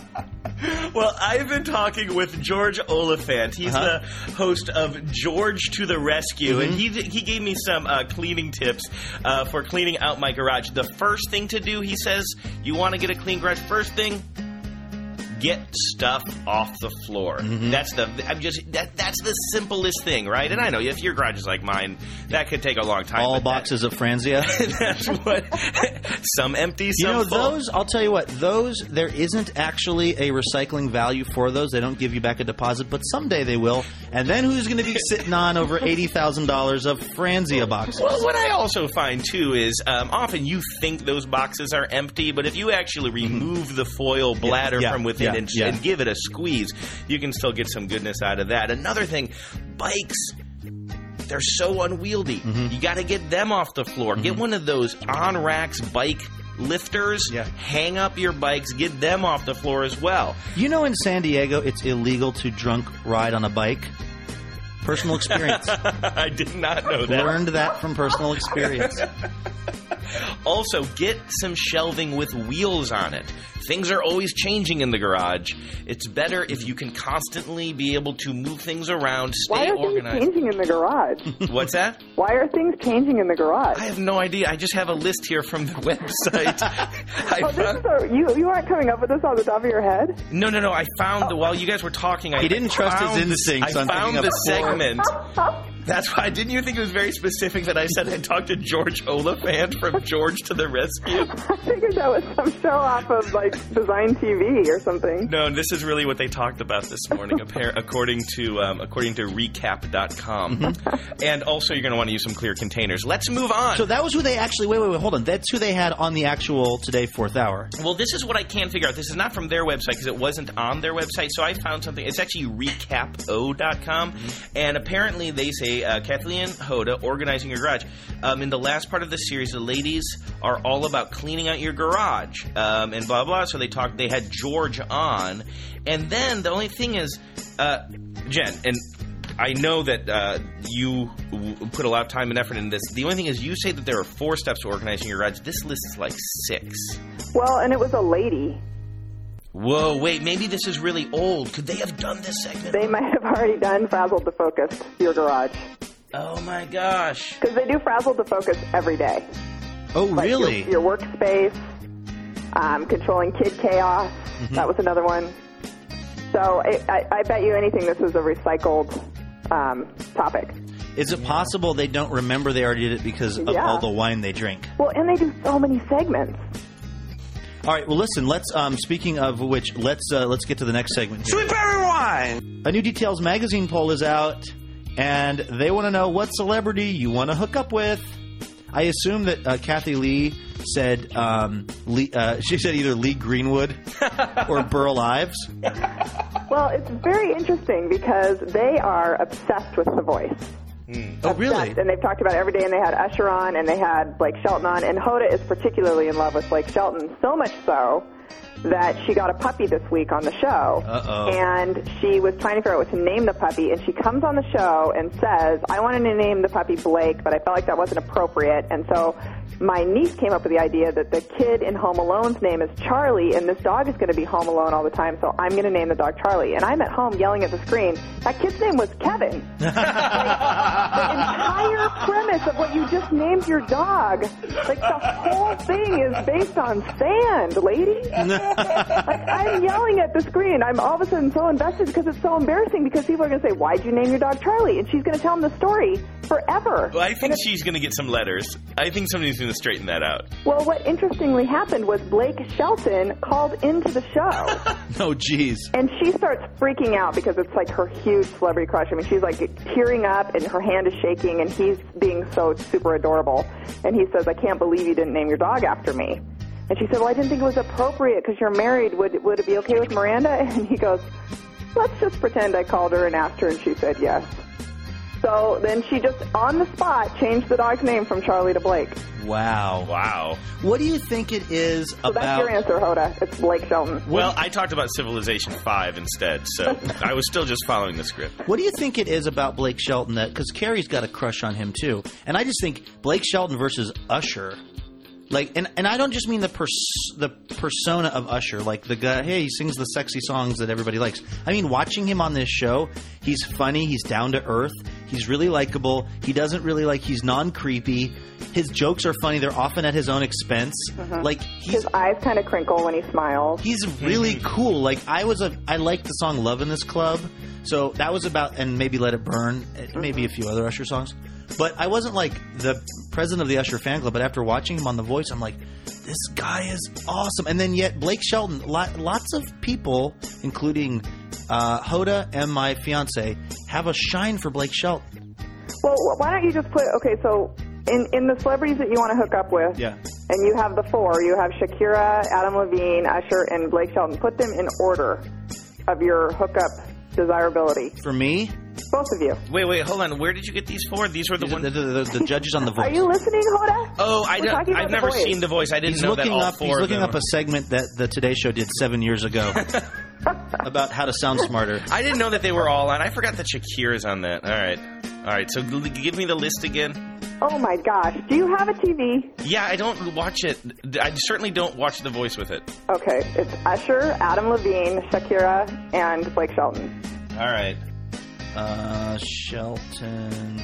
[0.93, 3.53] Well, I've been talking with George Oliphant.
[3.55, 3.99] He's Uh-huh.
[4.27, 8.51] the host of George to the Rescue, and he he gave me some uh, cleaning
[8.51, 8.83] tips
[9.25, 10.69] uh, for cleaning out my garage.
[10.69, 12.23] The first thing to do, he says,
[12.63, 13.59] you want to get a clean garage.
[13.59, 14.21] First thing.
[15.43, 17.39] Get stuff off the floor.
[17.41, 20.49] That's the I'm just that that's the simplest thing, right?
[20.51, 21.97] And I know if your garage is like mine,
[22.29, 23.21] that could take a long time.
[23.25, 24.43] All but that- boxes of Franzia.
[24.79, 25.43] that's what
[26.37, 27.51] some empty, You some know full.
[27.51, 27.69] those.
[27.69, 28.27] I'll tell you what.
[28.29, 31.71] Those there isn't actually a recycling value for those.
[31.71, 33.83] They don't give you back a deposit, but someday they will.
[34.11, 38.01] And then who's going to be sitting on over eighty thousand dollars of Franzia boxes?
[38.01, 42.31] Well, what I also find too is um, often you think those boxes are empty,
[42.31, 44.81] but if you actually remove the foil bladder Mm-hmm.
[44.83, 45.67] yeah, from within yeah, and, yeah.
[45.67, 46.71] and give it a squeeze,
[47.07, 48.71] you can still get some goodness out of that.
[48.71, 49.29] Another thing,
[49.77, 50.33] bikes.
[51.27, 52.39] They're so unwieldy.
[52.39, 52.73] Mm-hmm.
[52.73, 54.15] You got to get them off the floor.
[54.15, 56.21] Get one of those on racks bike
[56.59, 57.29] lifters.
[57.31, 57.43] Yeah.
[57.43, 58.73] Hang up your bikes.
[58.73, 60.35] Get them off the floor as well.
[60.55, 63.87] You know, in San Diego, it's illegal to drunk ride on a bike.
[64.81, 65.67] Personal experience.
[65.69, 67.25] I did not know that.
[67.25, 68.99] Learned that from personal experience.
[70.45, 73.25] Also, get some shelving with wheels on it.
[73.67, 75.53] Things are always changing in the garage.
[75.85, 79.69] It's better if you can constantly be able to move things around, stay Why stay
[79.71, 80.21] are things organized.
[80.21, 81.49] changing in the garage?
[81.49, 82.01] What's that?
[82.15, 83.77] Why are things changing in the garage?
[83.79, 84.49] I have no idea.
[84.49, 86.61] I just have a list here from the website.
[86.61, 89.63] I Oh, this is a, you you aren't coming up with this on the top
[89.63, 90.21] of your head?
[90.31, 90.71] no, no, no.
[90.71, 92.33] I found the, while you guys were talking.
[92.33, 95.01] I He didn't trust his found- instincts I on found the up segment.
[95.85, 98.55] That's why didn't you think it was very specific that I said I talked to
[98.55, 101.21] George Oliphant from George to the Rescue?
[101.49, 105.27] I figured that was some show off of like Design TV or something.
[105.29, 107.39] No, this is really what they talked about this morning,
[107.75, 110.73] according to um, according to recap.com.
[111.23, 113.05] and also, you're going to want to use some clear containers.
[113.05, 113.77] Let's move on.
[113.77, 114.67] So that was who they actually.
[114.67, 114.99] Wait, wait, wait.
[115.01, 115.23] Hold on.
[115.23, 117.69] That's who they had on the actual today fourth hour.
[117.83, 118.95] well, this is what I can't figure out.
[118.95, 121.29] This is not from their website because it wasn't on their website.
[121.31, 122.05] So I found something.
[122.05, 124.13] It's actually recapo.com.
[124.55, 127.83] And apparently, they say uh, Kathie Lee Hoda organizing your garage.
[128.21, 130.03] Um, in the last part of the series, the ladies
[130.41, 133.45] are all about cleaning out your garage um, and blah blah.
[133.45, 133.97] So they talked.
[133.97, 135.43] They had George on,
[135.87, 137.19] and then the only thing is,
[137.59, 137.87] uh,
[138.29, 138.75] Jen and.
[139.35, 140.37] I know that uh,
[140.69, 142.93] you w- put a lot of time and effort into this.
[142.93, 145.39] The only thing is, you say that there are four steps to organizing your garage.
[145.39, 146.13] This list is like
[146.45, 146.77] six.
[147.33, 148.61] Well, and it was a lady.
[149.53, 151.53] Whoa, wait, maybe this is really old.
[151.53, 152.73] Could they have done this segment?
[152.73, 155.51] They might have already done Frazzled to Focus your garage
[156.15, 157.39] oh my gosh.
[157.39, 159.23] because they do Frazzled to Focus every day.
[159.95, 160.61] Oh, Like really?
[160.63, 161.55] Your, your workspace,
[162.55, 164.11] um, controlling kid chaos.
[164.39, 164.55] Mm-hmm.
[164.55, 165.31] That was another one.
[166.31, 168.91] So it, I, I bet you anything this is a recycled
[169.51, 170.49] um, topic.
[170.97, 173.65] Is it possible they don't remember they already did it because of Yeah.
[173.67, 174.67] all the wine they drink?
[174.79, 176.37] Well, and they do so many segments.
[177.65, 177.87] All right.
[177.87, 178.27] Well, listen.
[178.27, 178.53] Let's.
[178.53, 181.25] Um, speaking of which, let's uh, let's get to the next segment.
[181.25, 181.39] Here.
[181.39, 182.63] Sweet berry wine.
[182.65, 184.43] A new Details magazine poll is out,
[184.97, 188.03] and they want to know what celebrity you want to hook up with.
[188.73, 190.33] I assume that uh, Kathie Lee
[190.73, 193.73] said um, Lee, uh, she said either Lee Greenwood
[194.49, 195.37] or Burl Ives.
[196.49, 200.51] Well, it's very interesting because they are obsessed with The Voice.
[200.87, 201.19] Mm.
[201.23, 201.69] Oh, really?
[201.69, 204.17] And they've talked about it every day, and they had Usher on, and they had
[204.17, 208.03] Blake Shelton on, and Hoda is particularly in love with Blake Shelton, so much so
[208.63, 210.83] that she got a puppy this week on the show.
[210.85, 211.29] Uh-oh.
[211.29, 214.23] And she was trying to figure out what to name the puppy, and she comes
[214.23, 217.55] on the show and says, I wanted to name the puppy Blake, but I felt
[217.55, 219.15] like that wasn't appropriate, and so
[219.59, 222.69] my niece came up with the idea that the kid in Home Alone's name is
[222.79, 225.51] Charlie, and this dog is going to be home alone all the time, so I'm
[225.51, 226.55] going to name the dog Charlie.
[226.55, 229.47] And I'm at home yelling at the screen, that kid's name was Kevin.
[229.59, 229.79] the entire
[232.05, 234.23] premise of what you just named your dog,
[234.67, 238.01] like the whole thing is based on sand, lady.
[238.57, 240.61] like I'm yelling at the screen.
[240.63, 243.41] I'm all of a sudden so invested because it's so embarrassing because people are going
[243.41, 245.55] to say, "Why'd you name your dog Charlie?" And she's going to tell them the
[245.57, 246.89] story forever.
[246.93, 248.57] Well, I think she's going to get some letters.
[248.77, 250.27] I think somebody's going to straighten that out.
[250.45, 254.73] Well, what interestingly happened was Blake Shelton called into the show.
[254.99, 255.57] Oh, jeez.
[255.73, 258.89] And she starts freaking out because it's like her huge celebrity crush.
[258.91, 259.37] I mean, she's like
[259.73, 263.43] tearing up and her hand is shaking and he's being so super adorable.
[263.83, 266.21] And he says, I can't believe you didn't name your dog after me.
[266.73, 268.95] And she said, well, I didn't think it was appropriate because you're married.
[268.95, 270.29] Would, would it be okay with Miranda?
[270.53, 270.99] And he goes,
[271.75, 274.25] let's just pretend I called her and asked her and she said yes.
[275.21, 278.89] So then she just, on the spot, changed the dog's name from Charlie to Blake.
[279.23, 279.85] Wow.
[279.87, 280.39] Wow.
[280.63, 283.21] What do you think it is So that's your answer, Hoda.
[283.21, 284.01] It's Blake Shelton.
[284.09, 288.47] Well, I talked about Civilization 5 instead, so I was still just following the script.
[288.47, 291.43] What do you think it is about Blake Shelton that because Carrie's got a crush
[291.43, 294.57] on him too, and I just think Blake Shelton versus Usher,
[295.33, 298.95] like, and and I don't just mean the pers- the persona of Usher, like the
[298.95, 299.23] guy.
[299.23, 301.21] Hey, he sings the sexy songs that everybody likes.
[301.45, 302.89] I mean, watching him on this show,
[303.21, 304.71] he's funny, he's down to earth,
[305.13, 306.07] he's really likable.
[306.23, 308.13] He doesn't really like he's non creepy.
[308.53, 309.39] His jokes are funny.
[309.39, 310.75] They're often at his own expense.
[311.21, 313.61] Like he's His eyes kind of crinkle when he smiles.
[313.61, 314.81] he's really cool.
[314.81, 317.19] Like I was a, I liked the song "Love in This Club,"
[317.63, 320.85] so that was about, and maybe "Let It Burn," uh, maybe a few other Usher
[320.85, 321.13] songs.
[321.57, 322.81] But I wasn't like the
[323.11, 324.13] president of the Usher fan club.
[324.13, 327.45] But after watching him on The Voice, I'm like, this guy is awesome.
[327.47, 331.03] And then yet Blake Shelton, lot, lots of people, including
[331.49, 333.37] uh, Hoda and my fiance,
[333.73, 335.35] have a shine for Blake Shelton.
[335.83, 337.15] Well, why don't you just put okay?
[337.23, 337.53] So
[337.89, 339.95] in in the celebrities that you want to hook up with, Yeah.
[340.29, 341.21] and you have the four.
[341.21, 344.17] You have Shakira, Adam Levine, Usher, and Blake Shelton.
[344.17, 345.21] Put them in order
[345.87, 346.71] of your hookup
[347.15, 347.89] desirability.
[348.01, 348.49] For me,
[348.91, 349.35] Both of you.
[349.51, 350.17] Wait, wait, hold on.
[350.19, 351.07] Where did you get these four?
[351.07, 351.63] These were the the, ones.
[351.63, 352.85] the, the, the judges on The Voice.
[352.89, 353.95] Are you listening, Hoda?
[353.99, 355.23] Oh, I We're don't, talking I've never Voice.
[355.23, 355.71] seen The Voice.
[355.71, 356.55] I didn't He's know that looking all up.
[356.57, 359.23] four He's of looking them up a segment that the Today Show did seven years
[359.25, 359.51] ago
[360.59, 361.81] about how to sound smarter.
[361.91, 363.01] I didn't know that they were all on.
[363.01, 364.43] I forgot that Shakira's on that.
[364.43, 364.79] All right.
[365.19, 365.49] All right.
[365.51, 367.19] So g- give me the list again.
[367.41, 368.17] Oh my gosh.
[368.29, 369.29] Do you have a TV?
[369.43, 370.59] Yeah, I don't watch it.
[370.99, 372.61] I certainly don't watch The Voice with it.
[372.89, 377.01] Okay, it's Usher, Adam Levine, Shakira, and Blake Shelton.
[377.33, 377.75] All right.
[378.55, 380.61] Uh, Shelton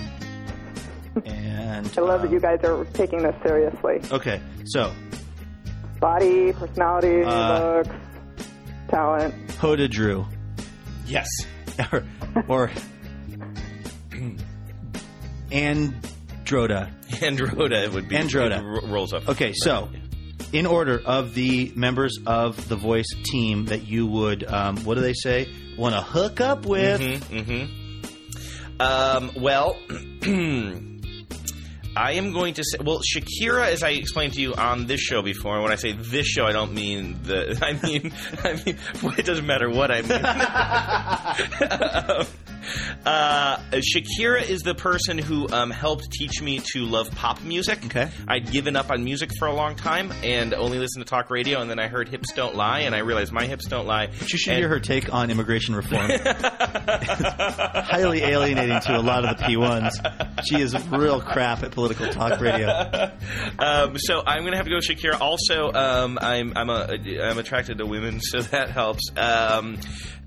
[1.25, 3.99] and I love that um, you guys are taking this seriously.
[4.11, 4.93] Okay, so
[5.99, 7.89] Body, personality, Uh, looks,
[8.89, 9.33] talent.
[9.59, 10.25] Hoda Drew
[11.05, 11.27] Yes.
[11.91, 12.03] or,
[12.47, 12.71] or
[15.51, 16.91] Androda.
[17.09, 18.15] Androda it would be.
[18.15, 18.59] Androda.
[18.83, 19.27] it rolls off.
[19.29, 19.89] Okay, so
[20.53, 25.01] in order of the members of the Voice team that you would, um, what do
[25.01, 25.47] they say,
[25.77, 27.01] want to hook up with?
[27.01, 28.81] Mm-hmm.
[28.81, 29.75] Um, well,
[31.95, 35.21] I am going to say, well, Shakira, as I explained to you on this show
[35.21, 38.13] before, when I say this show, I don't mean the, I mean,
[38.43, 38.77] I mean,
[39.17, 40.19] it doesn't matter what I mean.
[41.69, 42.25] Um,
[43.05, 47.83] uh, Shakira is the person who um, helped teach me to love pop music.
[47.85, 48.09] Okay.
[48.27, 51.61] I'd given up on music for a long time and only listened to talk radio,
[51.61, 54.09] and then I heard hips don't lie, and I realized my hips don't lie.
[54.21, 56.09] You should And- hear her take on immigration reform.
[57.29, 60.45] Highly alienating to a lot of the P1s.
[60.47, 62.69] She is real crap at political talk radio.
[63.59, 65.19] um, so I'm gonna have to go with Shakira.
[65.19, 69.03] Also, um, I'm I'm a I'm attracted to women, so that helps.
[69.17, 69.77] Um,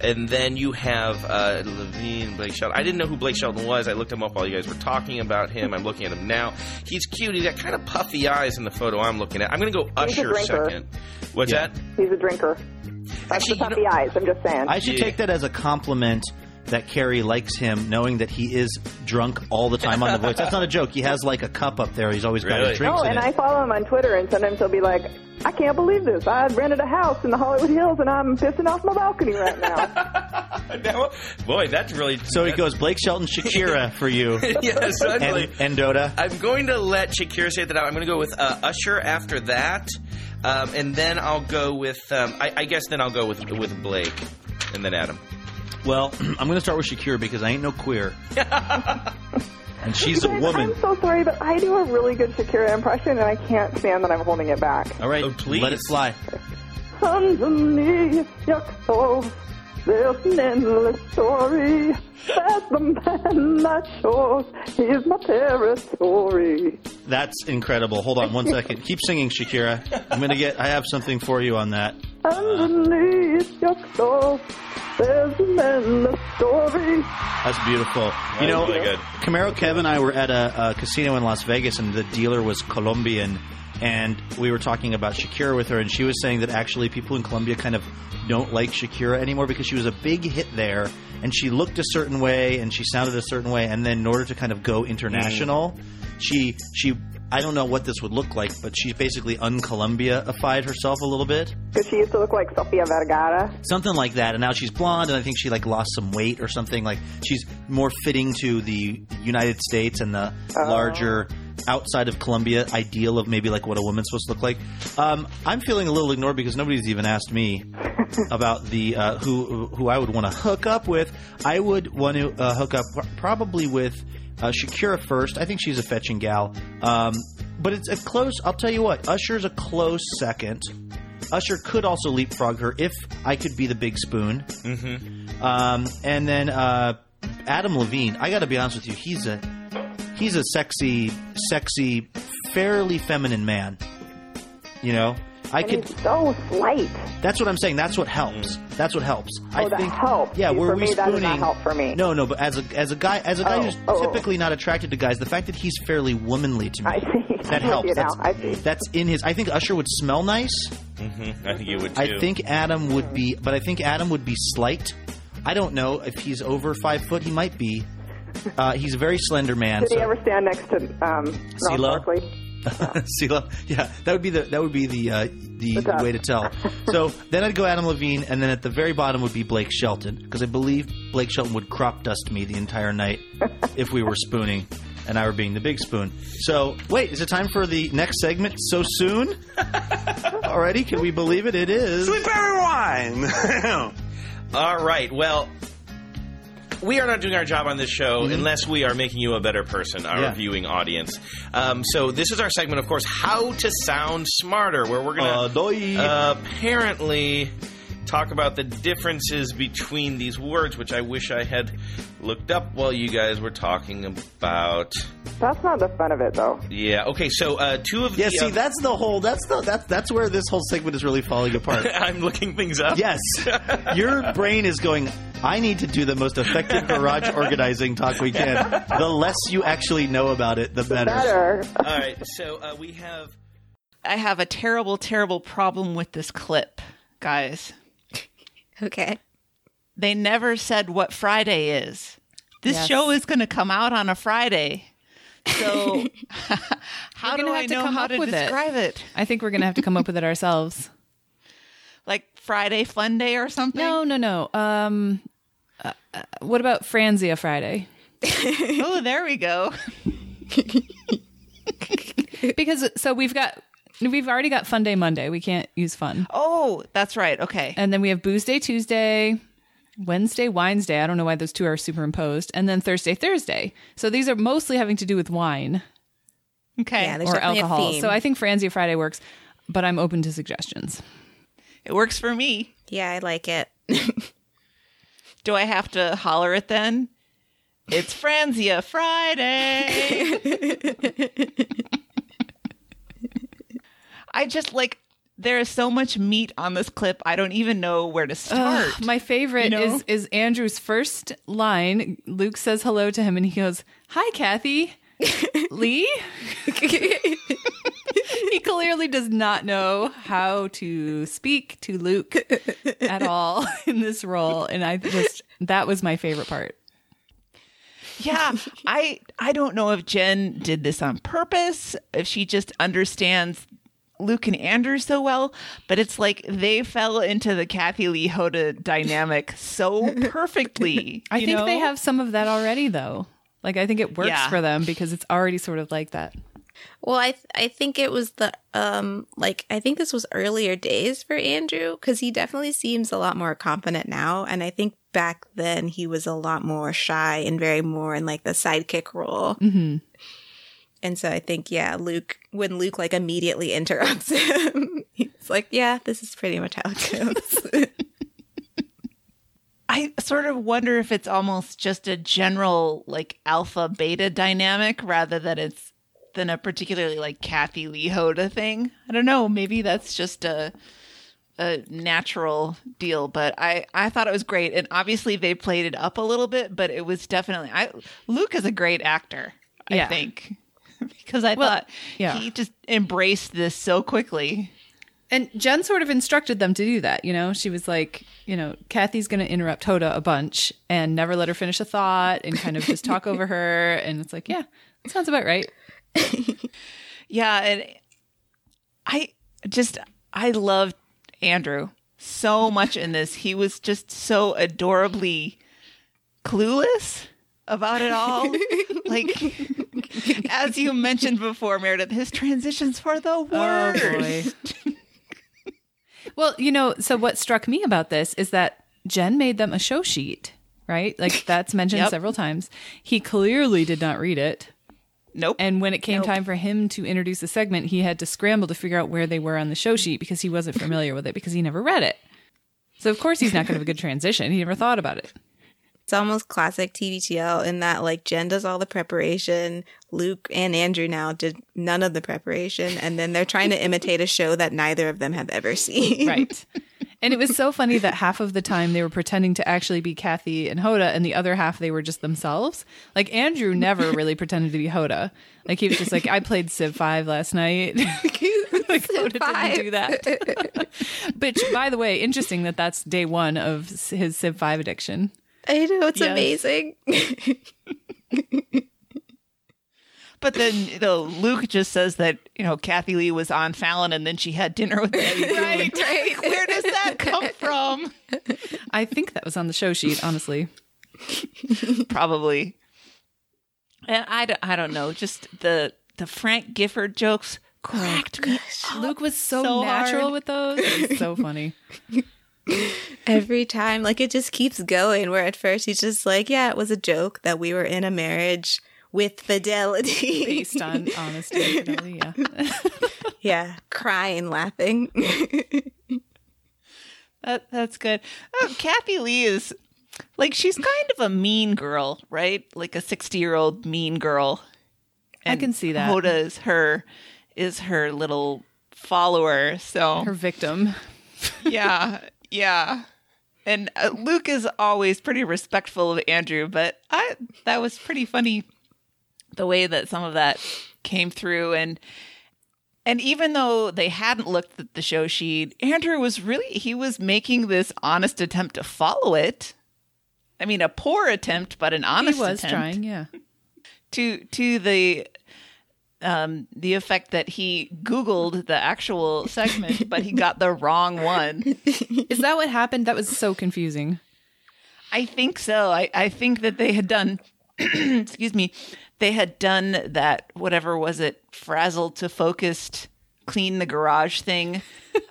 [0.01, 2.79] and then you have uh, Levine, Blake Shelton.
[2.79, 3.89] I didn't know who Blake Shelton was.
[3.89, 5.73] I looked him up while you guys were talking about him.
[5.75, 6.53] I'm looking at him now.
[6.87, 7.35] He's cute.
[7.35, 9.53] He's got kind of puffy eyes in the photo I'm looking at.
[9.53, 10.65] I'm gonna go He's Usher drinker.
[10.71, 10.87] second.
[11.35, 11.69] What's Yeah.
[11.69, 11.81] that?
[11.97, 12.57] He's a drinker.
[12.83, 14.11] That's Actually, the you puffy know- eyes.
[14.17, 14.65] I'm just saying.
[14.69, 15.05] I should Yeah.
[15.05, 16.25] take that as a compliment
[16.67, 20.37] that Carrie likes him, knowing that he is drunk all the time on The Voice.
[20.37, 20.91] That's not a joke.
[20.93, 22.11] He has like a cup up there.
[22.13, 22.69] He's always got Really?
[22.71, 23.25] his drinks oh, in and it.
[23.25, 25.03] I follow him on Twitter, and sometimes he'll be like,
[25.45, 26.27] "I can't believe this.
[26.27, 29.59] I rented a house in the Hollywood Hills, and I'm pissing off my balcony right
[29.59, 30.49] now."
[30.83, 31.11] Now,
[31.47, 35.51] boy, that's really so he goes Blake Shelton, Shakira for you, yes, and, suddenly.
[35.59, 36.13] and Dota.
[36.17, 37.85] I'm going to let Shakira say that out.
[37.85, 39.89] I'm going to go with uh, Usher after that,
[40.45, 42.01] um, and then I'll go with.
[42.11, 44.15] Um, I, I guess then I'll go with with Blake,
[44.73, 45.19] and then Adam.
[45.85, 50.29] Well, I'm going to start with Shakira because I ain't no queer, and she's a
[50.29, 50.71] woman.
[50.73, 54.05] I'm so sorry, but I do a really good Shakira impression, and I can't stand
[54.05, 55.01] that I'm holding it back.
[55.01, 55.63] All right, Oh, please.
[55.63, 56.15] let it fly.
[57.03, 59.31] Underneath your clothes,
[59.85, 61.93] there's an endless story.
[62.29, 64.45] That's the man that shows
[64.77, 66.79] he's my territory.
[67.09, 68.01] That's incredible.
[68.03, 68.85] Hold on one second.
[68.85, 70.05] Keep singing, Shakira.
[70.09, 70.61] I'm going to get.
[70.61, 71.97] I have something for you on that.
[72.25, 74.41] Underneath your clothes,
[74.99, 77.03] there's an endless story.
[77.45, 78.13] That's beautiful.
[78.41, 78.99] You know, really good.
[79.23, 82.41] Camaro Kev and I were at a, a casino in Las Vegas, and the dealer
[82.41, 83.41] was Colombian,
[83.81, 87.17] and we were talking about Shakira with her, and she was saying that actually people
[87.17, 87.83] in Colombia kind of
[88.29, 90.89] don't like Shakira anymore because she was a big hit there,
[91.25, 94.07] and she looked a certain way, and she sounded a certain way, and then in
[94.07, 94.89] order to kind of go mm.
[94.89, 95.77] international,
[96.19, 96.95] she she.
[97.33, 101.25] I don't know what this would look like, but she basically un-Colombia-ified herself a little
[101.25, 101.55] bit.
[101.73, 103.51] Because she used to look like Sofia Vergara.
[103.63, 104.35] something like that.
[104.35, 106.85] And now she's blonde, and I think she like lost some weight or something.
[106.85, 111.27] Like she's more fitting to the United States and the larger
[111.69, 114.59] outside of Colombia ideal of maybe like what a woman's supposed to look like.
[114.99, 117.65] Um, I'm feeling a little ignored because nobody's even asked me
[118.31, 121.11] about the uh, who who I would want to hook up with.
[121.45, 123.95] I would want to uh, hook up pr- probably with.
[124.43, 125.39] Uh, Shakira first.
[125.39, 126.55] I think she's a fetching gal.
[126.83, 127.15] Um,
[127.61, 128.35] but it's a close.
[128.45, 129.09] I'll tell you what.
[129.09, 130.63] Usher's a close second.
[131.31, 132.93] Usher could also leapfrog her if
[133.25, 134.45] I could be the big spoon.
[134.49, 135.43] Mm-hmm.
[135.43, 136.99] Um, and then uh,
[137.47, 138.17] Adam Levine.
[138.17, 138.95] I got to be honest with you.
[138.95, 139.41] He's a
[140.17, 141.13] he's a sexy,
[141.49, 142.11] sexy,
[142.53, 143.79] fairly feminine man.
[144.83, 145.17] You know,
[145.53, 145.99] I And could.
[145.99, 146.89] so slight.
[147.21, 147.77] That's what I'm saying.
[147.77, 148.57] That's what helps.
[148.77, 149.31] That's what helps.
[149.53, 149.93] I Oh, that think.
[149.93, 150.39] helps.
[150.39, 151.23] Yeah, See, were for we me, that does spooning?
[151.23, 151.95] not help for me.
[151.95, 152.27] No, no.
[152.27, 154.07] But as a as a guy, as a guy Oh, who's oh, oh.
[154.07, 157.43] typically not attracted to guys, the fact that he's fairly womanly to me, I see.
[157.51, 157.89] that helps.
[157.89, 158.03] you now.
[158.15, 158.55] That's, I see.
[158.55, 159.23] that's in his.
[159.23, 160.69] I think Usher would smell nice.
[160.97, 161.47] Mm-hmm.
[161.49, 162.03] I think you would too.
[162.03, 164.95] I think Adam would be, but I think Adam would be slight.
[165.45, 167.23] I don't know if he's over five foot.
[167.23, 167.85] He might be.
[168.57, 169.83] Uh, he's a very slender man.
[169.83, 171.35] Did he ever stand next to um, Ross
[171.69, 172.05] CeeLo?
[172.05, 172.52] Barkley?
[173.21, 173.51] CeeLo?
[173.67, 175.29] Yeah, that would be the that would be the uh,
[175.59, 176.51] the The way to tell.
[176.91, 179.71] So then I'd go Adam Levine, and then at the very bottom would be Blake
[179.73, 183.21] Shelton because I believe Blake Shelton would crop dust me the entire night
[183.77, 184.67] if we were spooning
[185.09, 186.13] and I were being the big spoon.
[186.41, 189.37] So wait, is it time for the next segment so soon?
[190.45, 190.85] Already?
[190.85, 191.55] Can we believe it?
[191.55, 192.07] It is.
[192.07, 193.95] Sweet berry wine.
[194.55, 195.11] All right.
[195.11, 195.49] Well,
[196.83, 198.33] we are not doing our job on this show Mm-hmm.
[198.33, 200.35] unless we are making you a better person, our Yeah.
[200.35, 201.19] viewing audience.
[201.55, 205.49] Um, so this is our segment, of course, how to sound smarter, where we're Uh,
[205.49, 205.79] going doy.
[205.79, 207.51] to uh, apparently
[208.07, 211.71] talk about the differences between these words, which I wish I had
[212.21, 214.93] looked up while you guys were talking about.
[215.39, 216.61] That's not the fun of it, though.
[216.69, 217.05] Yeah.
[217.07, 217.29] Okay.
[217.31, 218.31] So uh, two of Yeah, the.
[218.33, 219.21] see, uh, that's the whole.
[219.21, 221.87] That's the that's that's where this whole segment is really falling apart.
[221.95, 222.99] I'm looking things up.
[222.99, 223.19] Yes,
[223.97, 225.11] your brain is going.
[225.45, 228.85] I need to do the most effective garage organizing talk we can.
[228.99, 231.07] The less you actually know about it, the better.
[231.11, 231.63] Better.
[231.77, 232.17] All right.
[232.37, 233.37] So uh, we have.
[234.05, 236.81] I have a terrible, terrible problem with this clip,
[237.21, 237.73] guys.
[238.83, 239.19] Okay.
[239.97, 242.17] They never said what Friday is.
[242.63, 242.87] This Yes.
[242.89, 244.85] show is going to come out on a Friday.
[245.47, 246.07] So,
[247.15, 248.33] how do gonna I have to know come how to with it.
[248.33, 249.05] describe it?
[249.17, 250.89] I think we're gonna have to come up with it ourselves.
[252.05, 253.81] Like Friday Fun Day or something?
[253.81, 254.51] No, no, no.
[254.53, 255.21] Um,
[255.85, 257.89] uh, uh, what about Franzia Friday?
[258.25, 259.73] oh, there we go.
[262.57, 263.63] Because so we've got
[264.01, 265.29] we've already got Fun Day Monday.
[265.29, 267.39] We can't use fun, Oh, that's right.
[267.41, 267.73] Okay.
[267.77, 269.41] and then we have Booze Day Tuesday,
[269.97, 271.01] Wednesday Wines Day.
[271.03, 273.73] I don't know why those two are superimposed, and then Thursday Thursday.
[273.95, 275.83] So these are mostly having to do with wine
[276.81, 277.05] Okay.
[277.05, 277.93] Yeah, or alcohol.
[278.01, 279.21] So I think Franzia Friday works,
[279.69, 281.01] but I'm open to suggestions.
[281.85, 282.75] it works for me.
[282.89, 283.69] Yeah, I like it.
[285.45, 287.09] Do I have to holler it then?
[287.89, 290.39] It's Franzia Friday.
[294.35, 294.99] I just like
[295.37, 297.21] there is so much meat on this clip.
[297.27, 298.87] I don't even know where to start.
[298.97, 299.83] Ugh, my favorite You know?
[299.83, 302.19] is is Andrew's first line.
[302.27, 304.95] Luke says hello to him, and he goes, "Hi, Kathie."
[305.71, 306.09] Lee?
[308.53, 312.37] he clearly does not know how to speak to Luke
[313.01, 316.77] at all in this role, and I just that was my favorite part.
[318.19, 318.53] yeah,
[318.87, 323.67] I I don't know if Jen did this on purpose, if she just understands
[324.21, 325.53] Luke and Andrew so well,
[325.89, 331.25] but it's like they fell into the Kathie Lee Hoda dynamic so perfectly.
[331.31, 333.27] I think they have some of that already, though.
[333.65, 334.49] Like I think it works Yeah.
[334.49, 336.35] for them because it's already sort of like that.
[337.01, 340.77] Well, I th- I think it was the um like I think this was earlier
[340.77, 344.95] days for Andrew because he definitely seems a lot more confident now, and I think
[345.13, 349.15] back then he was a lot more shy and very more in like the sidekick
[349.15, 349.57] role.
[349.57, 349.99] Mm-hmm.
[351.03, 355.99] And so I think yeah, Luke when Luke like immediately interrupts him, he's like, yeah,
[356.05, 357.87] this is pretty much how it goes.
[359.89, 365.39] I sort of wonder if it's almost just a general like alpha beta dynamic rather
[365.39, 365.92] than it's
[366.35, 368.91] than a particularly like Kathie Lee Hoda thing.
[369.09, 369.49] I don't know.
[369.49, 370.73] Maybe that's just a
[371.59, 375.97] a natural deal, but I I thought it was great, and obviously they played it
[375.97, 377.91] up a little bit, but it was definitely I
[378.27, 379.53] Luke is a great actor.
[379.89, 380.09] I Yeah.
[380.09, 380.55] think
[380.99, 382.39] because I Well, thought yeah.
[382.39, 384.71] he just embraced this so quickly.
[385.31, 387.25] And Jen sort of instructed them to do that.
[387.25, 391.15] You know, she was like, you know, Kathie's going to interrupt Hoda a bunch and
[391.15, 393.95] never let her finish a thought and kind of just talk over her.
[393.95, 394.65] And it's like, yeah,
[395.03, 395.71] that sounds about right.
[397.29, 397.87] Yeah, and
[399.07, 399.31] I
[399.67, 399.97] just
[400.35, 400.97] I loved
[401.41, 403.37] Andrew so much in this.
[403.37, 405.59] He was just so adorably
[406.45, 407.27] clueless
[407.67, 408.55] about it all.
[409.07, 409.31] like
[410.51, 414.05] as you mentioned before, Meredith, his transitions were the worst.
[414.05, 414.93] Oh, boy.
[416.37, 419.79] well, you know, so what struck me about this is that Jen made them a
[419.79, 420.53] show sheet,
[420.87, 421.19] right?
[421.19, 422.11] Like that's mentioned Yep.
[422.11, 422.69] several times.
[423.03, 424.69] He clearly did not read it.
[425.35, 425.57] Nope.
[425.59, 428.69] And when it came time for him to introduce the segment, he had to scramble
[428.69, 431.27] to figure out where they were on the show sheet because he wasn't familiar with
[431.27, 432.17] it because he never read it.
[432.99, 434.53] So of course he's not going to have a good transition.
[434.53, 435.33] He never thought about it.
[436.05, 441.09] It's almost classic TBTL in that like Jen does all the preparation, Luke and Andrew
[441.09, 444.73] now did none of the preparation, and then they're trying to imitate a show that
[444.73, 446.27] neither of them have ever seen.
[446.29, 446.67] Right.
[447.23, 450.01] And it was so funny that half of the time they were pretending to actually
[450.01, 452.85] be Kathie and Hoda, and the other half they were just themselves.
[453.15, 455.31] Like Andrew never really pretended to be Hoda.
[455.67, 457.97] Like he was just like, I played Civ Five last night.
[458.89, 460.89] like Hoda didn't do that.
[461.39, 465.31] Which, by the way, interesting that that's day one of his Civ Five addiction.
[465.69, 466.65] I know it's Yes.
[466.65, 466.97] amazing.
[470.43, 474.13] But then you know, Luke just says that, you know, Kathie Lee was on Fallon
[474.13, 476.37] and then she had dinner with Debby right, right.
[476.43, 478.13] Where does that come from?
[478.91, 480.67] I think that was on the show sheet, honestly.
[482.09, 482.77] Probably.
[484.09, 485.13] And I don't, I don't know.
[485.13, 488.59] Just the the Frank Gifford jokes cracked oh, me.
[488.99, 490.33] Luke was so, So natural hard.
[490.33, 490.79] with those.
[490.81, 491.75] It's so funny.
[493.29, 495.31] Every time, like it just keeps going.
[495.31, 498.03] Where at first he's just like, "Yeah, it was a joke that we were in
[498.03, 498.81] a marriage
[499.13, 502.73] with fidelity." Based on honesty fidelity, yeah.
[503.41, 505.11] yeah, crying, laughing.
[507.45, 508.21] That that's good.
[508.55, 509.75] Oh, Kathie Lee is
[510.37, 512.65] like she's kind of a mean girl, right?
[512.75, 514.63] Like a sixty year old mean girl.
[515.45, 516.09] I can see that.
[516.09, 517.05] Hoda is her
[517.57, 518.63] is her little
[518.93, 519.79] follower.
[519.79, 520.95] So Her victim.
[521.65, 522.21] yeah,
[522.51, 523.05] yeah.
[523.67, 528.65] And uh, Luke is always pretty respectful of Andrew, but I that was pretty funny
[529.57, 530.59] the way that some of that
[531.03, 531.99] came through and
[533.05, 537.19] and even though they hadn't looked at the show sheet, Andrew was really he was
[537.19, 539.75] making this honest attempt to follow it.
[540.61, 542.47] I mean, a poor attempt, but an honest attempt.
[542.47, 543.25] he was attempt trying, yeah.
[544.13, 545.27] to to the
[546.21, 551.63] um the effect that he googled the actual segment but he got the wrong one
[552.31, 553.07] Is that what happened?
[553.07, 554.21] That was so confusing.
[555.11, 557.41] i think so i i think that they had done
[557.79, 558.73] excuse me
[559.23, 563.09] they had done that whatever was it frazzled to focused
[563.47, 564.83] clean the garage thing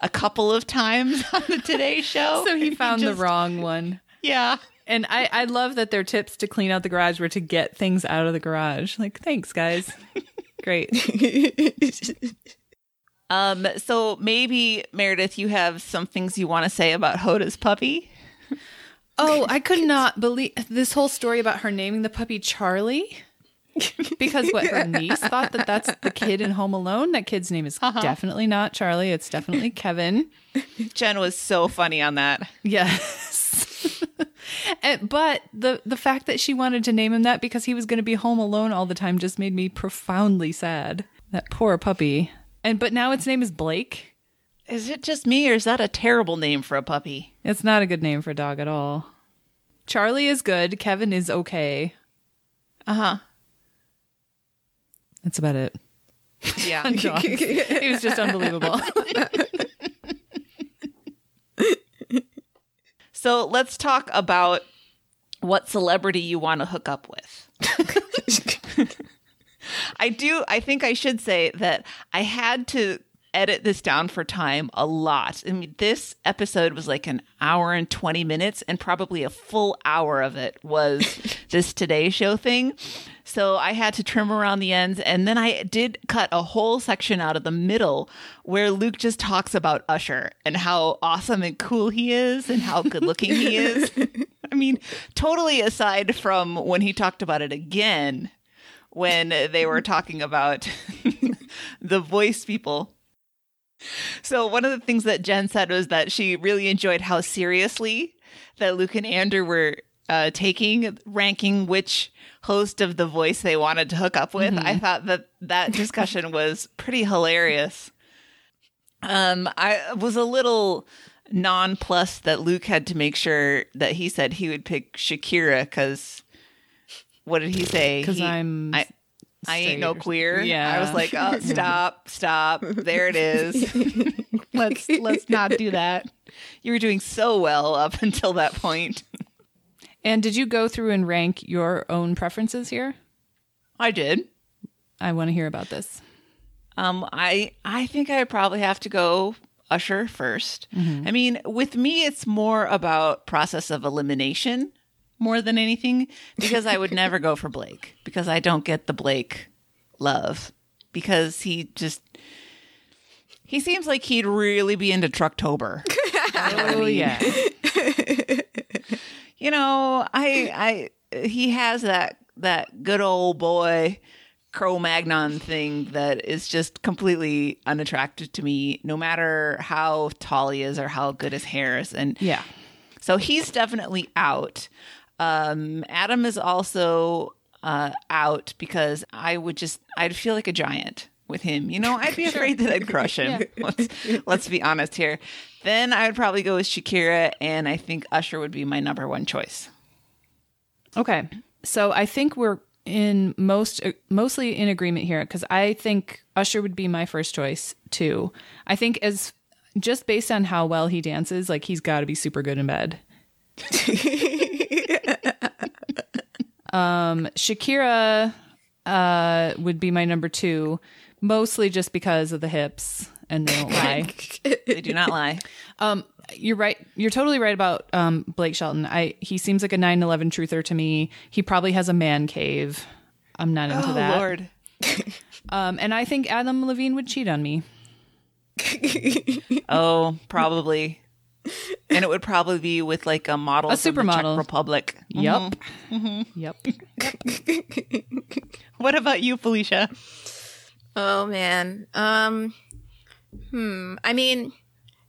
[0.02, 4.00] a couple of times on the today show So he found the just- wrong one.
[4.22, 4.58] yeah
[4.88, 7.78] And I, I love that their tips to clean out the garage were to get
[7.78, 8.98] things out of the garage.
[9.00, 9.90] Like, thanks, guys.
[10.64, 10.90] Great.
[13.30, 18.10] um so maybe meredith you have some things you want to say about hoda's puppy
[19.18, 23.18] Oh, I could not believe this whole story about her naming the puppy Charlie.
[24.20, 27.12] Because what her niece thought that that's the kid in Home Alone.
[27.14, 29.12] That kid's name is definitely not Charlie.
[29.12, 30.30] It's definitely Kevin.
[30.94, 34.04] jen was so funny on that Yes.
[34.84, 37.86] and, but the the fact that she wanted to name him that because he was
[37.86, 41.06] going to be home alone all the time just made me profoundly sad.
[41.32, 42.32] That poor puppy.
[42.64, 44.16] And but now its name is Blake.
[44.68, 47.36] Is it just me, or is that a terrible name for a puppy?
[47.44, 49.08] It's not a good name for a dog at all.
[49.86, 50.80] Charlie is good.
[50.80, 51.94] Kevin is okay.
[52.88, 53.18] Uh huh.
[55.24, 55.76] That's about it.
[56.58, 56.84] Yeah.
[56.94, 58.82] It was just unbelievable.
[63.12, 64.62] so let's talk about
[65.42, 67.48] what celebrity you want to hook up with.
[70.00, 70.44] I do.
[70.48, 73.00] I think I should say that I had to
[73.34, 75.44] edit this down for time a lot.
[75.48, 79.78] I mean, this episode was like an hour and 20 minutes, and probably a full
[79.86, 82.74] hour of it was this Today Show thing.
[83.32, 85.00] So I had to trim around the ends.
[85.00, 88.10] And then I did cut a whole section out of the middle
[88.44, 92.82] where Luke just talks about Usher and how awesome and cool he is and how
[92.84, 93.90] good looking he is.
[94.52, 94.80] I mean,
[95.16, 98.30] totally aside from when he talked about it again
[98.90, 100.68] when they were talking about
[101.82, 102.92] the voice people.
[104.22, 108.16] So one of the things that Jen said was that she really enjoyed how seriously
[108.58, 109.78] that Luke and Andrew were
[110.12, 112.12] uh, taking ranking which
[112.44, 114.58] host of The Voice they wanted to hook up with.
[114.58, 117.92] I thought that that discussion was pretty hilarious.
[119.02, 120.86] Um, I was a little
[121.32, 126.24] nonplussed that Luke had to make sure that he said he would pick Shakira because
[127.24, 128.02] what did he say?
[128.02, 128.88] Because I'm I,
[129.48, 130.42] I ain't no queer.
[130.42, 130.76] Yeah.
[130.76, 132.62] I was like, oh, stop, stop.
[132.64, 133.74] There it is.
[134.54, 136.12] let's let's not do that.
[136.64, 139.04] You were doing so well up until that point.
[140.04, 142.96] And did you go through and rank your own preferences here?
[143.80, 144.28] I did.
[145.00, 146.02] I want to hear about this.
[146.78, 149.36] Um, I I think I probably have to go
[149.70, 150.68] Usher 1st
[151.08, 154.72] I mean, with me, it's more about process of elimination
[155.18, 156.08] more than anything
[156.38, 159.48] because I would never go for Blake because I don't get the Blake
[160.00, 160.52] love
[160.92, 162.02] because he just
[163.46, 165.84] he seems like he'd really be into Trucktober.
[166.34, 167.20] Oh yeah.
[169.42, 174.00] you know, I I he has that that good old boy
[174.54, 180.78] Cro-Magnon thing that is just completely unattractive to me, no matter how tall he is
[180.78, 181.94] or how good his hair is.
[181.94, 182.44] And Yeah.
[183.00, 184.68] so he's definitely out.
[185.20, 191.08] Um, Adam is also uh, out because I would just I'd feel like a giant
[191.32, 191.70] with him.
[191.70, 193.42] You know, I'd be afraid that I'd crush him.
[193.58, 193.88] let's,
[194.26, 195.20] let's be honest here.
[195.64, 199.08] Then I would probably go with Shakira, and I think Usher would be my number
[199.08, 199.70] one choice.
[200.96, 201.30] Okay.
[201.64, 206.76] So I think we're in most mostly in agreement here because I think Usher would
[206.76, 208.34] be my first choice too.
[208.66, 209.34] I think as
[209.78, 212.68] just based on how well he dances, like he's got to be super good in
[212.68, 213.00] bed.
[216.74, 218.34] um, Shakira
[218.86, 220.80] uh, would be my number two,
[221.22, 224.08] mostly just because of the hips, and they don't lie.
[224.68, 225.40] They do not lie.
[225.80, 226.04] Um,
[226.34, 226.78] you're right.
[226.96, 228.86] You're totally right about um, Blake Shelton.
[228.86, 231.10] I he seems like a 9/11 truther to me.
[231.30, 232.86] He probably has a man cave.
[233.38, 234.18] I'm not into oh that.
[234.18, 234.50] Lord.
[235.50, 237.64] Um, and I think Adam Levine would cheat on me.
[239.68, 241.00] Oh, probably.
[241.90, 244.38] And it would probably be with like a model A supermodel.
[244.38, 244.96] Republic.
[245.10, 245.56] Yep.
[246.36, 246.56] Yep.
[248.78, 249.90] What about you, Felicia?
[250.96, 251.88] Oh man.
[251.94, 252.54] Um
[253.50, 253.96] hmm.
[254.04, 254.54] I mean,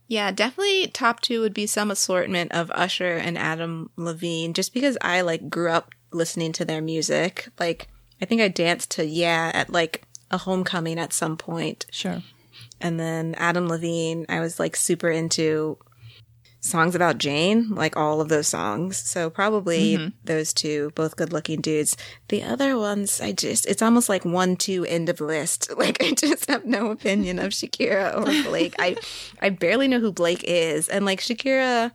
[0.07, 4.97] yeah, definitely top 2 would be some assortment of Usher and Adam Levine just because
[5.01, 7.49] I like grew up listening to their music.
[7.59, 7.87] Like
[8.21, 11.85] I think I danced to Yeah at like a homecoming at some point.
[11.91, 12.21] Sure.
[12.81, 15.77] And then Adam Levine, I was like super into
[16.63, 18.97] songs about Jane, like all of those songs.
[18.97, 21.97] So probably those two, both good looking dudes.
[22.29, 25.69] The other ones, I just, it's almost like one, two, end of list.
[25.83, 28.73] Like I just have no opinion of Shakira or Blake.
[28.79, 28.95] I,
[29.41, 30.87] I barely know who Blake is.
[30.87, 31.91] And like Shakira,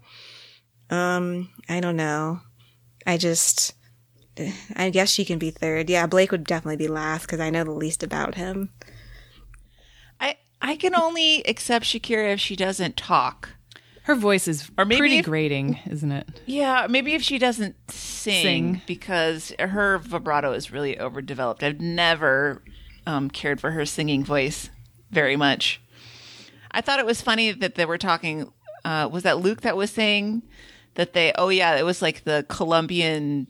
[0.91, 2.41] um, I don't know.
[3.07, 3.73] I just,
[4.77, 5.89] I guess she can be third.
[5.89, 8.69] Yeah, Blake would definitely be last because I know the least about him.
[10.21, 13.51] I I can only accept Shakira if she doesn't talk.
[14.09, 16.27] Her voice is Or maybe pretty if- grating, isn't it?
[16.47, 18.83] Yeah, maybe if she doesn't sing, Sing.
[18.87, 21.63] because her vibrato is really overdeveloped.
[21.63, 22.63] I've never
[23.07, 24.71] um, cared for her singing voice
[25.11, 25.81] very much.
[26.71, 28.51] I thought it was funny that they were talking.
[28.83, 30.43] Uh, was that Luke that was saying
[30.95, 31.33] that they?
[31.37, 33.47] Oh yeah, it was like the Colombian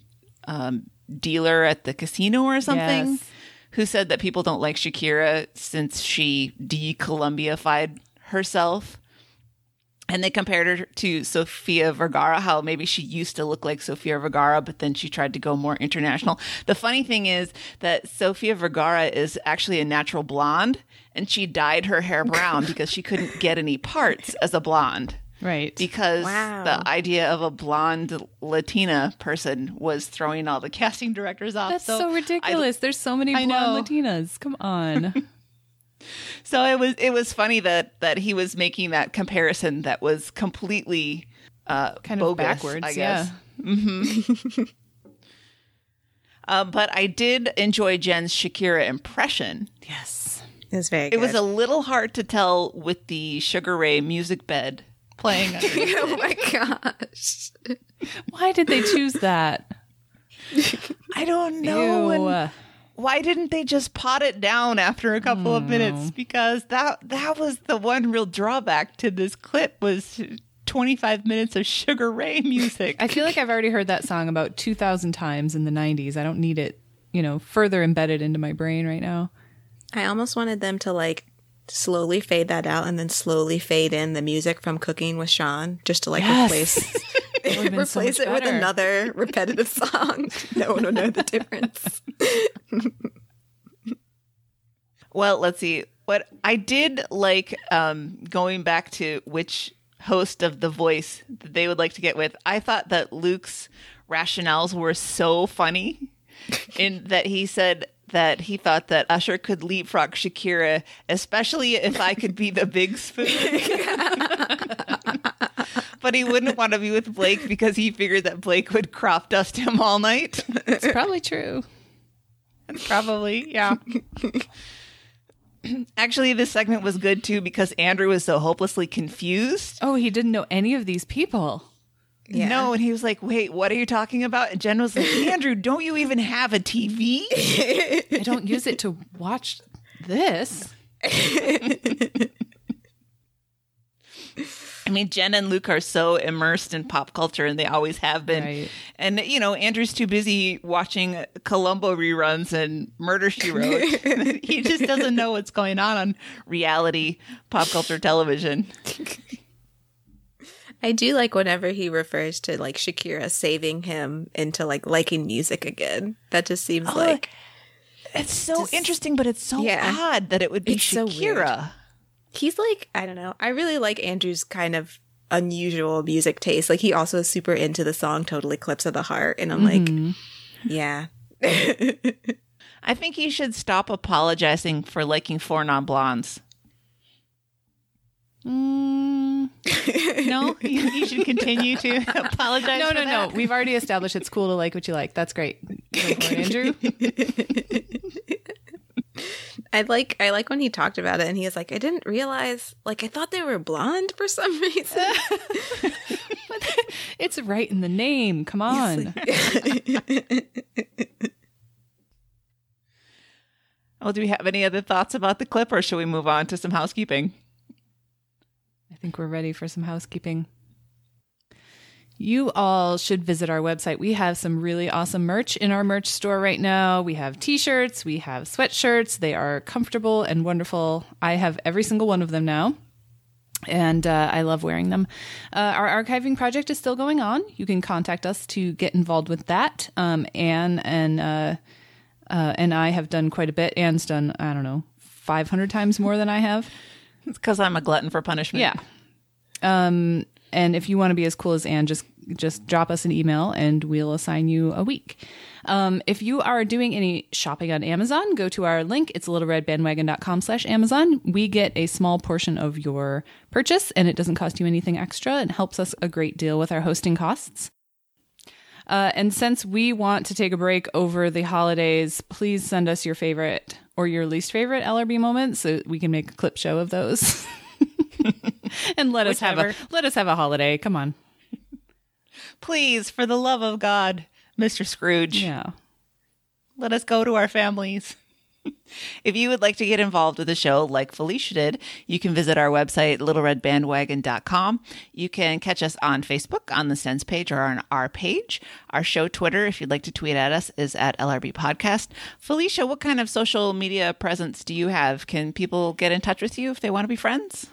[0.48, 0.90] um,
[1.20, 3.06] dealer at the casino or something.
[3.12, 3.24] Yes.
[3.72, 8.98] Who said that people don't like Shakira since she de-Colombiafied herself?
[10.10, 14.18] And they compared her to Sofia Vergara, how maybe she used to look like Sofia
[14.18, 16.40] Vergara, but then she tried to go more international.
[16.64, 20.78] The funny thing is that Sofia Vergara is actually a natural blonde,
[21.14, 25.16] and she dyed her hair brown because she couldn't get any parts as a blonde.
[25.42, 25.76] Right.
[25.76, 26.64] Because Wow.
[26.64, 31.70] the idea of a blonde Latina person was throwing all the casting directors off.
[31.70, 32.78] That's so, I- ridiculous.
[32.78, 33.86] There's so many I blonde.
[33.86, 34.40] Latinas.
[34.40, 35.26] Come on.
[36.44, 40.30] So it was it was funny that that he was making that comparison that was
[40.30, 41.26] completely
[41.66, 42.86] uh, kind of backwards.
[42.86, 43.30] I guess.
[43.60, 44.62] Mm-hmm.
[46.48, 49.68] Uh, but I did enjoy Jen's Shakira impression.
[49.86, 50.42] Yes.
[50.70, 54.46] It was very It was a little hard to tell with the Sugar Ray music
[54.46, 54.82] bed
[55.18, 55.52] playing.
[55.62, 57.52] oh my gosh.
[58.30, 59.70] Why did they choose that?
[61.14, 62.50] I don't know.
[62.98, 63.04] Ew.
[63.04, 66.04] and why didn't they just pot it down after a couple of minutes?
[66.04, 66.08] Hmm.
[66.16, 70.20] Because that that was the one real drawback to this clip was
[70.66, 72.96] 25 minutes of Sugar Ray music.
[73.00, 76.16] I feel like I've already heard that song about 2,000 times in the 90s.
[76.16, 76.78] I don't need it,
[77.12, 79.30] you know, further embedded into my brain right now.
[79.94, 81.24] I almost wanted them to like
[81.68, 85.80] slowly fade that out and then slowly fade in the music from Cooking with Sean
[85.84, 86.50] just to like Yes.
[86.50, 87.04] replace
[87.56, 90.28] would've been so replace much it with another repetitive song.
[90.56, 92.02] no one will know the difference.
[95.18, 95.84] Well, let's see.
[96.04, 101.66] What I did like um, going back to which host of The Voice that they
[101.68, 102.36] would like to get with.
[102.46, 103.68] I thought that Luke's
[104.08, 106.12] rationales were so funny
[106.76, 112.14] in that he said that he thought that Usher could leapfrog Shakira, especially if I
[112.14, 113.26] could be the big spoon.
[116.00, 119.28] but he wouldn't want to be with Blake because he figured that Blake would crop
[119.28, 120.44] dust him all night.
[120.66, 121.62] It's probably true.
[122.86, 123.76] Probably, yeah.
[125.96, 129.78] Actually, this segment was good too because Andrew was so hopelessly confused.
[129.82, 131.64] Oh, he didn't know any of these people.
[132.30, 132.48] Yeah.
[132.48, 135.06] No, and he was like, "Wait, what are you talking about?" And Jen was like,
[135.06, 137.22] "Andrew, don't you even have a TV?"
[138.12, 139.60] I don't use it to watch
[140.06, 140.74] this.
[144.88, 148.24] I mean, Jen and Luke are so immersed in pop culture, and they always have
[148.24, 148.42] been.
[148.42, 148.70] Right.
[148.96, 153.82] And you know, Andrew's too busy watching Columbo reruns and Murder She Wrote.
[154.42, 156.14] he just doesn't know what's going on on
[156.46, 157.18] reality
[157.50, 158.66] pop culture television.
[160.82, 165.64] I do like whenever he refers to like Shakira saving him into like liking music
[165.64, 166.16] again.
[166.30, 167.28] That just seems oh, like
[168.14, 169.94] It's so interesting, but it's so Yeah.
[169.98, 171.18] odd that it would be It's Shakira.
[171.18, 171.70] weird.
[172.30, 173.34] he's like I don't know.
[173.40, 174.98] I really like Andrew's kind of
[175.30, 176.70] unusual music taste.
[176.70, 179.64] Like he also is super into the song "Total Eclipse of the Heart," and I'm
[179.64, 180.10] like, mm-hmm.
[180.64, 181.06] yeah,
[182.82, 186.40] I think he should stop apologizing for liking four non blondes.
[188.48, 189.50] Mm,
[190.26, 191.96] No, you, you should continue to
[192.32, 192.80] apologize.
[192.80, 193.28] no, for no, no.
[193.34, 195.12] We've already established it's cool to like what you like.
[195.14, 195.58] That's great.
[195.92, 196.74] Go for Andrew.
[199.72, 202.04] I like I like when he talked about it, and he was like, I didn't
[202.06, 202.74] realize.
[202.86, 205.02] Like I thought they were blonde for some reason.
[207.18, 208.44] It's right in the name.
[208.44, 209.12] Come on.
[214.00, 216.46] Well, do we have any other thoughts about the clip, or should we move on
[216.46, 217.34] to some housekeeping?
[218.98, 220.46] I think we're ready for some housekeeping.
[222.16, 224.00] You all should visit our website.
[224.00, 227.00] We have some really awesome merch in our merch store right now.
[227.02, 229.20] We have t shirts, we have sweatshirts.
[229.20, 231.04] They are comfortable and wonderful.
[231.22, 232.74] I have every single one of them now.
[233.68, 235.06] And uh, I love wearing them.
[235.52, 237.42] Uh, our archiving project is still going on.
[237.54, 239.90] You can contact us to get involved with that.
[239.96, 241.56] Um, Anne and uh,
[242.30, 243.74] uh, and I have done quite a bit.
[243.76, 246.68] Anne's done, I don't know, 500 times more than I have.
[247.30, 248.60] It's because I'm a glutton for punishment.
[248.60, 248.74] Yeah.
[249.62, 252.04] Um, and if you want to be as cool as Anne, just
[252.36, 255.26] just drop us an email and we'll assign you a week.
[255.64, 259.10] Um, if you are doing any shopping on Amazon, go to our link.
[259.14, 261.22] It's littleredbandwagon.com slash Amazon.
[261.24, 265.40] We get a small portion of your purchase and it doesn't cost you anything extra.
[265.40, 267.70] It helps us a great deal with our hosting costs.
[268.86, 273.04] Uh, and since we want to take a break over the holidays, please send us
[273.04, 276.78] your favorite or your least favorite LRB moments so we can make a clip show
[276.78, 277.44] of those.
[278.96, 280.78] and let us have a let us have a holiday.
[280.78, 281.14] Come on.
[282.60, 284.26] Please, for the love of God,
[284.56, 284.86] Mr.
[284.86, 285.70] Scrooge, Yeah.
[286.76, 288.14] let us go to our families.
[289.24, 292.34] If you would like to get involved with the show like Felicia did, you can
[292.34, 294.80] visit our website, littleredbandwagon.com.
[295.12, 298.60] You can catch us on Facebook on the Sense page or on our page.
[298.90, 302.08] Our show Twitter, if you'd like to tweet at us, is at LRB Podcast.
[302.38, 305.26] Felicia, what kind of social media presence do you have?
[305.26, 307.68] Can people get in touch with you if they want to be friends?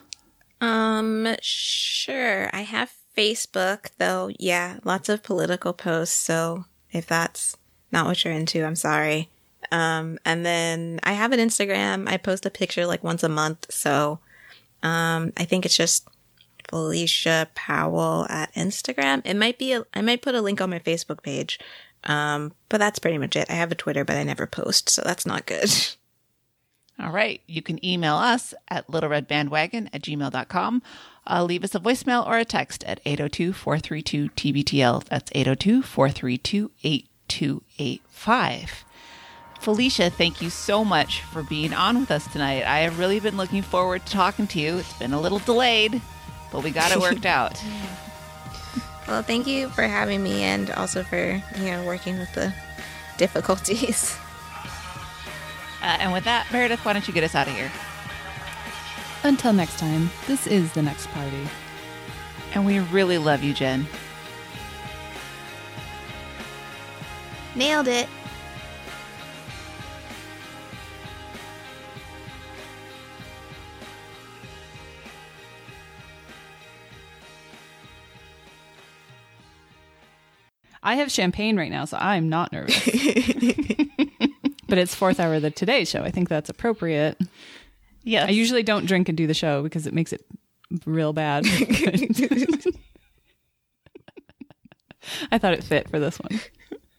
[0.61, 2.49] Um, sure.
[2.53, 4.29] I have Facebook, though.
[4.39, 6.15] Yeah, lots of political posts.
[6.15, 7.57] So if that's
[7.91, 9.29] not what you're into, I'm sorry.
[9.71, 12.09] Um, and then I have an Instagram.
[12.09, 13.71] I post a picture like once a month.
[13.71, 14.19] So,
[14.83, 16.07] um, I think it's just
[16.69, 19.21] Felicia Powell at Instagram.
[19.25, 21.59] It might be, a, I might put a link on my Facebook page.
[22.03, 23.49] Um, but that's pretty much it.
[23.49, 24.89] I have a Twitter, but I never post.
[24.89, 25.71] So that's not good.
[26.99, 27.41] All right.
[27.47, 30.81] You can email us at littleredbandwagon at gmail.com.
[31.27, 35.03] Uh, leave us a voicemail or a text at 802 432 TBTL.
[35.05, 38.85] That's 802 432 8285.
[39.65, 42.65] Felicia, thank you so much for being on with us tonight.
[42.65, 44.77] I have really been looking forward to talking to you.
[44.77, 46.03] It's been a little delayed,
[46.51, 47.59] but we got it worked out.
[49.07, 52.53] Well, thank you for having me and also for, you know, working with the
[53.17, 54.15] difficulties.
[55.81, 57.71] Uh, and with that, Meredith, why don't you get us out of here?
[59.23, 61.49] Until next time, this is the next party.
[62.53, 63.87] And we really love you, Jen.
[67.55, 68.07] Nailed it.
[80.85, 82.85] I have champagne right now, so I'm not nervous.
[84.67, 86.03] but it's fourth hour of the Today Show.
[86.03, 87.19] I think that's appropriate.
[88.03, 90.23] Yeah, I usually don't drink and do the show because it makes it
[90.85, 91.45] real bad.
[95.31, 96.39] I thought it fit for this one.